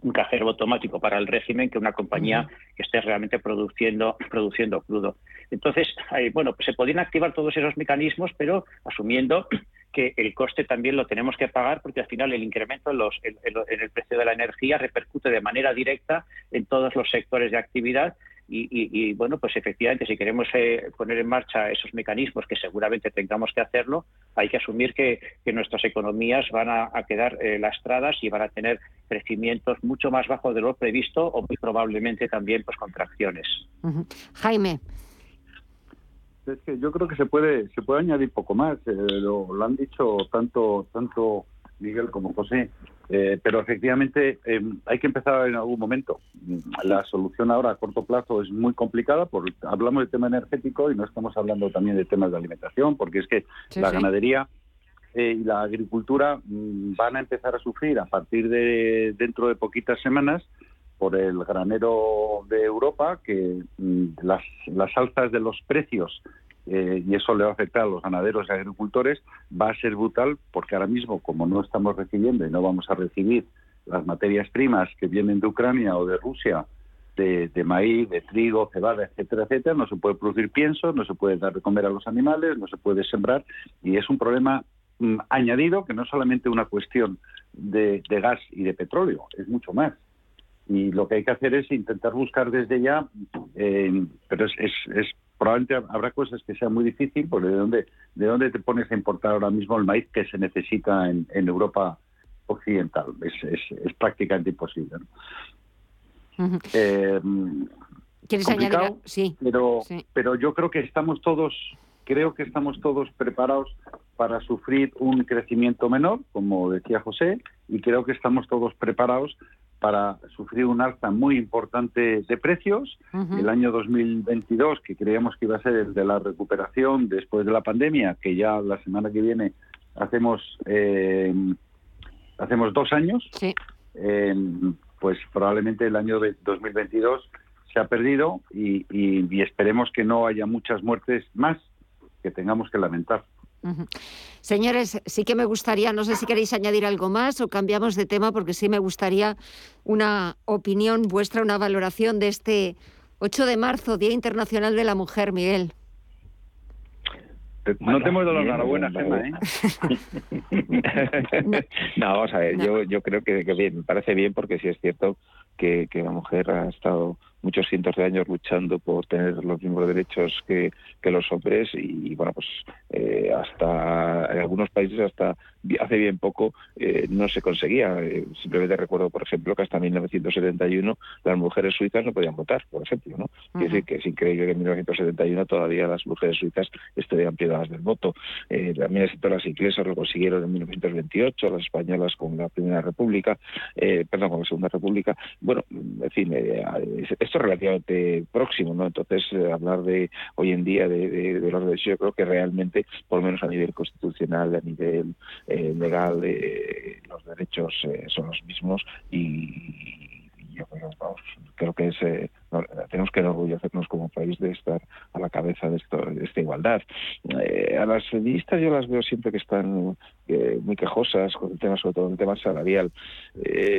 un 0.05 0.13
cajero 0.13 0.49
automático 0.49 1.01
para 1.01 1.19
el 1.19 1.27
régimen 1.27 1.71
que 1.71 1.79
una 1.79 1.93
compañía 1.93 2.47
que 2.77 2.83
esté 2.83 3.01
realmente 3.01 3.39
produciendo, 3.39 4.17
produciendo 4.31 4.83
crudo. 4.83 5.17
Entonces, 5.51 5.89
bueno, 6.33 6.55
pues 6.55 6.67
se 6.67 6.75
podrían 6.75 6.99
activar 6.99 7.33
todos 7.33 7.57
esos 7.57 7.77
mecanismos, 7.77 8.31
pero 8.37 8.67
asumiendo 8.85 9.49
que 9.93 10.13
el 10.17 10.35
coste 10.35 10.65
también 10.65 10.97
lo 10.97 11.07
tenemos 11.07 11.37
que 11.37 11.49
pagar 11.49 11.81
porque 11.81 12.01
al 12.01 12.07
final 12.07 12.33
el 12.33 12.43
incremento 12.43 12.91
en, 12.91 12.99
los, 12.99 13.19
en, 13.23 13.37
el 13.45 13.91
precio 13.91 14.19
de 14.19 14.25
la 14.25 14.33
energía 14.33 14.77
repercute 14.77 15.31
de 15.31 15.41
manera 15.41 15.73
directa 15.73 16.27
en 16.51 16.67
todos 16.67 16.95
los 16.95 17.09
sectores 17.11 17.51
de 17.51 17.59
actividad 17.59 18.15
y, 18.47 19.15
bueno, 19.15 19.39
pues 19.39 19.57
efectivamente, 19.57 20.07
si 20.07 20.17
queremos 20.17 20.47
eh, 20.55 20.91
poner 20.97 21.19
en 21.19 21.27
marcha 21.27 21.71
esos 21.71 21.95
mecanismos, 21.95 22.47
que 22.47 22.57
seguramente 22.57 23.11
tengamos 23.11 23.51
que 23.55 23.63
hacerlo, 23.63 24.05
hay 24.35 24.49
que 24.49 24.59
asumir 24.59 24.93
que, 24.93 25.21
nuestras 25.53 25.85
economías 25.85 26.45
van 26.51 26.69
a, 26.69 26.91
quedar 27.09 27.39
eh, 27.41 27.59
lastradas 27.59 28.17
y 28.23 28.29
van 28.29 28.43
a 28.43 28.49
tener 28.49 28.81
crecimientos 29.09 29.83
mucho 29.83 30.11
más 30.11 30.27
bajos 30.27 30.55
de 30.55 30.61
lo 30.61 30.75
previsto 30.75 31.27
o 31.27 31.43
muy 31.43 31.57
probablemente 31.57 32.29
también 32.29 32.65
pues 32.65 32.77
contracciones. 32.77 33.47
Jaime. 34.35 34.81
Es 36.47 36.59
que 36.67 36.79
yo 36.79 36.93
creo 36.93 37.09
que 37.09 37.17
se 37.17 37.25
puede 37.25 37.69
se 37.71 37.81
puede 37.81 38.01
añadir 38.01 38.31
poco 38.31 38.55
más. 38.55 38.77
Eh, 38.87 38.93
lo, 38.95 39.55
lo, 39.55 39.65
han 39.65 39.77
dicho 39.77 40.19
tanto 40.31 40.87
tanto 40.93 41.47
Miguel 41.85 42.11
como 42.11 42.32
José. 42.32 42.70
Eh, 43.11 43.39
pero 43.43 43.61
efectivamente 43.61 44.39
eh, 44.47 44.61
hay 44.87 44.99
que 44.99 45.07
empezar 45.07 45.47
en 45.47 45.57
algún 45.57 45.78
momento. 45.78 46.20
La 46.82 47.05
solución 47.05 47.51
ahora 47.51 47.70
a 47.70 47.76
corto 47.76 48.05
plazo 48.05 48.43
es 48.43 48.51
muy 48.51 48.72
complicada, 48.72 49.26
porque 49.26 49.53
hablamos 49.62 50.05
de 50.05 50.11
tema 50.11 50.26
energético 50.26 50.91
y 50.91 50.97
no 50.97 51.05
estamos 51.05 51.37
hablando 51.37 51.70
también 51.70 51.97
de 51.97 52.07
temas 52.07 52.30
de 52.30 52.39
alimentación, 52.39 52.97
porque 52.97 53.18
es 53.18 53.26
que 53.26 53.45
la 53.76 53.91
ganadería 53.91 54.49
eh, 55.14 55.37
y 55.39 55.45
la 55.45 55.62
agricultura 55.62 56.41
mm, 56.45 56.97
van 56.97 57.16
a 57.16 57.20
empezar 57.20 57.55
a 57.55 57.59
sufrir 57.59 57.99
a 58.01 58.07
partir 58.07 58.49
de 58.49 59.14
dentro 59.18 59.49
de 59.49 59.55
poquitas 59.55 60.01
semanas 60.01 60.43
por 60.99 61.14
el 61.14 61.39
granero 61.45 62.47
de 62.49 62.64
Europa, 62.64 63.20
que 63.22 63.62
mm, 63.78 64.07
las, 64.22 64.43
las 64.66 64.91
alzas 64.97 65.30
de 65.30 65.41
los 65.41 65.61
precios 65.66 66.22
eh, 66.67 67.03
y 67.07 67.15
eso 67.15 67.35
le 67.35 67.45
va 67.45 67.51
a 67.51 67.53
afectar 67.53 67.83
a 67.83 67.87
los 67.87 68.03
ganaderos 68.03 68.47
y 68.49 68.53
agricultores, 68.53 69.23
va 69.51 69.71
a 69.71 69.77
ser 69.77 69.95
brutal 69.95 70.39
porque 70.53 70.75
ahora 70.75 70.87
mismo, 70.87 71.21
como 71.21 71.47
no 71.47 71.61
estamos 71.61 71.97
recibiendo 71.97 72.47
y 72.47 72.51
no 72.51 72.62
vamos 72.62 72.87
a 72.89 72.95
recibir 72.95 73.47
las 73.87 74.07
materias 74.07 74.49
primas 74.51 74.89
que 74.99 75.07
vienen 75.07 75.41
de 75.41 75.47
Ucrania 75.47 75.97
o 75.97 76.07
de 76.07 76.17
Rusia, 76.17 76.65
de, 77.17 77.65
maíz, 77.65 78.09
de 78.11 78.23
trigo, 78.23 78.71
cebada, 78.73 79.05
etcétera, 79.05 79.45
etcétera, 79.45 79.77
no 79.77 79.87
se 79.87 79.97
puede 79.97 80.17
producir 80.17 80.51
pienso, 80.51 80.93
no 80.93 81.05
se 81.05 81.15
puede 81.15 81.37
dar 81.37 81.53
de 81.53 81.61
comer 81.61 81.87
a 81.87 81.91
los 81.91 82.07
animales, 82.09 82.59
no 82.59 82.67
se 82.67 82.77
puede 82.77 83.05
sembrar 83.05 83.45
y 83.83 83.97
es 83.97 84.09
un 84.11 84.19
problema 84.19 84.65
mm, 84.99 85.19
añadido 85.29 85.85
que 85.85 85.95
no 85.95 86.03
es 86.03 86.09
solamente 86.09 86.49
una 86.49 86.65
cuestión 86.65 87.19
de, 87.53 88.03
gas 88.09 88.41
y 88.51 88.65
de 88.65 88.75
petróleo, 88.75 89.27
es 89.37 89.47
mucho 89.49 89.73
más. 89.73 89.93
Y 90.67 90.91
lo 90.93 91.07
que 91.07 91.17
hay 91.17 91.25
que 91.25 91.31
hacer 91.31 91.55
es 91.55 91.71
intentar 91.71 92.12
buscar 92.15 92.51
desde 92.51 92.81
ya, 92.81 93.07
eh, 93.55 94.07
pero 94.29 94.47
es, 94.47 94.53
es, 94.59 95.07
probablemente 95.39 95.74
habrá 95.74 96.11
cosas 96.11 96.43
que 96.47 96.55
sean 96.55 96.72
muy 96.72 96.85
difíciles, 96.85 97.28
porque 97.28 97.49
de 97.49 97.57
dónde, 97.57 97.87
de 98.14 98.26
dónde 98.26 98.51
te 98.51 98.59
pones 98.59 98.91
a 98.91 98.95
importar 98.95 99.32
ahora 99.32 99.51
mismo 99.51 99.76
el 99.76 99.85
maíz 99.85 100.07
que 100.12 100.24
se 100.26 100.39
necesita 100.39 101.11
en, 101.11 101.26
Europa 101.49 101.99
occidental. 102.47 103.07
Es, 103.22 103.32
es, 103.43 103.95
prácticamente 103.95 104.51
imposible. 104.51 104.97
Eh, 106.72 107.20
¿Quieres 108.28 108.49
añadir? 108.49 108.95
Sí. 109.05 109.37
Pero, 109.43 109.80
pero 110.12 110.35
yo 110.35 110.55
creo 110.55 110.70
que 110.70 110.80
estamos 110.80 111.20
todos 111.20 111.55
creo 112.05 112.35
que 112.35 112.43
estamos 112.43 112.80
todos 112.80 113.11
preparados 113.16 113.74
para 114.16 114.41
sufrir 114.41 114.93
un 114.99 115.24
crecimiento 115.24 115.89
menor, 115.89 116.20
como 116.32 116.70
decía 116.70 117.01
José, 117.01 117.41
y 117.68 117.80
creo 117.80 118.05
que 118.05 118.12
estamos 118.12 118.47
todos 118.47 118.74
preparados 118.74 119.37
para 119.85 120.16
sufrir 120.35 120.64
un 120.64 120.80
alza 120.80 121.11
muy 121.11 121.37
importante 121.37 122.22
de 122.22 122.37
precios. 122.39 122.99
El 123.12 123.51
año 123.51 123.70
2022, 123.70 124.80
que 124.80 124.97
creíamos 124.97 125.37
que 125.37 125.45
iba 125.45 125.57
a 125.57 125.62
ser 125.62 125.74
el 125.74 125.93
de 125.93 126.07
la 126.07 126.18
recuperación 126.18 127.11
después 127.11 127.45
de 127.45 127.53
la 127.53 127.61
pandemia, 127.61 128.16
que 128.22 128.35
ya 128.35 128.62
la 128.62 128.82
semana 128.82 129.11
que 129.11 129.20
viene 129.20 129.53
hacemos 129.95 130.41
eh, 130.64 131.35
hacemos 132.39 132.72
dos 132.72 132.95
años, 132.95 133.28
eh, 133.93 134.35
pues 135.01 135.18
probablemente 135.35 135.87
el 135.87 135.97
año 135.97 136.18
de 136.18 136.35
2022 136.45 137.20
se 137.70 137.78
ha 137.78 137.87
perdido 137.87 138.41
y, 138.51 138.87
y 138.89 139.43
esperemos 139.43 139.91
que 139.93 140.03
no 140.03 140.26
haya 140.26 140.47
muchas 140.47 140.82
muertes 140.82 141.26
más 141.35 141.59
que 142.22 142.30
tengamos 142.30 142.70
que 142.70 142.78
lamentar. 142.78 143.26
Señores, 144.41 145.01
sí 145.07 145.25
que 145.25 145.35
me 145.35 145.45
gustaría, 145.45 145.93
no 145.93 146.05
sé 146.05 146.17
si 146.17 146.27
queréis 146.27 146.53
añadir 146.53 146.85
algo 146.85 147.09
más 147.09 147.41
o 147.41 147.49
cambiamos 147.49 147.95
de 147.95 148.07
tema, 148.07 148.31
porque 148.33 148.53
sí 148.53 148.69
me 148.69 148.79
gustaría 148.79 149.37
una 149.85 150.37
opinión 150.45 151.03
vuestra, 151.03 151.43
una 151.43 151.57
valoración 151.57 152.19
de 152.19 152.29
este 152.29 152.77
8 153.19 153.47
de 153.47 153.57
marzo, 153.57 153.97
Día 153.97 154.12
Internacional 154.12 154.77
de 154.77 154.85
la 154.85 154.95
Mujer, 154.95 155.33
Miguel. 155.33 155.73
No 157.81 158.03
te 158.03 158.11
hemos 158.11 158.27
dado 158.27 158.35
la 158.35 158.43
enhorabuena, 158.43 158.91
Gemma, 158.91 159.21
¿eh? 159.21 159.33
no, 161.97 162.07
vamos 162.07 162.35
a 162.35 162.39
ver, 162.39 162.59
yo, 162.59 162.83
yo 162.83 163.01
creo 163.01 163.23
que, 163.23 163.43
bien, 163.55 163.79
me 163.79 163.83
parece 163.83 164.12
bien 164.15 164.35
porque 164.35 164.59
sí 164.59 164.69
es 164.69 164.79
cierto 164.83 165.17
que, 165.57 165.89
que 165.91 166.03
la 166.03 166.11
mujer 166.11 166.51
ha 166.51 166.69
estado 166.69 167.17
muchos 167.45 167.69
cientos 167.69 167.95
de 167.95 168.05
años 168.05 168.27
luchando 168.27 168.79
por 168.79 169.07
tener 169.07 169.35
los 169.45 169.63
mismos 169.63 169.87
derechos 169.87 170.33
que, 170.47 170.73
los 171.05 171.31
hombres 171.31 171.69
y, 171.75 172.15
bueno, 172.15 172.33
pues 172.33 172.47
eh, 172.91 173.31
hasta 173.33 174.27
en 174.33 174.39
algunos 174.39 174.71
países 174.71 174.99
hasta 175.01 175.37
hace 175.81 175.97
bien 175.97 176.19
poco 176.19 176.55
eh, 176.77 177.07
no 177.09 177.29
se 177.29 177.41
conseguía. 177.41 177.97
Eh, 178.01 178.25
simplemente 178.43 178.77
recuerdo, 178.77 179.11
por 179.11 179.23
ejemplo, 179.23 179.55
que 179.55 179.62
hasta 179.62 179.79
1971 179.79 180.99
las 181.25 181.39
mujeres 181.39 181.75
suizas 181.75 182.05
no 182.05 182.12
podían 182.12 182.37
votar, 182.37 182.65
por 182.71 182.83
ejemplo, 182.83 183.17
¿no? 183.19 183.27
Quiere 183.53 183.69
decir 183.69 183.85
que 183.85 183.95
es 183.97 184.07
increíble 184.07 184.47
que 184.47 184.53
en 184.53 184.59
1971 184.59 185.47
todavía 185.47 185.87
las 185.87 186.07
mujeres 186.07 186.37
suizas 186.39 186.69
estuvieran 186.97 187.37
privadas 187.37 187.71
del 187.71 187.81
voto. 187.81 188.15
también 188.49 189.05
es 189.07 189.12
las 189.25 189.47
inglesas 189.47 189.87
lo 189.87 189.97
consiguieron 189.97 190.45
en 190.45 190.53
1928, 190.53 191.51
las 191.51 191.62
españolas 191.62 192.15
con 192.17 192.37
la 192.37 192.49
Primera 192.49 192.83
República, 192.83 193.39
perdón, 193.75 194.29
con 194.31 194.41
la 194.41 194.45
Segunda 194.45 194.69
República. 194.69 195.17
Bueno, 195.41 195.65
en 195.71 196.11
fin, 196.11 196.33
esto 196.33 197.17
es 197.19 197.33
relativamente 197.33 198.25
próximo, 198.31 198.75
¿no? 198.75 198.87
Entonces, 198.87 199.25
hablar 199.53 199.83
de 199.83 200.11
hoy 200.37 200.53
en 200.53 200.65
día 200.65 200.89
de, 200.89 201.41
los 201.51 201.65
derechos, 201.65 201.85
yo 201.85 201.99
creo 201.99 202.12
que 202.12 202.25
realmente, 202.25 202.87
por 203.09 203.21
lo 203.21 203.27
menos 203.27 203.43
a 203.43 203.49
nivel 203.49 203.73
constitucional, 203.73 204.55
a 204.55 204.61
nivel 204.61 205.15
eh, 205.55 205.73
legal, 205.73 206.21
eh, 206.25 207.01
los 207.09 207.25
derechos 207.25 207.73
eh, 207.85 208.07
son 208.09 208.27
los 208.27 208.43
mismos 208.45 208.85
y, 209.09 210.29
yo 210.53 210.67
creo, 211.57 211.73
que 211.73 211.89
es, 211.89 211.97
tenemos 212.91 213.11
que 213.11 213.21
enorgullecernos 213.21 213.89
como 213.89 214.09
país 214.09 214.39
de 214.39 214.51
estar 214.51 214.81
a 215.13 215.19
la 215.19 215.29
cabeza 215.29 215.69
de, 215.69 215.77
esto, 215.77 215.97
de 215.97 216.25
esta 216.25 216.41
igualdad. 216.41 216.81
a 217.77 217.87
las 217.87 218.09
feministas 218.09 218.61
yo 218.61 218.71
las 218.71 218.89
veo 218.89 219.03
siempre 219.03 219.33
que 219.33 219.39
están 219.39 219.97
muy 220.63 220.77
quejosas 220.77 221.35
con 221.35 221.51
el 221.51 221.59
tema, 221.59 221.77
sobre 221.77 221.95
todo 221.95 222.09
el 222.09 222.17
tema 222.17 222.37
salarial. 222.37 222.93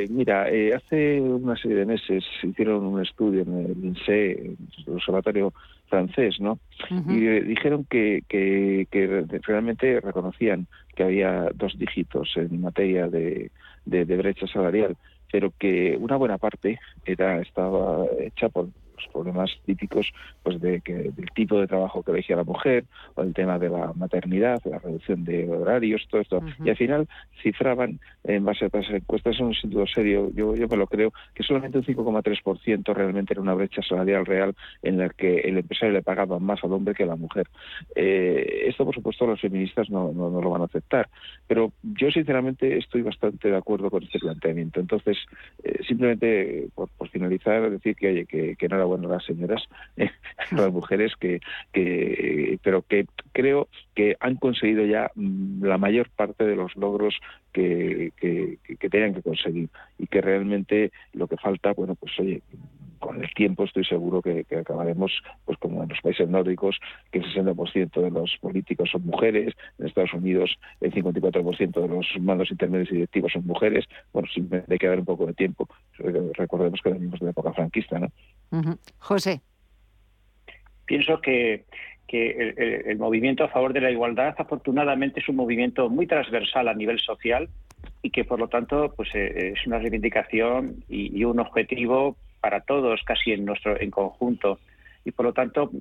mira, 0.10 0.48
hace 0.76 1.22
una 1.22 1.56
serie 1.56 1.78
de 1.78 1.86
meses 1.86 2.26
hicieron 2.44 2.86
un 2.86 3.02
estudio 3.02 3.44
en 3.44 3.58
el 3.58 3.86
INSEE, 3.86 4.56
el 4.86 4.94
Observatorio 4.94 5.54
francés, 5.88 6.40
¿no? 6.40 6.60
Y 7.08 7.20
dijeron 7.42 7.86
que, 7.90 8.24
que, 8.28 8.88
que, 8.92 9.26
realmente 9.44 10.02
reconocían 10.02 10.68
que 10.96 11.04
había 11.04 11.50
dos 11.54 11.78
dígitos 11.78 12.32
en 12.38 12.62
materia 12.62 13.08
de, 13.08 13.52
de, 13.86 14.18
brecha 14.18 14.48
salarial, 14.48 14.96
pero 15.32 15.52
que 15.60 15.98
una 16.00 16.16
buena 16.16 16.38
parte 16.38 16.80
era 17.06 17.42
estaba 17.42 18.06
hecha 18.20 18.50
por 18.50 18.70
los 18.96 19.08
problemas 19.12 19.52
típicos 19.66 20.12
pues 20.44 20.60
de 20.62 20.82
que 20.82 20.94
del 20.94 21.30
tipo 21.34 21.60
de 21.60 21.68
trabajo 21.68 22.04
que 22.04 22.12
elegía 22.12 22.36
la 22.36 22.44
mujer 22.44 22.86
o 23.16 23.24
el 23.24 23.34
tema 23.34 23.60
de 23.60 23.70
la 23.70 23.94
maternidad, 23.94 24.62
la 24.66 24.80
reducción 24.80 25.24
de 25.24 25.50
horarios, 25.50 26.08
todo 26.10 26.22
esto. 26.22 26.42
Y 26.64 26.70
al 26.70 26.78
final 26.78 27.08
cifraban 27.42 28.00
en 28.24 28.46
base 28.46 28.66
a 28.66 28.68
estas 28.68 28.90
encuestas 28.90 29.40
en 29.40 29.48
un 29.48 29.54
sentido 29.54 29.86
serio, 29.88 30.32
yo, 30.34 30.56
yo 30.56 30.68
me 30.68 30.78
lo 30.78 30.88
creo, 30.88 31.14
que 31.34 31.44
solamente 31.44 31.78
un 31.78 31.86
5,3% 31.86 32.94
realmente 32.94 33.34
era 33.34 33.42
una 33.42 33.54
brecha 33.54 33.82
salarial 33.82 34.26
real 34.26 34.56
en 34.82 34.98
la 34.98 35.10
que 35.10 35.40
el 35.40 35.58
empresario 35.58 35.94
le 35.94 36.02
pagaba 36.02 36.40
más 36.40 36.64
al 36.64 36.74
hombre 36.74 36.94
que 36.94 37.04
a 37.04 37.08
la 37.08 37.16
mujer. 37.16 37.48
Eh, 37.96 38.64
esto, 38.68 38.86
por 38.86 38.96
supuesto, 38.96 39.28
los 39.28 39.42
feministas 39.42 39.90
no, 39.90 40.12
no, 40.12 40.42
lo 40.42 40.50
van 40.50 40.62
a 40.62 40.66
aceptar, 40.66 41.10
pero 41.48 41.72
yo 41.84 42.12
sinceramente 42.12 42.78
estoy 42.78 43.02
bastante 43.02 43.50
de 43.50 43.58
acuerdo 43.58 43.90
con 43.90 44.04
este 44.04 44.20
planteamiento. 44.20 44.80
Entonces, 44.80 45.18
eh, 45.64 45.80
simplemente 45.88 46.68
por, 46.74 46.90
finalizar, 47.10 47.70
decir 47.70 47.96
que, 47.96 48.08
oye, 48.08 48.26
que, 48.26 48.56
que 48.56 48.68
no 48.68 48.76
era 48.76 48.85
bueno 48.86 49.10
las 49.10 49.26
señoras, 49.26 49.64
las 50.52 50.72
mujeres 50.72 51.14
que, 51.20 51.40
que, 51.74 52.60
pero 52.64 52.82
que 52.84 53.06
creo 53.32 53.68
que 53.94 54.16
han 54.20 54.36
conseguido 54.36 54.86
ya 54.86 55.12
mm, 55.16 55.64
la 55.64 55.78
mayor 55.78 56.10
parte 56.10 56.46
de 56.46 56.56
los 56.56 56.76
logros 56.76 57.16
que, 57.52 58.12
que, 58.18 58.58
que 58.80 58.90
tenían 58.90 59.14
que 59.14 59.22
conseguir 59.22 59.70
y 59.98 60.08
que 60.08 60.22
realmente 60.22 60.92
lo 61.14 61.28
que 61.28 61.38
falta, 61.38 61.74
bueno, 61.74 61.96
pues 61.96 62.12
oye, 62.20 62.42
con 63.06 63.24
el 63.24 63.32
tiempo 63.36 63.66
estoy 63.66 63.86
seguro 63.86 64.20
que, 64.20 64.48
acabaremos, 64.60 65.12
pues 65.46 65.60
como 65.60 65.84
en 65.84 65.90
los 65.90 66.02
países 66.02 66.28
nórdicos, 66.28 66.80
que 67.12 67.20
el 67.20 67.26
60% 67.26 68.02
de 68.02 68.10
los 68.10 68.36
políticos 68.42 68.90
son 68.92 69.06
mujeres, 69.06 69.54
en 69.78 69.86
Estados 69.86 70.14
Unidos 70.14 70.58
el 70.82 70.92
54% 70.92 71.82
de 71.82 71.88
los 71.88 72.08
mandos 72.20 72.50
intermedios 72.50 72.90
y 72.90 72.96
directivos 72.96 73.34
son 73.34 73.46
mujeres, 73.46 73.86
bueno, 74.12 74.28
simplemente 74.34 74.74
hay 74.74 74.80
que 74.80 74.88
dar 74.88 74.98
un 74.98 75.06
poco 75.06 75.28
de 75.28 75.34
tiempo. 75.34 75.70
Recordemos 76.00 76.82
que 76.82 76.90
venimos 76.90 77.20
de 77.20 77.26
la 77.26 77.32
época 77.32 77.54
franquista, 77.54 78.00
¿no? 78.00 78.10
José. 78.98 79.42
Pienso 80.86 81.22
que, 81.22 81.66
el, 82.08 82.98
movimiento 82.98 83.44
a 83.44 83.50
favor 83.50 83.72
de 83.72 83.82
la 83.82 83.92
igualdad, 83.92 84.34
afortunadamente, 84.36 85.20
es 85.20 85.30
un 85.30 85.36
movimiento 85.36 85.90
muy 85.90 86.08
transversal 86.08 86.70
a 86.70 86.74
nivel 86.74 87.00
social 87.00 87.50
y 88.02 88.10
que, 88.10 88.24
por 88.24 88.40
lo 88.40 88.48
tanto, 88.48 88.94
pues 88.96 89.14
eh, 89.14 89.54
es 89.56 89.68
una 89.68 89.78
reivindicación 89.78 90.84
y, 90.90 91.24
un 91.24 91.40
objetivo 91.40 92.18
para 92.46 92.62
todos, 92.62 93.02
casi 93.04 93.32
en 93.32 93.44
nuestro 93.44 93.82
en 93.82 93.90
conjunto 93.90 94.60
y 95.04 95.10
por 95.10 95.26
lo 95.26 95.34
tanto 95.34 95.72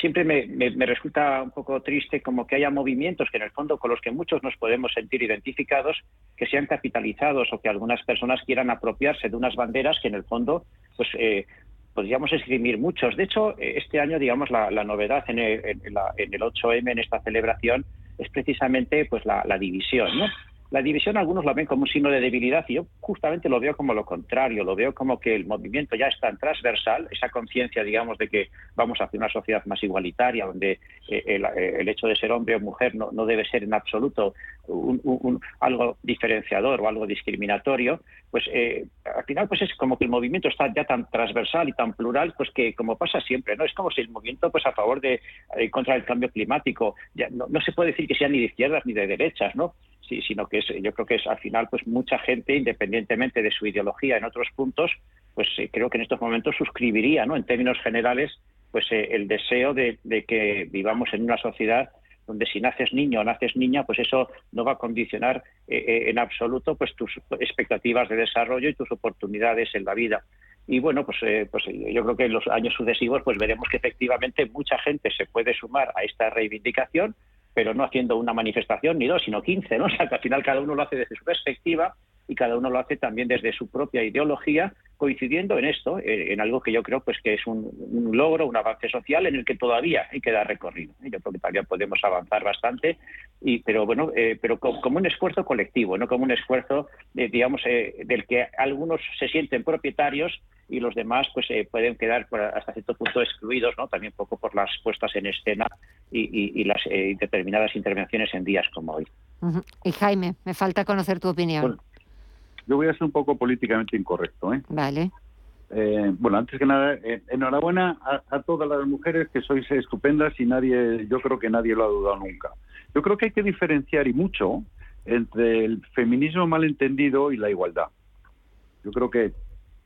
siempre 0.00 0.24
me, 0.24 0.46
me, 0.46 0.86
resulta 0.86 1.42
un 1.42 1.50
poco 1.50 1.82
triste 1.82 2.22
como 2.22 2.46
que 2.46 2.56
haya 2.56 2.70
movimientos 2.70 3.28
que 3.30 3.36
en 3.36 3.42
el 3.42 3.50
fondo 3.50 3.76
con 3.76 3.90
los 3.90 4.00
que 4.00 4.12
muchos 4.12 4.42
nos 4.42 4.56
podemos 4.56 4.94
sentir 4.94 5.22
identificados 5.22 5.98
que 6.34 6.46
sean 6.46 6.64
capitalizados 6.64 7.52
o 7.52 7.60
que 7.60 7.68
algunas 7.68 8.02
personas 8.04 8.40
quieran 8.46 8.70
apropiarse 8.70 9.28
de 9.28 9.36
unas 9.36 9.56
banderas 9.56 9.98
que 10.00 10.08
en 10.08 10.14
el 10.14 10.24
fondo 10.24 10.64
pues 10.96 11.10
eh, 11.18 11.44
podríamos 11.92 12.32
escribir 12.32 12.78
muchos. 12.78 13.14
De 13.14 13.24
hecho, 13.24 13.54
este 13.58 14.00
año, 14.00 14.18
digamos, 14.18 14.50
la, 14.50 14.70
novedad 14.84 15.22
en 15.28 15.38
el, 15.38 15.60
en, 15.64 16.34
el, 16.34 16.40
8M, 16.40 16.92
en 16.92 16.98
esta 16.98 17.20
celebración, 17.20 17.84
es 18.16 18.30
precisamente 18.30 19.04
pues 19.04 19.26
la, 19.26 19.42
la 19.46 19.58
división, 19.58 20.18
¿no? 20.18 20.26
La 20.70 20.82
división 20.82 21.16
algunos 21.16 21.44
la 21.44 21.52
ven 21.52 21.66
como 21.66 21.82
un 21.82 21.88
signo 21.88 22.10
de 22.10 22.20
debilidad 22.20 22.64
y 22.68 22.74
yo 22.74 22.86
justamente 23.00 23.48
lo 23.48 23.60
veo 23.60 23.76
como 23.76 23.94
lo 23.94 24.04
contrario, 24.04 24.64
lo 24.64 24.74
veo 24.74 24.92
como 24.92 25.20
que 25.20 25.34
el 25.34 25.46
movimiento 25.46 25.94
ya 25.94 26.06
es 26.06 26.18
tan 26.18 26.38
transversal, 26.38 27.06
esa 27.10 27.28
conciencia, 27.28 27.84
digamos, 27.84 28.18
de 28.18 28.28
que 28.28 28.48
vamos 28.74 28.98
hacia 29.00 29.18
una 29.18 29.28
sociedad 29.28 29.64
más 29.66 29.82
igualitaria, 29.82 30.46
donde 30.46 30.72
eh, 31.08 31.22
eh, 31.26 31.76
el, 31.78 31.88
hecho 31.88 32.08
de 32.08 32.16
ser 32.16 32.32
hombre 32.32 32.56
o 32.56 32.60
mujer 32.60 32.94
no, 32.96 33.26
debe 33.26 33.44
ser 33.44 33.62
en 33.62 33.74
absoluto 33.74 34.34
un, 34.66 35.40
algo 35.60 35.96
diferenciador 36.02 36.80
o 36.80 36.88
algo 36.88 37.06
discriminatorio, 37.06 38.00
pues 38.30 38.44
eh, 38.52 38.84
al 39.04 39.24
final 39.24 39.46
pues 39.46 39.62
es 39.62 39.74
como 39.76 39.96
que 39.96 40.04
el 40.04 40.10
movimiento 40.10 40.48
está 40.48 40.72
ya 40.74 40.84
tan 40.84 41.08
transversal 41.10 41.68
y 41.68 41.72
tan 41.72 41.92
plural, 41.92 42.34
pues 42.36 42.50
que 42.50 42.74
como 42.74 42.96
pasa 42.96 43.20
siempre, 43.20 43.56
¿no? 43.56 43.64
Es 43.64 43.72
como 43.74 43.90
si 43.92 44.00
el 44.00 44.08
movimiento 44.08 44.50
pues 44.50 44.66
a 44.66 44.72
favor 44.72 45.00
de 45.00 45.20
contra 45.70 45.94
el 45.94 46.04
cambio 46.04 46.28
climático, 46.30 46.96
ya 47.14 47.28
no, 47.30 47.46
no 47.48 47.60
se 47.60 47.72
puede 47.72 47.90
decir 47.90 48.08
que 48.08 48.16
sea 48.16 48.28
ni 48.28 48.40
de 48.40 48.46
izquierdas 48.46 48.84
ni 48.84 48.92
de 48.92 49.06
derechas, 49.06 49.54
¿no? 49.54 49.74
Sí, 50.08 50.22
sino 50.22 50.46
que 50.46 50.58
es, 50.58 50.66
yo 50.82 50.92
creo 50.92 51.06
que 51.06 51.16
es 51.16 51.26
al 51.26 51.38
final 51.38 51.68
pues 51.70 51.86
mucha 51.86 52.18
gente, 52.18 52.56
independientemente 52.56 53.42
de 53.42 53.50
su 53.50 53.66
ideología 53.66 54.16
en 54.16 54.24
otros 54.24 54.48
puntos, 54.54 54.90
pues 55.34 55.48
eh, 55.58 55.68
creo 55.72 55.90
que 55.90 55.98
en 55.98 56.02
estos 56.02 56.20
momentos 56.20 56.56
suscribiría, 56.56 57.26
¿no? 57.26 57.36
En 57.36 57.44
términos 57.44 57.78
generales, 57.82 58.32
pues 58.70 58.86
eh, 58.90 59.08
el 59.12 59.28
deseo 59.28 59.74
de, 59.74 59.98
que 60.26 60.66
vivamos 60.70 61.10
en 61.12 61.24
una 61.24 61.36
sociedad 61.36 61.90
donde 62.26 62.46
si 62.46 62.60
naces 62.60 62.92
niño 62.92 63.20
o 63.20 63.24
naces 63.24 63.54
niña, 63.54 63.84
pues 63.84 64.00
eso 64.00 64.28
no 64.50 64.64
va 64.64 64.72
a 64.72 64.78
condicionar 64.78 65.44
eh, 65.68 66.06
en 66.08 66.18
absoluto 66.18 66.74
pues 66.74 66.96
tus 66.96 67.20
expectativas 67.38 68.08
de 68.08 68.16
desarrollo 68.16 68.68
y 68.68 68.74
tus 68.74 68.90
oportunidades 68.90 69.72
en 69.74 69.84
la 69.84 69.94
vida. 69.94 70.24
Y 70.66 70.80
bueno, 70.80 71.06
pues, 71.06 71.18
pues 71.52 71.64
yo 71.66 72.02
creo 72.02 72.16
que 72.16 72.24
en 72.24 72.32
los 72.32 72.48
años 72.48 72.74
sucesivos 72.74 73.22
pues 73.22 73.38
veremos 73.38 73.68
que 73.70 73.76
efectivamente 73.76 74.46
mucha 74.46 74.76
gente 74.78 75.10
se 75.16 75.26
puede 75.26 75.54
sumar 75.54 75.92
a 75.94 76.02
esta 76.02 76.30
reivindicación, 76.30 77.14
pero 77.56 77.72
no 77.72 77.84
haciendo 77.84 78.18
una 78.18 78.34
manifestación 78.34 78.98
ni 78.98 79.06
dos, 79.06 79.22
sino 79.22 79.40
quince, 79.40 79.78
¿no? 79.78 79.86
O 79.86 79.88
sea, 79.88 80.06
que 80.06 80.16
al 80.16 80.20
final 80.20 80.42
cada 80.42 80.60
uno 80.60 80.74
lo 80.74 80.82
hace 80.82 80.96
desde 80.96 81.16
su 81.16 81.24
perspectiva, 81.24 81.94
y 82.28 82.34
cada 82.34 82.56
uno 82.56 82.70
lo 82.70 82.78
hace 82.78 82.96
también 82.96 83.28
desde 83.28 83.52
su 83.52 83.68
propia 83.68 84.02
ideología, 84.02 84.72
coincidiendo 84.96 85.58
en 85.58 85.66
esto, 85.66 85.98
eh, 85.98 86.32
en 86.32 86.40
algo 86.40 86.60
que 86.60 86.72
yo 86.72 86.82
creo 86.82 87.00
pues 87.00 87.18
que 87.22 87.34
es 87.34 87.46
un, 87.46 87.70
logro, 88.12 88.46
un 88.46 88.56
avance 88.56 88.88
social 88.88 89.26
en 89.26 89.36
el 89.36 89.44
que 89.44 89.56
todavía 89.56 90.06
hay 90.10 90.20
que 90.20 90.32
dar 90.32 90.46
recorrido. 90.46 90.94
Yo 91.02 91.20
creo 91.20 91.32
que 91.32 91.38
todavía 91.38 91.62
podemos 91.62 91.98
avanzar 92.02 92.42
bastante, 92.42 92.98
y, 93.40 93.60
pero 93.60 93.86
bueno, 93.86 94.10
eh, 94.16 94.38
pero 94.40 94.58
como, 94.58 94.98
un 94.98 95.06
esfuerzo 95.06 95.44
colectivo, 95.44 95.98
no 95.98 96.08
como 96.08 96.24
un 96.24 96.32
esfuerzo, 96.32 96.88
digamos, 97.14 97.62
del 97.62 98.26
que 98.26 98.48
algunos 98.58 99.00
se 99.18 99.28
sienten 99.28 99.62
propietarios 99.62 100.40
y 100.68 100.80
los 100.80 100.94
demás 100.94 101.28
pues 101.32 101.46
pueden 101.70 101.96
quedar 101.96 102.26
hasta 102.54 102.72
cierto 102.72 102.94
punto 102.94 103.22
excluidos, 103.22 103.74
¿no? 103.78 103.86
También 103.86 104.12
poco 104.16 104.36
por 104.36 104.54
las 104.54 104.70
puestas 104.82 105.14
en 105.14 105.26
escena 105.26 105.66
y, 106.10 106.64
las 106.64 106.82
determinadas 106.84 107.76
intervenciones 107.76 108.32
en 108.34 108.44
días 108.44 108.66
como 108.74 108.94
hoy. 108.94 109.06
Y 109.84 109.92
Jaime, 109.92 110.34
me 110.44 110.54
falta 110.54 110.84
conocer 110.84 111.20
tu 111.20 111.28
opinión. 111.28 111.78
Yo 112.66 112.76
voy 112.76 112.88
a 112.88 112.92
ser 112.92 113.04
un 113.04 113.12
poco 113.12 113.36
políticamente 113.36 113.96
incorrecto. 113.96 114.52
¿eh? 114.52 114.62
Vale. 114.68 115.10
Eh, 115.70 116.12
bueno, 116.18 116.38
antes 116.38 116.58
que 116.58 116.66
nada, 116.66 116.94
eh, 116.94 117.22
enhorabuena 117.28 117.98
a, 118.30 118.42
todas 118.42 118.68
las 118.68 118.86
mujeres 118.86 119.28
que 119.28 119.40
sois 119.40 119.68
estupendas 119.70 120.38
y 120.38 120.46
nadie, 120.46 121.06
yo 121.08 121.20
creo 121.20 121.38
que 121.38 121.50
nadie 121.50 121.74
lo 121.74 121.84
ha 121.84 121.88
dudado 121.88 122.16
nunca. 122.16 122.50
Yo 122.94 123.02
creo 123.02 123.16
que 123.16 123.26
hay 123.26 123.32
que 123.32 123.42
diferenciar 123.42 124.06
y 124.06 124.12
mucho 124.12 124.62
entre 125.04 125.64
el 125.64 125.84
feminismo 125.94 126.46
malentendido 126.46 127.32
y 127.32 127.36
la 127.36 127.50
igualdad. 127.50 127.86
Yo 128.84 128.92
creo 128.92 129.10
que 129.10 129.32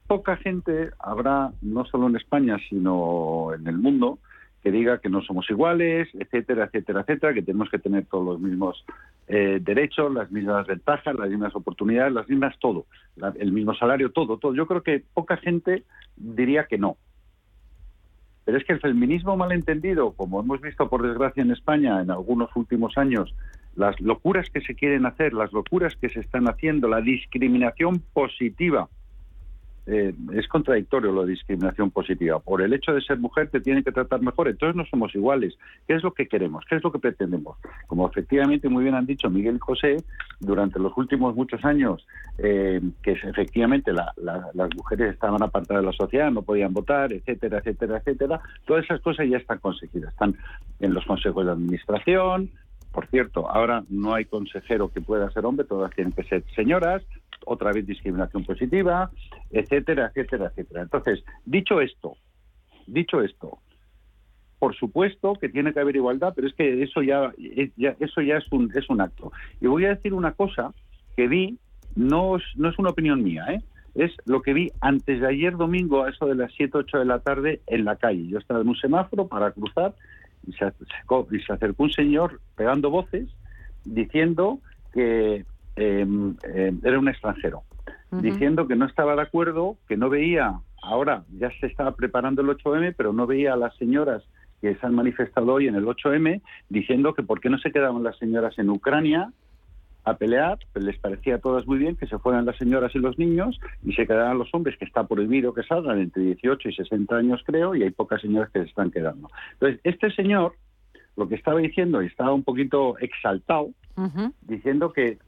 poca 0.07 0.37
gente 0.37 0.91
habrá, 0.99 1.53
no 1.62 1.85
solo 1.87 2.09
en 2.09 2.16
España, 2.16 2.59
sino 2.68 3.55
en 3.55 3.66
el 3.66 3.78
mundo, 3.78 4.18
que 4.63 4.71
diga 4.71 4.99
que 4.99 5.09
no 5.09 5.23
somos 5.23 5.49
iguales, 5.51 6.09
etcétera, 6.15 6.67
etcétera, 6.67 7.01
etcétera, 7.01 7.35
que 7.35 7.43
tenemos 7.43 7.71
que 7.71 7.79
tener 7.79 8.07
todos 8.07 8.25
los 8.25 8.41
mismos 8.41 8.85
eh, 9.29 9.59
derechos, 9.61 10.13
las 10.13 10.31
mismas 10.31 10.67
ventajas, 10.67 11.15
las 11.15 11.31
mismas 11.31 11.55
oportunidades, 11.55 12.13
las 12.13 12.29
mismas 12.29 12.59
todo, 12.59 12.87
el 13.39 13.53
mismo 13.53 13.75
salario, 13.75 14.11
todo, 14.11 14.39
todo. 14.39 14.55
Yo 14.55 14.67
creo 14.67 14.83
que 14.83 15.03
poca 15.15 15.37
gente 15.39 15.85
diría 16.17 16.65
que 16.65 16.79
no. 16.79 16.97
Pero 18.45 18.59
es 18.59 18.65
que 18.65 18.73
el 18.73 18.81
feminismo 18.81 19.37
malentendido, 19.37 20.13
como 20.13 20.41
hemos 20.41 20.61
visto 20.61 20.89
por 20.89 21.03
desgracia 21.03 21.43
en 21.43 21.53
España 21.53 22.01
en 22.01 22.11
algunos 22.11 22.51
últimos 22.57 22.99
años, 22.99 23.35
las 23.77 23.99
locuras 24.01 24.51
que 24.51 24.61
se 24.61 24.75
quieren 24.75 25.07
hacer, 25.07 25.33
las 25.33 25.53
locuras 25.53 25.95
que 25.97 26.09
se 26.09 26.21
están 26.21 26.49
haciendo, 26.49 26.89
la 26.89 27.01
discriminación 27.01 28.03
positiva, 28.13 28.89
eh, 29.93 30.14
es 30.34 30.47
contradictorio 30.47 31.12
la 31.12 31.24
discriminación 31.24 31.91
positiva. 31.91 32.38
Por 32.38 32.62
el 32.62 32.72
hecho 32.72 32.93
de 32.93 33.01
ser 33.01 33.18
mujer 33.18 33.51
te 33.51 33.61
tienen 33.61 33.82
que 33.82 33.91
tratar 33.91 34.22
mejor, 34.22 34.47
entonces 34.47 34.76
no 34.76 34.84
somos 34.86 35.12
iguales. 35.16 35.59
¿Qué 35.88 35.95
es 35.95 36.05
lo 36.05 36.14
que 36.14 36.28
queremos? 36.28 36.64
¿Qué 36.68 36.76
es 36.76 36.84
lo 36.84 36.93
que 36.93 37.01
pretendemos? 37.01 37.59
Como 37.88 38.09
efectivamente 38.09 38.68
muy 38.68 38.84
bien 38.84 38.95
han 38.95 39.07
dicho 39.07 39.28
Miguel 39.28 39.59
José, 39.59 39.97
durante 40.38 40.78
los 40.78 40.97
últimos 40.97 41.34
muchos 41.34 41.64
años, 41.64 42.07
eh, 42.38 42.80
que 43.03 43.12
efectivamente 43.12 43.93
las 43.93 44.74
mujeres 44.76 45.12
estaban 45.12 45.43
apartadas 45.43 45.82
de 45.82 45.86
la 45.86 45.93
sociedad, 45.93 46.30
no 46.30 46.43
podían 46.43 46.72
votar, 46.72 47.12
etcétera, 47.12 47.59
etcétera, 47.59 47.99
etcétera, 47.99 48.41
todas 48.66 48.84
esas 48.84 49.01
cosas 49.01 49.26
ya 49.28 49.38
están 49.38 49.59
conseguidas. 49.59 50.12
Están 50.12 50.36
en 50.78 50.95
los 50.95 51.05
consejos 51.05 51.45
de 51.45 51.53
administración, 51.53 52.51
por 52.93 53.07
cierto, 53.07 53.49
ahora 53.49 53.84
no 53.88 54.14
hay 54.14 54.24
consejero 54.24 54.93
que 54.93 55.01
pueda 55.01 55.30
ser 55.30 55.47
hombre, 55.47 55.64
todas 55.64 55.93
tienen 55.95 56.12
que 56.12 56.24
ser 56.24 56.45
señoras, 56.57 57.03
otra 57.47 57.72
vez 57.72 57.86
discriminación 57.86 58.45
positiva, 58.45 59.11
etcétera, 59.51 60.07
etcétera, 60.09 60.47
etcétera. 60.47 60.82
Entonces, 60.82 61.24
dicho 61.45 61.80
esto, 61.80 62.16
dicho 62.86 63.22
esto, 63.22 63.59
por 64.59 64.76
supuesto 64.76 65.34
que 65.34 65.49
tiene 65.49 65.72
que 65.72 65.80
haber 65.80 65.97
igualdad, 65.97 66.32
pero 66.36 66.47
es 66.47 66.55
que 66.55 66.82
eso 66.82 67.03
ya, 67.03 67.32
eso 67.99 68.20
ya 68.20 68.36
es 68.36 68.53
un, 68.53 68.70
es 68.74 68.88
un 68.91 69.01
acto. 69.01 69.32
Y 69.61 69.66
voy 69.66 69.86
a 69.86 69.95
decir 69.95 70.12
una 70.12 70.32
cosa 70.32 70.74
que 71.16 71.28
vi, 71.28 71.59
no 71.97 72.36
no 72.57 72.68
es 72.68 72.78
una 72.78 72.91
opinión 72.91 73.22
mía, 73.22 73.47
¿eh? 73.49 73.61
es 73.95 74.12
lo 74.24 74.43
que 74.43 74.53
vi 74.53 74.70
antes 74.80 75.20
de 75.20 75.26
ayer 75.26 75.57
domingo 75.57 76.05
a 76.05 76.11
eso 76.11 76.26
de 76.26 76.34
las 76.34 76.53
7, 76.55 76.76
8 76.78 76.99
de 76.99 77.05
la 77.05 77.20
tarde 77.20 77.61
en 77.66 77.84
la 77.84 77.97
calle. 77.97 78.28
Yo 78.28 78.38
estaba 78.38 78.61
en 78.61 78.68
un 78.68 78.76
semáforo 78.76 79.26
para 79.26 79.51
cruzar 79.51 79.95
y 80.47 80.53
se 80.53 80.64
acercó 80.64 81.82
un 81.82 81.93
señor 81.93 82.41
pegando 82.57 82.91
voces 82.91 83.28
diciendo 83.84 84.61
que 84.93 85.45
em, 85.77 86.37
era 86.83 86.99
un 86.99 87.09
extranjero, 87.09 87.62
diciendo 88.11 88.66
que 88.66 88.77
no 88.77 88.87
estaba 88.87 89.14
de 89.14 89.23
acuerdo, 89.23 89.77
que 89.89 89.97
no 89.97 90.09
veía, 90.09 90.61
ahora 90.83 91.25
ya 91.39 91.51
se 91.61 91.66
estaba 91.66 91.95
preparando 91.95 92.43
el 92.43 92.49
8M, 92.49 92.95
pero 92.97 93.12
no 93.12 93.27
veía 93.27 93.55
a 93.55 93.57
las 93.57 93.77
señoras 93.77 94.23
que 94.61 94.75
se 94.75 94.87
han 94.87 94.95
manifestado 94.95 95.55
hoy 95.55 95.68
en 95.68 95.75
el 95.75 95.85
8M, 95.85 96.43
diciendo 96.68 97.14
que 97.14 97.23
por 97.23 97.41
qué 97.41 97.49
no 97.49 97.59
se 97.59 97.73
quedaban 97.73 98.03
las 98.03 98.18
señoras 98.18 98.59
en 98.59 98.71
Ucrania 98.71 99.33
a 100.05 100.14
pelear, 100.16 100.59
pues 100.73 100.85
les 100.85 100.99
parecía 100.99 101.37
a 101.37 101.39
todas 101.39 101.66
muy 101.66 101.79
bien 101.79 101.97
que 101.97 102.07
se 102.07 102.18
fueran 102.18 102.47
las 102.47 102.57
señoras 102.57 102.95
y 102.95 102.99
los 102.99 103.18
niños 103.18 103.59
y 103.85 103.93
se 103.93 104.07
quedaran 104.07 104.39
los 104.39 104.53
hombres, 104.55 104.77
que 104.79 104.85
está 104.85 105.07
prohibido 105.07 105.53
que 105.53 105.62
salgan 105.62 106.01
entre 106.01 106.23
18 106.23 106.68
y 106.68 106.75
60 106.75 107.16
años, 107.16 107.43
creo, 107.45 107.75
y 107.75 107.83
hay 107.83 107.91
pocas 107.91 108.21
señoras 108.21 108.51
que 108.51 108.61
se 108.61 108.68
están 108.68 108.91
quedando. 108.91 109.29
Entonces, 109.53 109.81
este 109.85 110.11
señor 110.12 110.55
lo 111.17 111.29
que 111.29 111.35
estaba 111.35 111.61
diciendo, 111.61 112.03
y 112.03 112.07
estaba 112.07 112.33
un 112.33 112.45
poquito 112.45 112.99
exaltado, 112.99 113.71
diciendo 114.43 114.93
que, 114.93 115.19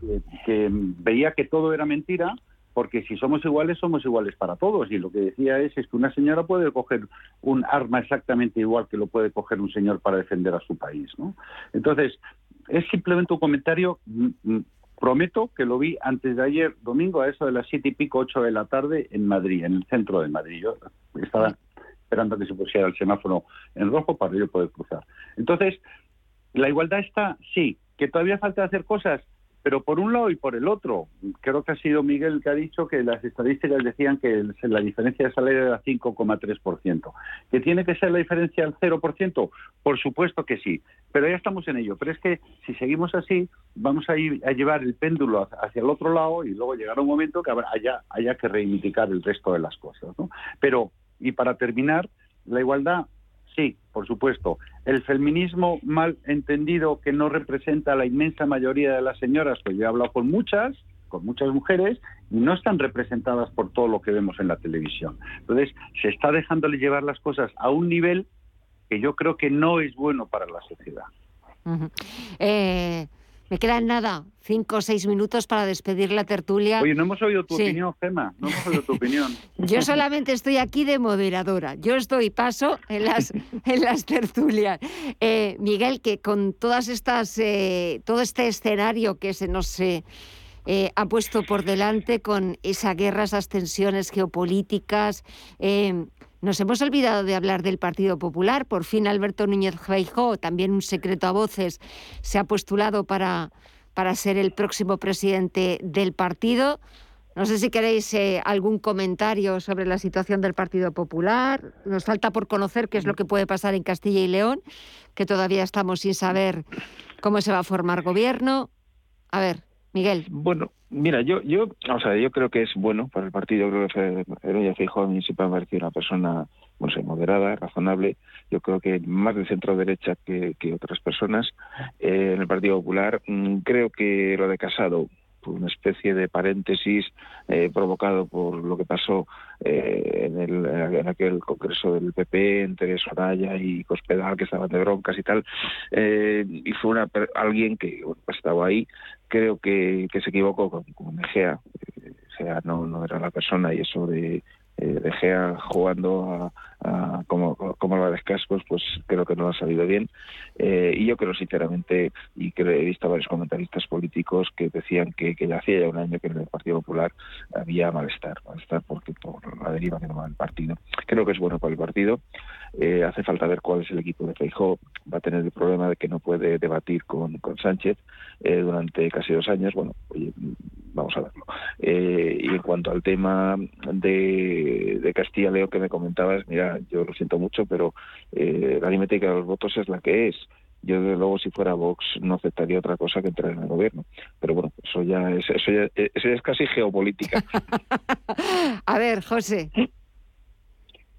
que 0.47 0.69
veía 0.71 1.33
que 1.33 1.45
todo 1.45 1.75
era 1.75 1.85
mentira, 1.85 2.35
porque 2.73 3.03
si 3.03 3.17
somos 3.17 3.45
iguales, 3.45 3.79
somos 3.79 4.05
iguales 4.05 4.35
para 4.37 4.57
todos. 4.57 4.91
Y 4.91 4.99
lo 4.99 5.11
que 5.11 5.21
decía 5.21 5.59
es, 5.59 5.77
es 5.77 5.87
que 5.87 5.97
una 5.97 6.13
señora 6.15 6.45
puede 6.45 6.71
coger 6.73 7.07
un 7.43 7.65
arma 7.67 8.01
exactamente 8.01 8.61
igual 8.61 8.89
que 8.89 8.97
lo 8.97 9.07
puede 9.07 9.31
coger 9.31 9.61
un 9.61 9.71
señor 9.71 10.01
para 10.01 10.17
defender 10.17 10.55
a 10.55 10.61
su 10.61 10.77
país. 10.77 11.11
¿no? 11.19 11.35
Entonces, 11.73 12.19
es 12.69 12.85
simplemente 12.91 13.35
un 13.35 13.41
comentario. 13.41 13.99
Mm, 14.07 14.29
mm, 14.43 14.65
prometo 15.03 15.51
que 15.57 15.65
lo 15.65 15.81
vi 15.81 15.99
antes 16.01 16.37
de 16.37 16.45
ayer, 16.45 16.77
domingo, 16.81 17.23
a 17.23 17.29
eso 17.29 17.45
de 17.45 17.51
las 17.51 17.67
siete 17.67 17.89
y 17.89 17.93
pico, 17.93 18.21
ocho 18.21 18.41
de 18.41 18.53
la 18.53 18.67
tarde, 18.67 19.09
en 19.11 19.27
Madrid, 19.27 19.65
en 19.65 19.75
el 19.75 19.85
centro 19.87 20.21
de 20.21 20.29
Madrid. 20.29 20.61
Yo 20.63 20.77
estaba 21.21 21.57
esperando 22.13 22.39
que 22.39 22.45
se 22.45 22.55
pusiera 22.55 22.87
el 22.87 22.97
semáforo 22.97 23.45
en 23.75 23.91
rojo 23.91 24.19
para 24.19 24.37
yo 24.37 24.47
poder 24.47 24.69
cruzar. 24.69 25.03
Entonces, 25.39 25.81
la 26.53 26.69
igualdad 26.69 27.01
está, 27.01 27.39
sí, 27.55 27.79
que 27.97 28.09
todavía 28.09 28.37
falta 28.37 28.65
hacer 28.65 28.85
cosas, 28.85 29.23
pero 29.63 29.83
por 29.83 29.99
un 29.99 30.13
lado 30.13 30.29
y 30.29 30.37
por 30.37 30.55
el 30.55 30.69
otro, 30.69 31.07
creo 31.41 31.63
que 31.63 31.73
ha 31.73 31.77
sido 31.77 32.03
Miguel 32.03 32.41
que 32.43 32.51
ha 32.51 32.55
dicho 32.55 32.87
que 32.89 33.03
las 33.03 33.25
estadísticas 33.25 33.83
decían 33.83 34.19
que 34.19 34.45
la 34.63 34.81
diferencia 34.81 35.27
de 35.27 35.33
salario 35.33 35.69
era 35.69 35.83
5,3%. 35.83 37.13
¿Que 37.51 37.61
tiene 37.61 37.85
que 37.85 37.95
ser 37.95 38.11
la 38.11 38.19
diferencia 38.19 38.65
al 38.65 38.75
0%? 38.75 39.51
Por 39.83 39.99
supuesto 39.99 40.45
que 40.45 40.59
sí, 40.59 40.83
pero 41.13 41.29
ya 41.29 41.37
estamos 41.37 41.67
en 41.69 41.77
ello. 41.77 41.97
Pero 41.97 42.11
es 42.11 42.19
que 42.19 42.41
si 42.67 42.75
seguimos 42.75 43.15
así, 43.15 43.49
vamos 43.75 44.07
a, 44.11 44.19
ir 44.19 44.43
a 44.45 44.51
llevar 44.51 44.83
el 44.83 44.95
péndulo 44.95 45.49
hacia 45.63 45.81
el 45.81 45.89
otro 45.89 46.13
lado 46.13 46.45
y 46.45 46.51
luego 46.55 46.75
llegará 46.75 47.01
un 47.01 47.07
momento 47.09 47.43
que 47.43 47.53
haya, 47.53 48.03
haya 48.11 48.35
que 48.35 48.49
reivindicar 48.49 49.09
el 49.11 49.23
resto 49.23 49.53
de 49.53 49.61
las 49.61 49.77
cosas. 49.77 50.11
¿no? 50.19 50.29
Pero, 50.61 50.91
y 51.23 51.33
para 51.33 51.55
terminar, 51.55 52.11
la 52.45 52.61
igualdad 52.61 53.07
Sí, 53.55 53.77
por 53.93 54.07
supuesto. 54.07 54.59
El 54.85 55.03
feminismo 55.03 55.79
mal 55.83 56.17
entendido 56.27 57.01
que 57.01 57.13
no 57.13 57.29
representa 57.29 57.93
a 57.93 57.97
la 57.97 58.07
inmensa 58.07 58.47
mayoría 58.47 58.95
de 58.95 59.03
las 59.03 59.19
señoras, 59.19 59.59
pues 59.63 59.77
yo 59.77 59.85
he 59.85 59.87
hablado 59.87 60.13
con 60.13 60.31
muchas, 60.31 60.77
con 61.09 61.25
muchas 61.27 61.49
mujeres, 61.51 62.01
y 62.31 62.37
no 62.37 62.55
están 62.55 62.79
representadas 62.79 63.51
por 63.51 63.71
todo 63.73 63.89
lo 63.89 64.01
que 64.01 64.11
vemos 64.11 64.41
en 64.41 64.49
la 64.49 64.57
televisión. 64.57 65.19
Entonces, 65.41 65.75
se 66.01 66.09
está 66.09 66.33
dejándole 66.33 66.79
llevar 66.79 67.03
las 67.03 67.21
cosas 67.21 67.53
a 67.57 67.71
un 67.71 67.89
nivel 67.89 68.27
que 68.89 69.01
yo 69.01 69.15
creo 69.15 69.37
que 69.37 69.51
no 69.51 69.81
es 69.81 69.95
bueno 69.95 70.27
para 70.27 70.47
la 70.47 70.61
sociedad. 70.63 71.05
Me 73.53 73.59
quedan 73.59 73.87
nada, 73.87 74.25
cinco 74.41 74.77
o 74.77 74.81
seis 74.81 75.05
minutos 75.05 75.47
para 75.47 75.67
despedir 75.67 76.11
la 76.11 76.25
tertulia. 76.25 76.81
Oye, 76.81 76.95
no 76.95 77.03
hemos 77.03 77.21
oído 77.21 77.45
tu 77.45 77.53
opinión, 77.55 77.93
Gemma, 78.01 78.33
no 78.39 78.49
hemos 78.49 78.67
oído 78.67 78.81
tu 78.81 78.95
opinión. 78.95 79.37
Yo 79.59 79.83
solamente 79.83 80.33
estoy 80.33 80.57
aquí 80.57 80.87
de 80.87 80.99
moderadora. 80.99 81.75
Yo 81.75 81.97
estoy 81.97 82.31
paso 82.31 82.79
en 82.89 83.05
las, 83.05 83.31
en 83.67 83.81
las 83.83 84.07
tertulias. 84.07 84.79
Eh, 85.21 85.57
Miguel, 85.61 86.01
que 86.01 86.19
con 86.19 86.55
todas 86.55 86.89
estas, 86.89 87.37
eh, 87.37 88.01
todo 88.07 88.23
este 88.23 88.49
escenario 88.49 89.19
que 89.19 89.35
se 89.35 89.49
nos 89.49 89.79
eh, 89.81 90.03
ha 90.65 91.05
puesto 91.05 91.43
por 91.43 91.63
delante, 91.63 92.23
con 92.23 92.57
esa 92.63 92.95
guerra, 92.95 93.25
esas 93.25 93.51
tensiones 93.51 94.13
geopolíticas, 94.13 95.25
nos 96.43 96.61
hemos 96.61 96.83
olvidado 96.83 97.23
de 97.23 97.37
hablar 97.37 97.63
del 97.63 97.79
Partido 97.79 98.19
Popular. 98.19 98.67
Por 98.67 98.85
fin 98.85 99.07
Alberto 99.07 99.47
Núñez 99.47 99.77
Feijóo, 99.77 100.37
también 100.37 100.73
un 100.73 100.83
secreto 100.83 101.29
a 101.29 101.33
voces, 101.33 101.81
se 102.21 102.39
ha 102.39 102.45
postulado 102.45 103.05
para, 103.05 103.53
para 103.95 104.15
ser 104.17 104.37
el 104.37 104.53
próximo 104.53 104.99
presidente 104.99 105.79
del 105.83 106.13
partido. 106.13 106.81
No 107.37 107.47
sé 107.47 107.59
si 107.59 107.71
queréis 107.71 108.13
eh, 108.13 108.43
algún 108.45 108.79
comentario 108.79 109.61
sobre 109.61 109.87
la 109.87 109.99
situación 109.99 110.41
del 110.41 110.53
Partido 110.53 110.93
Popular. 110.93 111.73
Nos 111.87 112.05
falta 112.05 112.31
por 112.31 112.49
conocer 112.49 112.89
qué 112.89 112.99
es 112.99 113.07
lo 113.07 113.15
que 113.15 113.25
puede 113.25 113.47
pasar 113.47 113.75
en 113.75 113.85
Castilla 113.85 114.21
y 114.21 114.29
León, 114.29 114.61
que 115.15 115.25
todavía 115.25 115.63
estamos 115.63 116.01
sin 116.01 116.15
saber 116.15 116.65
cómo 117.23 117.41
se 117.41 117.53
va 117.53 117.61
a 117.61 117.65
formar 117.65 118.03
gobierno. 118.03 118.69
A 119.31 119.41
ver, 119.41 119.65
Miguel. 119.93 120.25
Bueno, 120.31 120.73
mira, 120.89 121.21
yo, 121.21 121.43
yo, 121.43 121.65
o 121.65 122.01
sea, 122.01 122.17
yo 122.17 122.31
creo 122.31 122.49
que 122.49 122.63
es 122.63 122.71
bueno 122.75 123.09
para 123.09 123.27
el 123.27 123.33
partido. 123.33 123.69
Creo 123.71 123.89
que 123.89 124.75
Feijóo 124.75 125.05
a 125.05 125.07
mí 125.07 125.23
siempre 125.23 125.47
me 125.49 125.59
ha 125.59 125.67
una 125.77 125.91
persona, 125.91 126.47
bueno, 126.79 127.03
moderada, 127.03 127.57
razonable. 127.57 128.17
Yo 128.51 128.61
creo 128.61 128.81
que 128.81 129.01
más 129.01 129.35
de 129.35 129.47
centro 129.47 129.77
derecha 129.77 130.17
que, 130.25 130.55
que 130.59 130.73
otras 130.73 130.99
personas. 131.01 131.49
Eh, 131.99 132.33
en 132.35 132.41
el 132.41 132.47
Partido 132.49 132.77
Popular, 132.77 133.21
mm, 133.27 133.59
creo 133.59 133.91
que 133.91 134.37
lo 134.39 134.49
de 134.49 134.59
Casado 134.59 135.09
una 135.47 135.67
especie 135.67 136.15
de 136.15 136.29
paréntesis 136.29 137.07
eh, 137.49 137.71
provocado 137.73 138.27
por 138.27 138.63
lo 138.63 138.77
que 138.77 138.85
pasó 138.85 139.27
eh, 139.65 140.27
en, 140.27 140.41
el, 140.41 140.67
en, 140.67 141.09
aquel 141.09 141.39
congreso 141.41 141.95
del 141.95 142.13
PP 142.13 142.63
entre 142.63 142.99
Soraya 142.99 143.57
y 143.57 143.85
Cospedal, 143.85 144.37
que 144.37 144.45
estaban 144.45 144.69
de 144.69 144.79
broncas 144.79 145.19
y 145.19 145.23
tal, 145.23 145.45
eh, 145.91 146.45
y 146.47 146.73
fue 146.73 146.93
una, 146.93 147.09
alguien 147.35 147.77
que 147.77 148.03
pues 148.25 148.37
estaba 148.37 148.67
ahí, 148.67 148.87
creo 149.29 149.59
que, 149.59 150.09
que 150.13 150.21
se 150.21 150.31
equivocó 150.31 150.71
con, 150.71 150.85
con 150.95 151.19
Egea, 151.25 151.59
Egea 152.35 152.61
no, 152.65 152.87
no 152.87 153.05
era 153.05 153.19
la 153.19 153.31
persona 153.31 153.75
y 153.75 153.81
eso 153.81 154.07
de 154.07 154.43
eh, 154.79 155.01
De 155.01 155.13
Gea 155.13 155.57
jugando 155.69 156.33
a, 156.33 156.53
como, 157.27 157.57
como 157.57 157.97
lo 157.97 158.11
de 158.11 158.21
Cascos, 158.23 158.63
pues 158.69 158.83
creo 159.07 159.25
que 159.25 159.37
no 159.37 159.49
ha 159.49 159.55
salido 159.55 159.87
bien. 159.87 160.09
Eh, 160.59 160.95
y 160.97 161.07
yo 161.07 161.17
creo 161.17 161.35
sinceramente, 161.35 162.13
y 162.37 162.53
que 162.53 162.63
he 162.63 162.85
visto 162.85 163.07
a 163.07 163.11
varios 163.11 163.29
comentaristas 163.29 163.87
políticos 163.87 164.49
que 164.57 164.69
decían 164.69 165.13
que, 165.13 165.35
que 165.35 165.47
ya 165.47 165.57
hacía 165.59 165.81
ya 165.81 165.89
un 165.89 165.99
año 165.99 166.19
que 166.19 166.29
en 166.29 166.39
el 166.39 166.47
Partido 166.47 166.81
Popular 166.81 167.13
había 167.55 167.91
malestar, 167.91 168.39
malestar 168.47 168.83
porque 168.87 169.13
por 169.13 169.63
la 169.63 169.73
deriva 169.73 170.01
que 170.01 170.07
toma 170.07 170.27
el 170.27 170.35
partido. 170.35 170.77
Creo 171.07 171.25
que 171.25 171.33
es 171.33 171.39
bueno 171.39 171.59
para 171.59 171.73
el 171.73 171.79
partido. 171.79 172.21
Eh, 172.81 173.05
hace 173.05 173.23
falta 173.23 173.47
ver 173.47 173.61
cuál 173.61 173.83
es 173.83 173.91
el 173.91 173.99
equipo 173.99 174.27
de 174.27 174.35
Feijóo. 174.35 174.79
Va 175.13 175.19
a 175.19 175.21
tener 175.21 175.45
el 175.45 175.51
problema 175.51 175.89
de 175.89 175.97
que 175.97 176.09
no 176.09 176.21
puede 176.21 176.59
debatir 176.59 177.05
con, 177.05 177.37
con 177.39 177.59
Sánchez 177.59 177.99
eh, 178.43 178.61
durante 178.61 179.11
casi 179.11 179.33
dos 179.35 179.49
años. 179.49 179.75
Bueno, 179.75 179.93
oye, 180.09 180.33
vamos 180.95 181.17
a 181.17 181.21
verlo. 181.21 181.45
Eh, 181.79 182.39
y 182.41 182.49
en 182.49 182.63
cuanto 182.63 182.91
al 182.91 183.03
tema 183.03 183.57
de, 183.93 185.01
de 185.03 185.13
Castilla 185.13 185.51
León 185.51 185.69
que 185.69 185.79
me 185.79 185.89
comentabas, 185.89 186.47
mira, 186.49 186.72
yo 186.91 187.05
lo 187.05 187.13
siento 187.15 187.39
mucho, 187.39 187.67
pero 187.67 187.95
eh, 188.33 188.79
la 188.81 188.89
aritmética 188.89 189.29
de 189.29 189.35
los 189.35 189.47
votos 189.47 189.77
es 189.77 189.89
la 189.89 190.01
que 190.01 190.29
es. 190.29 190.37
Yo, 190.85 191.01
desde 191.01 191.17
luego, 191.17 191.39
si 191.39 191.51
fuera 191.51 191.75
Vox, 191.75 192.05
no 192.21 192.35
aceptaría 192.35 192.81
otra 192.81 192.97
cosa 192.97 193.23
que 193.23 193.29
entrar 193.29 193.53
en 193.53 193.63
el 193.63 193.69
gobierno. 193.69 194.05
Pero 194.41 194.55
bueno, 194.55 194.73
eso 194.83 195.03
ya 195.03 195.31
es, 195.31 195.49
eso 195.49 195.71
ya, 195.71 195.85
eso 195.95 196.29
ya 196.29 196.35
es 196.35 196.43
casi 196.43 196.67
geopolítica. 196.67 197.45
a 198.87 198.99
ver, 198.99 199.23
José 199.23 199.71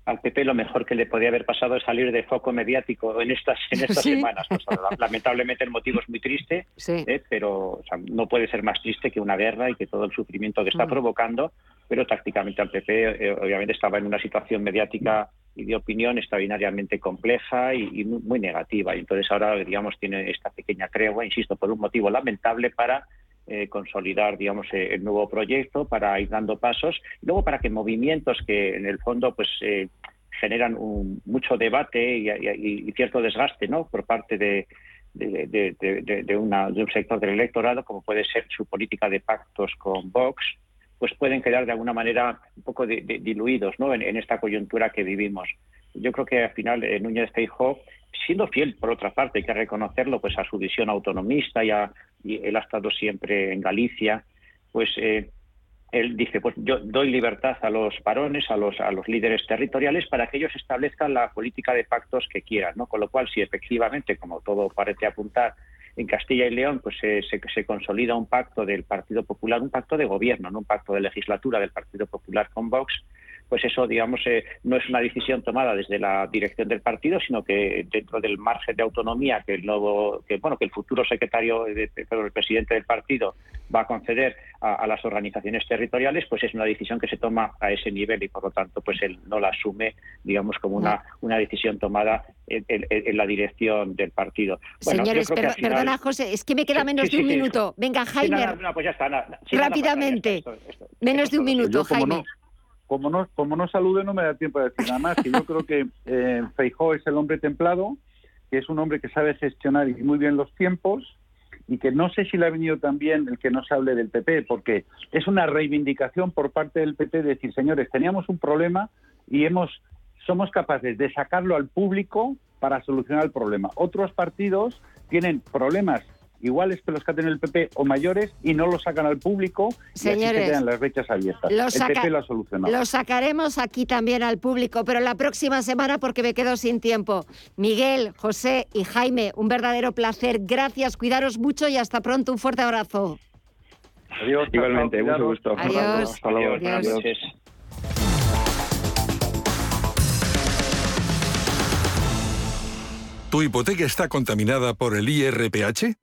al 0.05 0.19
PP 0.19 0.43
lo 0.43 0.53
mejor 0.53 0.85
que 0.85 0.95
le 0.95 1.05
podía 1.05 1.29
haber 1.29 1.45
pasado 1.45 1.75
es 1.75 1.83
salir 1.83 2.11
de 2.11 2.23
foco 2.23 2.51
mediático 2.51 3.21
en 3.21 3.31
estas 3.31 3.59
en 3.71 3.79
estas 3.83 4.03
¿Sí? 4.03 4.15
semanas. 4.15 4.45
Pues, 4.49 4.63
lamentablemente 4.97 5.63
el 5.63 5.69
motivo 5.69 6.01
es 6.01 6.09
muy 6.09 6.19
triste, 6.19 6.67
sí. 6.75 7.03
¿eh? 7.07 7.21
pero 7.29 7.71
o 7.71 7.83
sea, 7.87 7.97
no 7.97 8.27
puede 8.27 8.47
ser 8.47 8.63
más 8.63 8.81
triste 8.81 9.11
que 9.11 9.21
una 9.21 9.37
guerra 9.37 9.69
y 9.69 9.75
que 9.75 9.87
todo 9.87 10.05
el 10.05 10.11
sufrimiento 10.11 10.63
que 10.63 10.69
está 10.69 10.85
mm. 10.85 10.89
provocando. 10.89 11.53
Pero 11.87 12.05
tácticamente 12.05 12.61
al 12.61 12.71
PP 12.71 13.25
eh, 13.25 13.31
obviamente 13.33 13.73
estaba 13.73 13.97
en 13.97 14.05
una 14.05 14.19
situación 14.19 14.63
mediática 14.63 15.29
y 15.55 15.65
de 15.65 15.75
opinión 15.75 16.17
extraordinariamente 16.17 16.99
compleja 16.99 17.73
y, 17.75 17.89
y 17.93 18.05
muy, 18.05 18.21
muy, 18.21 18.39
negativa. 18.39 18.95
Y 18.95 18.99
entonces 18.99 19.29
ahora, 19.31 19.55
digamos, 19.57 19.95
tiene 19.99 20.31
esta 20.31 20.49
pequeña 20.49 20.87
tregua, 20.87 21.25
insisto, 21.25 21.55
por 21.55 21.71
un 21.71 21.79
motivo 21.79 22.09
lamentable 22.09 22.71
para 22.71 23.05
eh, 23.47 23.67
consolidar, 23.67 24.37
digamos, 24.37 24.67
eh, 24.73 24.93
el 24.93 25.03
nuevo 25.03 25.27
proyecto, 25.29 25.85
para 25.85 26.19
ir 26.19 26.29
dando 26.29 26.57
pasos, 26.57 27.01
y 27.21 27.25
luego 27.25 27.43
para 27.43 27.59
que 27.59 27.69
movimientos 27.69 28.37
que 28.45 28.75
en 28.75 28.85
el 28.85 28.99
fondo, 28.99 29.35
pues, 29.35 29.49
eh, 29.61 29.89
generan 30.39 30.75
un, 30.75 31.21
mucho 31.25 31.57
debate 31.57 32.17
y, 32.17 32.91
cierto 32.93 33.21
desgaste, 33.21 33.67
¿no? 33.67 33.87
Por 33.87 34.05
parte 34.05 34.37
de, 34.37 34.67
una, 36.37 36.71
de 36.71 36.83
un 36.83 36.91
sector 36.91 37.19
del 37.19 37.31
electorado, 37.31 37.83
como 37.83 38.01
puede 38.01 38.23
ser 38.25 38.45
su 38.49 38.65
política 38.65 39.09
de 39.09 39.19
pactos 39.19 39.73
con 39.77 40.11
Vox, 40.11 40.43
pues 40.97 41.13
pueden 41.15 41.41
quedar 41.41 41.65
de 41.65 41.73
alguna 41.73 41.93
manera 41.93 42.39
un 42.55 42.63
poco 42.63 42.87
diluidos, 42.87 43.75
¿no? 43.77 43.93
En, 43.93 44.01
en, 44.01 44.17
esta 44.17 44.39
coyuntura 44.39 44.89
que 44.89 45.03
vivimos. 45.03 45.49
Yo 45.93 46.11
creo 46.11 46.25
que 46.25 46.43
al 46.43 46.51
final 46.51 46.83
eh, 46.83 46.99
Núñez 46.99 47.31
Feijóo 47.31 47.79
siendo 48.25 48.47
fiel, 48.47 48.75
por 48.75 48.91
otra 48.91 49.13
parte, 49.13 49.39
hay 49.39 49.45
que 49.45 49.53
reconocerlo, 49.53 50.19
pues 50.19 50.37
a 50.37 50.43
su 50.43 50.57
visión 50.57 50.89
autonomista, 50.89 51.63
y, 51.63 51.71
a, 51.71 51.91
y 52.23 52.45
él 52.45 52.55
ha 52.55 52.59
estado 52.59 52.89
siempre 52.91 53.53
en 53.53 53.61
Galicia, 53.61 54.23
pues 54.71 54.89
eh, 54.97 55.29
él 55.91 56.17
dice, 56.17 56.41
pues 56.41 56.55
yo 56.57 56.79
doy 56.79 57.11
libertad 57.11 57.57
a 57.61 57.69
los 57.69 57.93
varones, 58.03 58.49
a 58.49 58.57
los, 58.57 58.79
a 58.79 58.91
los 58.91 59.07
líderes 59.07 59.45
territoriales, 59.45 60.07
para 60.07 60.27
que 60.27 60.37
ellos 60.37 60.55
establezcan 60.55 61.13
la 61.13 61.31
política 61.31 61.73
de 61.73 61.83
pactos 61.83 62.27
que 62.31 62.41
quieran, 62.41 62.73
¿no? 62.75 62.87
Con 62.87 62.99
lo 62.99 63.09
cual, 63.09 63.29
si 63.29 63.41
efectivamente, 63.41 64.17
como 64.17 64.41
todo 64.41 64.69
parece 64.69 65.05
apuntar, 65.05 65.53
en 65.95 66.07
Castilla 66.07 66.47
y 66.47 66.49
León 66.49 66.79
pues 66.81 66.97
se, 66.99 67.21
se, 67.21 67.39
se, 67.53 67.65
consolida 67.65 68.15
un 68.15 68.25
pacto 68.25 68.65
del 68.65 68.83
Partido 68.83 69.23
Popular, 69.23 69.61
un 69.61 69.69
pacto 69.69 69.95
de 69.95 70.05
gobierno, 70.05 70.49
no 70.49 70.59
un 70.59 70.65
pacto 70.65 70.93
de 70.93 71.01
legislatura 71.01 71.59
del 71.59 71.69
Partido 71.69 72.07
Popular 72.07 72.49
con 72.51 72.69
Vox, 72.71 72.93
pues 73.53 73.65
eso, 73.65 73.85
digamos, 73.85 74.19
eh, 74.25 74.43
no 74.63 74.77
es 74.77 74.89
una 74.89 74.99
decisión 74.99 75.43
tomada 75.43 75.75
desde 75.75 75.99
la 75.99 76.25
dirección 76.25 76.67
del 76.67 76.81
partido, 76.81 77.19
sino 77.19 77.43
que 77.43 77.85
dentro 77.87 78.19
del 78.19 78.39
margen 78.39 78.75
de 78.75 78.81
autonomía 78.81 79.43
que 79.45 79.53
el 79.53 79.63
nuevo, 79.63 80.23
que 80.27 80.37
bueno, 80.37 80.57
que 80.57 80.65
el 80.65 80.71
futuro 80.71 81.05
secretario, 81.05 81.65
de, 81.65 81.91
el 81.95 82.31
presidente 82.31 82.73
del 82.73 82.85
partido 82.85 83.35
va 83.73 83.81
a 83.81 83.85
conceder 83.85 84.35
a, 84.59 84.73
a, 84.73 84.87
las 84.87 85.05
organizaciones 85.05 85.67
territoriales, 85.67 86.25
pues 86.27 86.41
es 86.41 86.55
una 86.55 86.63
decisión 86.63 86.99
que 86.99 87.07
se 87.07 87.17
toma 87.17 87.51
a 87.59 87.71
ese 87.71 87.91
nivel 87.91 88.23
y 88.23 88.27
por 88.27 88.45
lo 88.45 88.49
tanto, 88.49 88.81
pues 88.81 88.99
él 89.03 89.19
no 89.27 89.39
la 89.39 89.49
asume, 89.49 89.93
digamos, 90.23 90.57
como 90.57 90.77
una, 90.77 91.03
una 91.21 91.37
decisión 91.37 91.77
tomada 91.77 92.23
en, 92.47 92.65
en, 92.67 92.87
en 92.89 93.15
la 93.15 93.27
dirección 93.27 93.95
del 93.95 94.09
partido. 94.09 94.59
Bueno, 94.83 95.05
Señores, 95.05 95.29
per 95.29 95.51
final... 95.51 95.73
perdona, 95.73 95.97
José, 95.99 96.33
es 96.33 96.43
que 96.43 96.55
me 96.55 96.65
queda 96.65 96.83
menos 96.83 97.05
sí, 97.05 97.11
sí, 97.11 97.17
de 97.17 97.23
un 97.23 97.29
sí, 97.29 97.35
minuto. 97.35 97.75
Venga, 97.77 98.03
Jaime. 98.03 98.35
Sí, 98.35 98.45
no, 98.45 98.55
no, 98.55 98.73
pues 98.73 98.85
ya 98.85 98.89
está, 98.89 99.09
nada, 99.09 99.39
rápidamente. 99.51 100.37
Esto, 100.37 100.55
esto, 100.67 100.87
menos 101.01 101.29
de 101.29 101.37
un 101.37 101.45
minuto, 101.45 101.83
Jaime. 101.83 102.15
No, 102.15 102.23
como 102.87 103.09
no, 103.09 103.27
como 103.35 103.55
no 103.55 103.67
salude 103.67 104.03
no 104.03 104.13
me 104.13 104.23
da 104.23 104.35
tiempo 104.35 104.59
de 104.59 104.69
decir 104.69 104.87
nada 104.87 104.99
más, 104.99 105.15
que 105.15 105.31
yo 105.31 105.43
creo 105.45 105.65
que 105.65 105.87
eh, 106.05 106.43
Feijó 106.55 106.93
es 106.93 107.05
el 107.07 107.17
hombre 107.17 107.37
templado, 107.37 107.97
que 108.51 108.57
es 108.57 108.69
un 108.69 108.79
hombre 108.79 108.99
que 108.99 109.09
sabe 109.09 109.35
gestionar 109.35 109.87
muy 109.99 110.17
bien 110.17 110.37
los 110.37 110.53
tiempos 110.55 111.17
y 111.67 111.77
que 111.77 111.91
no 111.91 112.09
sé 112.09 112.25
si 112.25 112.37
le 112.37 112.47
ha 112.47 112.49
venido 112.49 112.77
también 112.77 113.27
el 113.27 113.39
que 113.39 113.49
no 113.49 113.63
se 113.63 113.73
hable 113.73 113.95
del 113.95 114.09
PP, 114.09 114.43
porque 114.43 114.85
es 115.11 115.27
una 115.27 115.45
reivindicación 115.45 116.31
por 116.31 116.51
parte 116.51 116.81
del 116.81 116.95
PP 116.95 117.23
de 117.23 117.29
decir, 117.29 117.53
señores, 117.53 117.89
teníamos 117.89 118.27
un 118.27 118.37
problema 118.37 118.89
y 119.27 119.45
hemos 119.45 119.69
somos 120.25 120.51
capaces 120.51 120.97
de 120.97 121.11
sacarlo 121.11 121.55
al 121.55 121.67
público 121.67 122.37
para 122.59 122.81
solucionar 122.83 123.25
el 123.25 123.31
problema. 123.31 123.69
Otros 123.75 124.13
partidos 124.13 124.81
tienen 125.09 125.41
problemas 125.41 126.01
iguales 126.43 126.81
que 126.85 126.91
los 126.91 127.03
que 127.03 127.11
ha 127.11 127.15
tenido 127.15 127.33
el 127.33 127.39
PP 127.39 127.69
o 127.75 127.85
mayores 127.85 128.33
y 128.43 128.53
no 128.53 128.67
lo 128.67 128.77
sacan 128.77 129.05
al 129.05 129.17
público 129.17 129.69
Señores, 129.93 130.21
y 130.21 130.25
así 130.25 130.37
se 130.37 130.45
quedan 130.45 130.65
las 130.65 130.79
brechas 130.79 131.09
abiertas. 131.09 131.51
Lo 131.51 131.69
saca, 131.71 131.87
el 131.87 131.93
PP 131.95 132.09
lo 132.09 132.17
ha 132.19 132.23
solucionado. 132.23 132.73
Lo 132.73 132.85
sacaremos 132.85 133.57
aquí 133.57 133.85
también 133.85 134.23
al 134.23 134.37
público, 134.37 134.83
pero 134.83 134.99
la 134.99 135.15
próxima 135.15 135.61
semana 135.61 135.97
porque 135.97 136.21
me 136.21 136.33
quedo 136.33 136.57
sin 136.57 136.79
tiempo. 136.79 137.25
Miguel, 137.55 138.13
José 138.17 138.67
y 138.73 138.83
Jaime, 138.83 139.31
un 139.35 139.47
verdadero 139.47 139.93
placer. 139.93 140.39
Gracias, 140.41 140.97
cuidaros 140.97 141.37
mucho 141.37 141.67
y 141.67 141.77
hasta 141.77 142.01
pronto. 142.01 142.31
Un 142.31 142.37
fuerte 142.37 142.61
abrazo. 142.61 143.17
Adiós. 144.21 144.49
Igualmente, 144.51 145.01
mucho 145.01 145.25
gusto. 145.25 145.55
Adiós. 145.57 146.13
Hasta 146.13 146.31
luego. 146.31 146.55
Adiós. 146.55 146.99
Adiós. 146.99 147.17
¿Tu 153.33 153.41
hipoteca 153.41 153.83
está 153.83 154.07
contaminada 154.09 154.75
por 154.75 154.95
el 154.95 155.09
IRPH? 155.09 156.02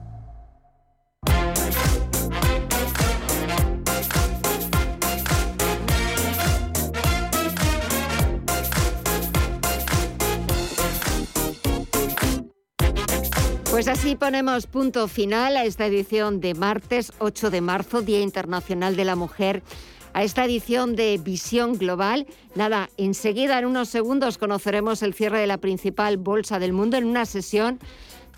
Pues 13.71 13.87
así 13.87 14.15
ponemos 14.15 14.67
punto 14.67 15.07
final 15.07 15.55
a 15.55 15.63
esta 15.63 15.85
edición 15.85 16.41
de 16.41 16.53
martes 16.53 17.13
8 17.19 17.49
de 17.49 17.61
marzo, 17.61 18.01
Día 18.01 18.19
Internacional 18.19 18.97
de 18.97 19.05
la 19.05 19.15
Mujer. 19.15 19.63
a 20.13 20.23
esta 20.23 20.43
edición 20.43 20.97
de 20.97 21.17
Visión 21.17 21.77
Global. 21.77 22.27
Nada, 22.53 22.89
enseguida 22.97 23.57
en 23.57 23.65
unos 23.65 23.87
segundos 23.87 24.37
conoceremos 24.37 25.01
el 25.03 25.13
cierre 25.13 25.39
de 25.39 25.47
la 25.47 25.57
principal 25.57 26.17
bolsa 26.17 26.59
del 26.59 26.73
mundo 26.73 26.97
en 26.97 27.05
una 27.05 27.25
sesión 27.25 27.79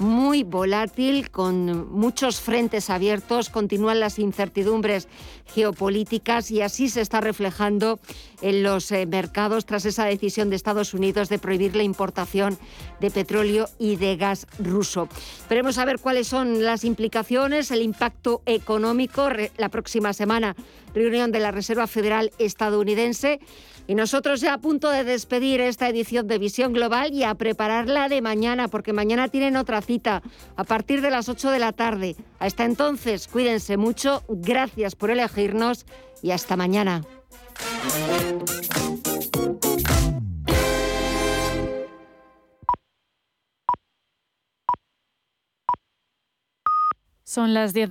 muy 0.03 0.43
volátil, 0.43 1.31
con 1.31 1.91
muchos 1.91 2.39
frentes 2.39 2.89
abiertos, 2.89 3.49
continúan 3.49 3.99
las 3.99 4.19
incertidumbres 4.19 5.07
geopolíticas 5.53 6.51
y 6.51 6.61
así 6.61 6.89
se 6.89 7.01
está 7.01 7.21
reflejando 7.21 7.99
en 8.41 8.61
los 8.61 8.91
eh, 8.91 9.05
mercados 9.05 9.65
tras 9.65 9.85
esa 9.85 10.05
decisión 10.05 10.49
de 10.49 10.57
Estados 10.57 10.93
Unidos 10.93 11.29
de 11.29 11.39
prohibir 11.39 11.75
la 11.75 11.83
importación 11.83 12.57
de 12.99 13.09
petróleo 13.09 13.67
y 13.79 13.95
de 13.95 14.17
gas 14.17 14.45
ruso. 14.59 15.07
Veremos 15.49 15.77
a 15.77 15.85
ver 15.85 15.99
cuáles 15.99 16.27
son 16.27 16.63
las 16.63 16.83
implicaciones, 16.83 17.71
el 17.71 17.81
impacto 17.81 18.41
económico. 18.45 19.29
La 19.57 19.69
próxima 19.69 20.13
semana, 20.13 20.55
reunión 20.93 21.31
de 21.31 21.39
la 21.39 21.51
Reserva 21.51 21.87
Federal 21.87 22.31
estadounidense 22.37 23.39
y 23.87 23.95
nosotros 23.95 24.41
ya 24.41 24.53
a 24.53 24.57
punto 24.57 24.89
de 24.89 25.03
despedir 25.03 25.61
esta 25.61 25.89
edición 25.89 26.27
de 26.27 26.37
Visión 26.37 26.73
Global 26.73 27.13
y 27.13 27.23
a 27.23 27.35
prepararla 27.35 28.09
de 28.09 28.21
mañana, 28.21 28.67
porque 28.67 28.93
mañana 28.93 29.27
tienen 29.27 29.57
otra 29.57 29.81
cita 29.81 30.21
a 30.55 30.63
partir 30.63 31.01
de 31.01 31.11
las 31.11 31.29
8 31.29 31.51
de 31.51 31.59
la 31.59 31.73
tarde. 31.73 32.15
Hasta 32.39 32.65
entonces, 32.65 33.27
cuídense 33.27 33.77
mucho, 33.77 34.23
gracias 34.29 34.95
por 34.95 35.11
elegirnos 35.11 35.85
y 36.21 36.31
hasta 36.31 36.55
mañana. 36.55 37.03
Son 47.33 47.55
las 47.55 47.73
10 47.73 47.81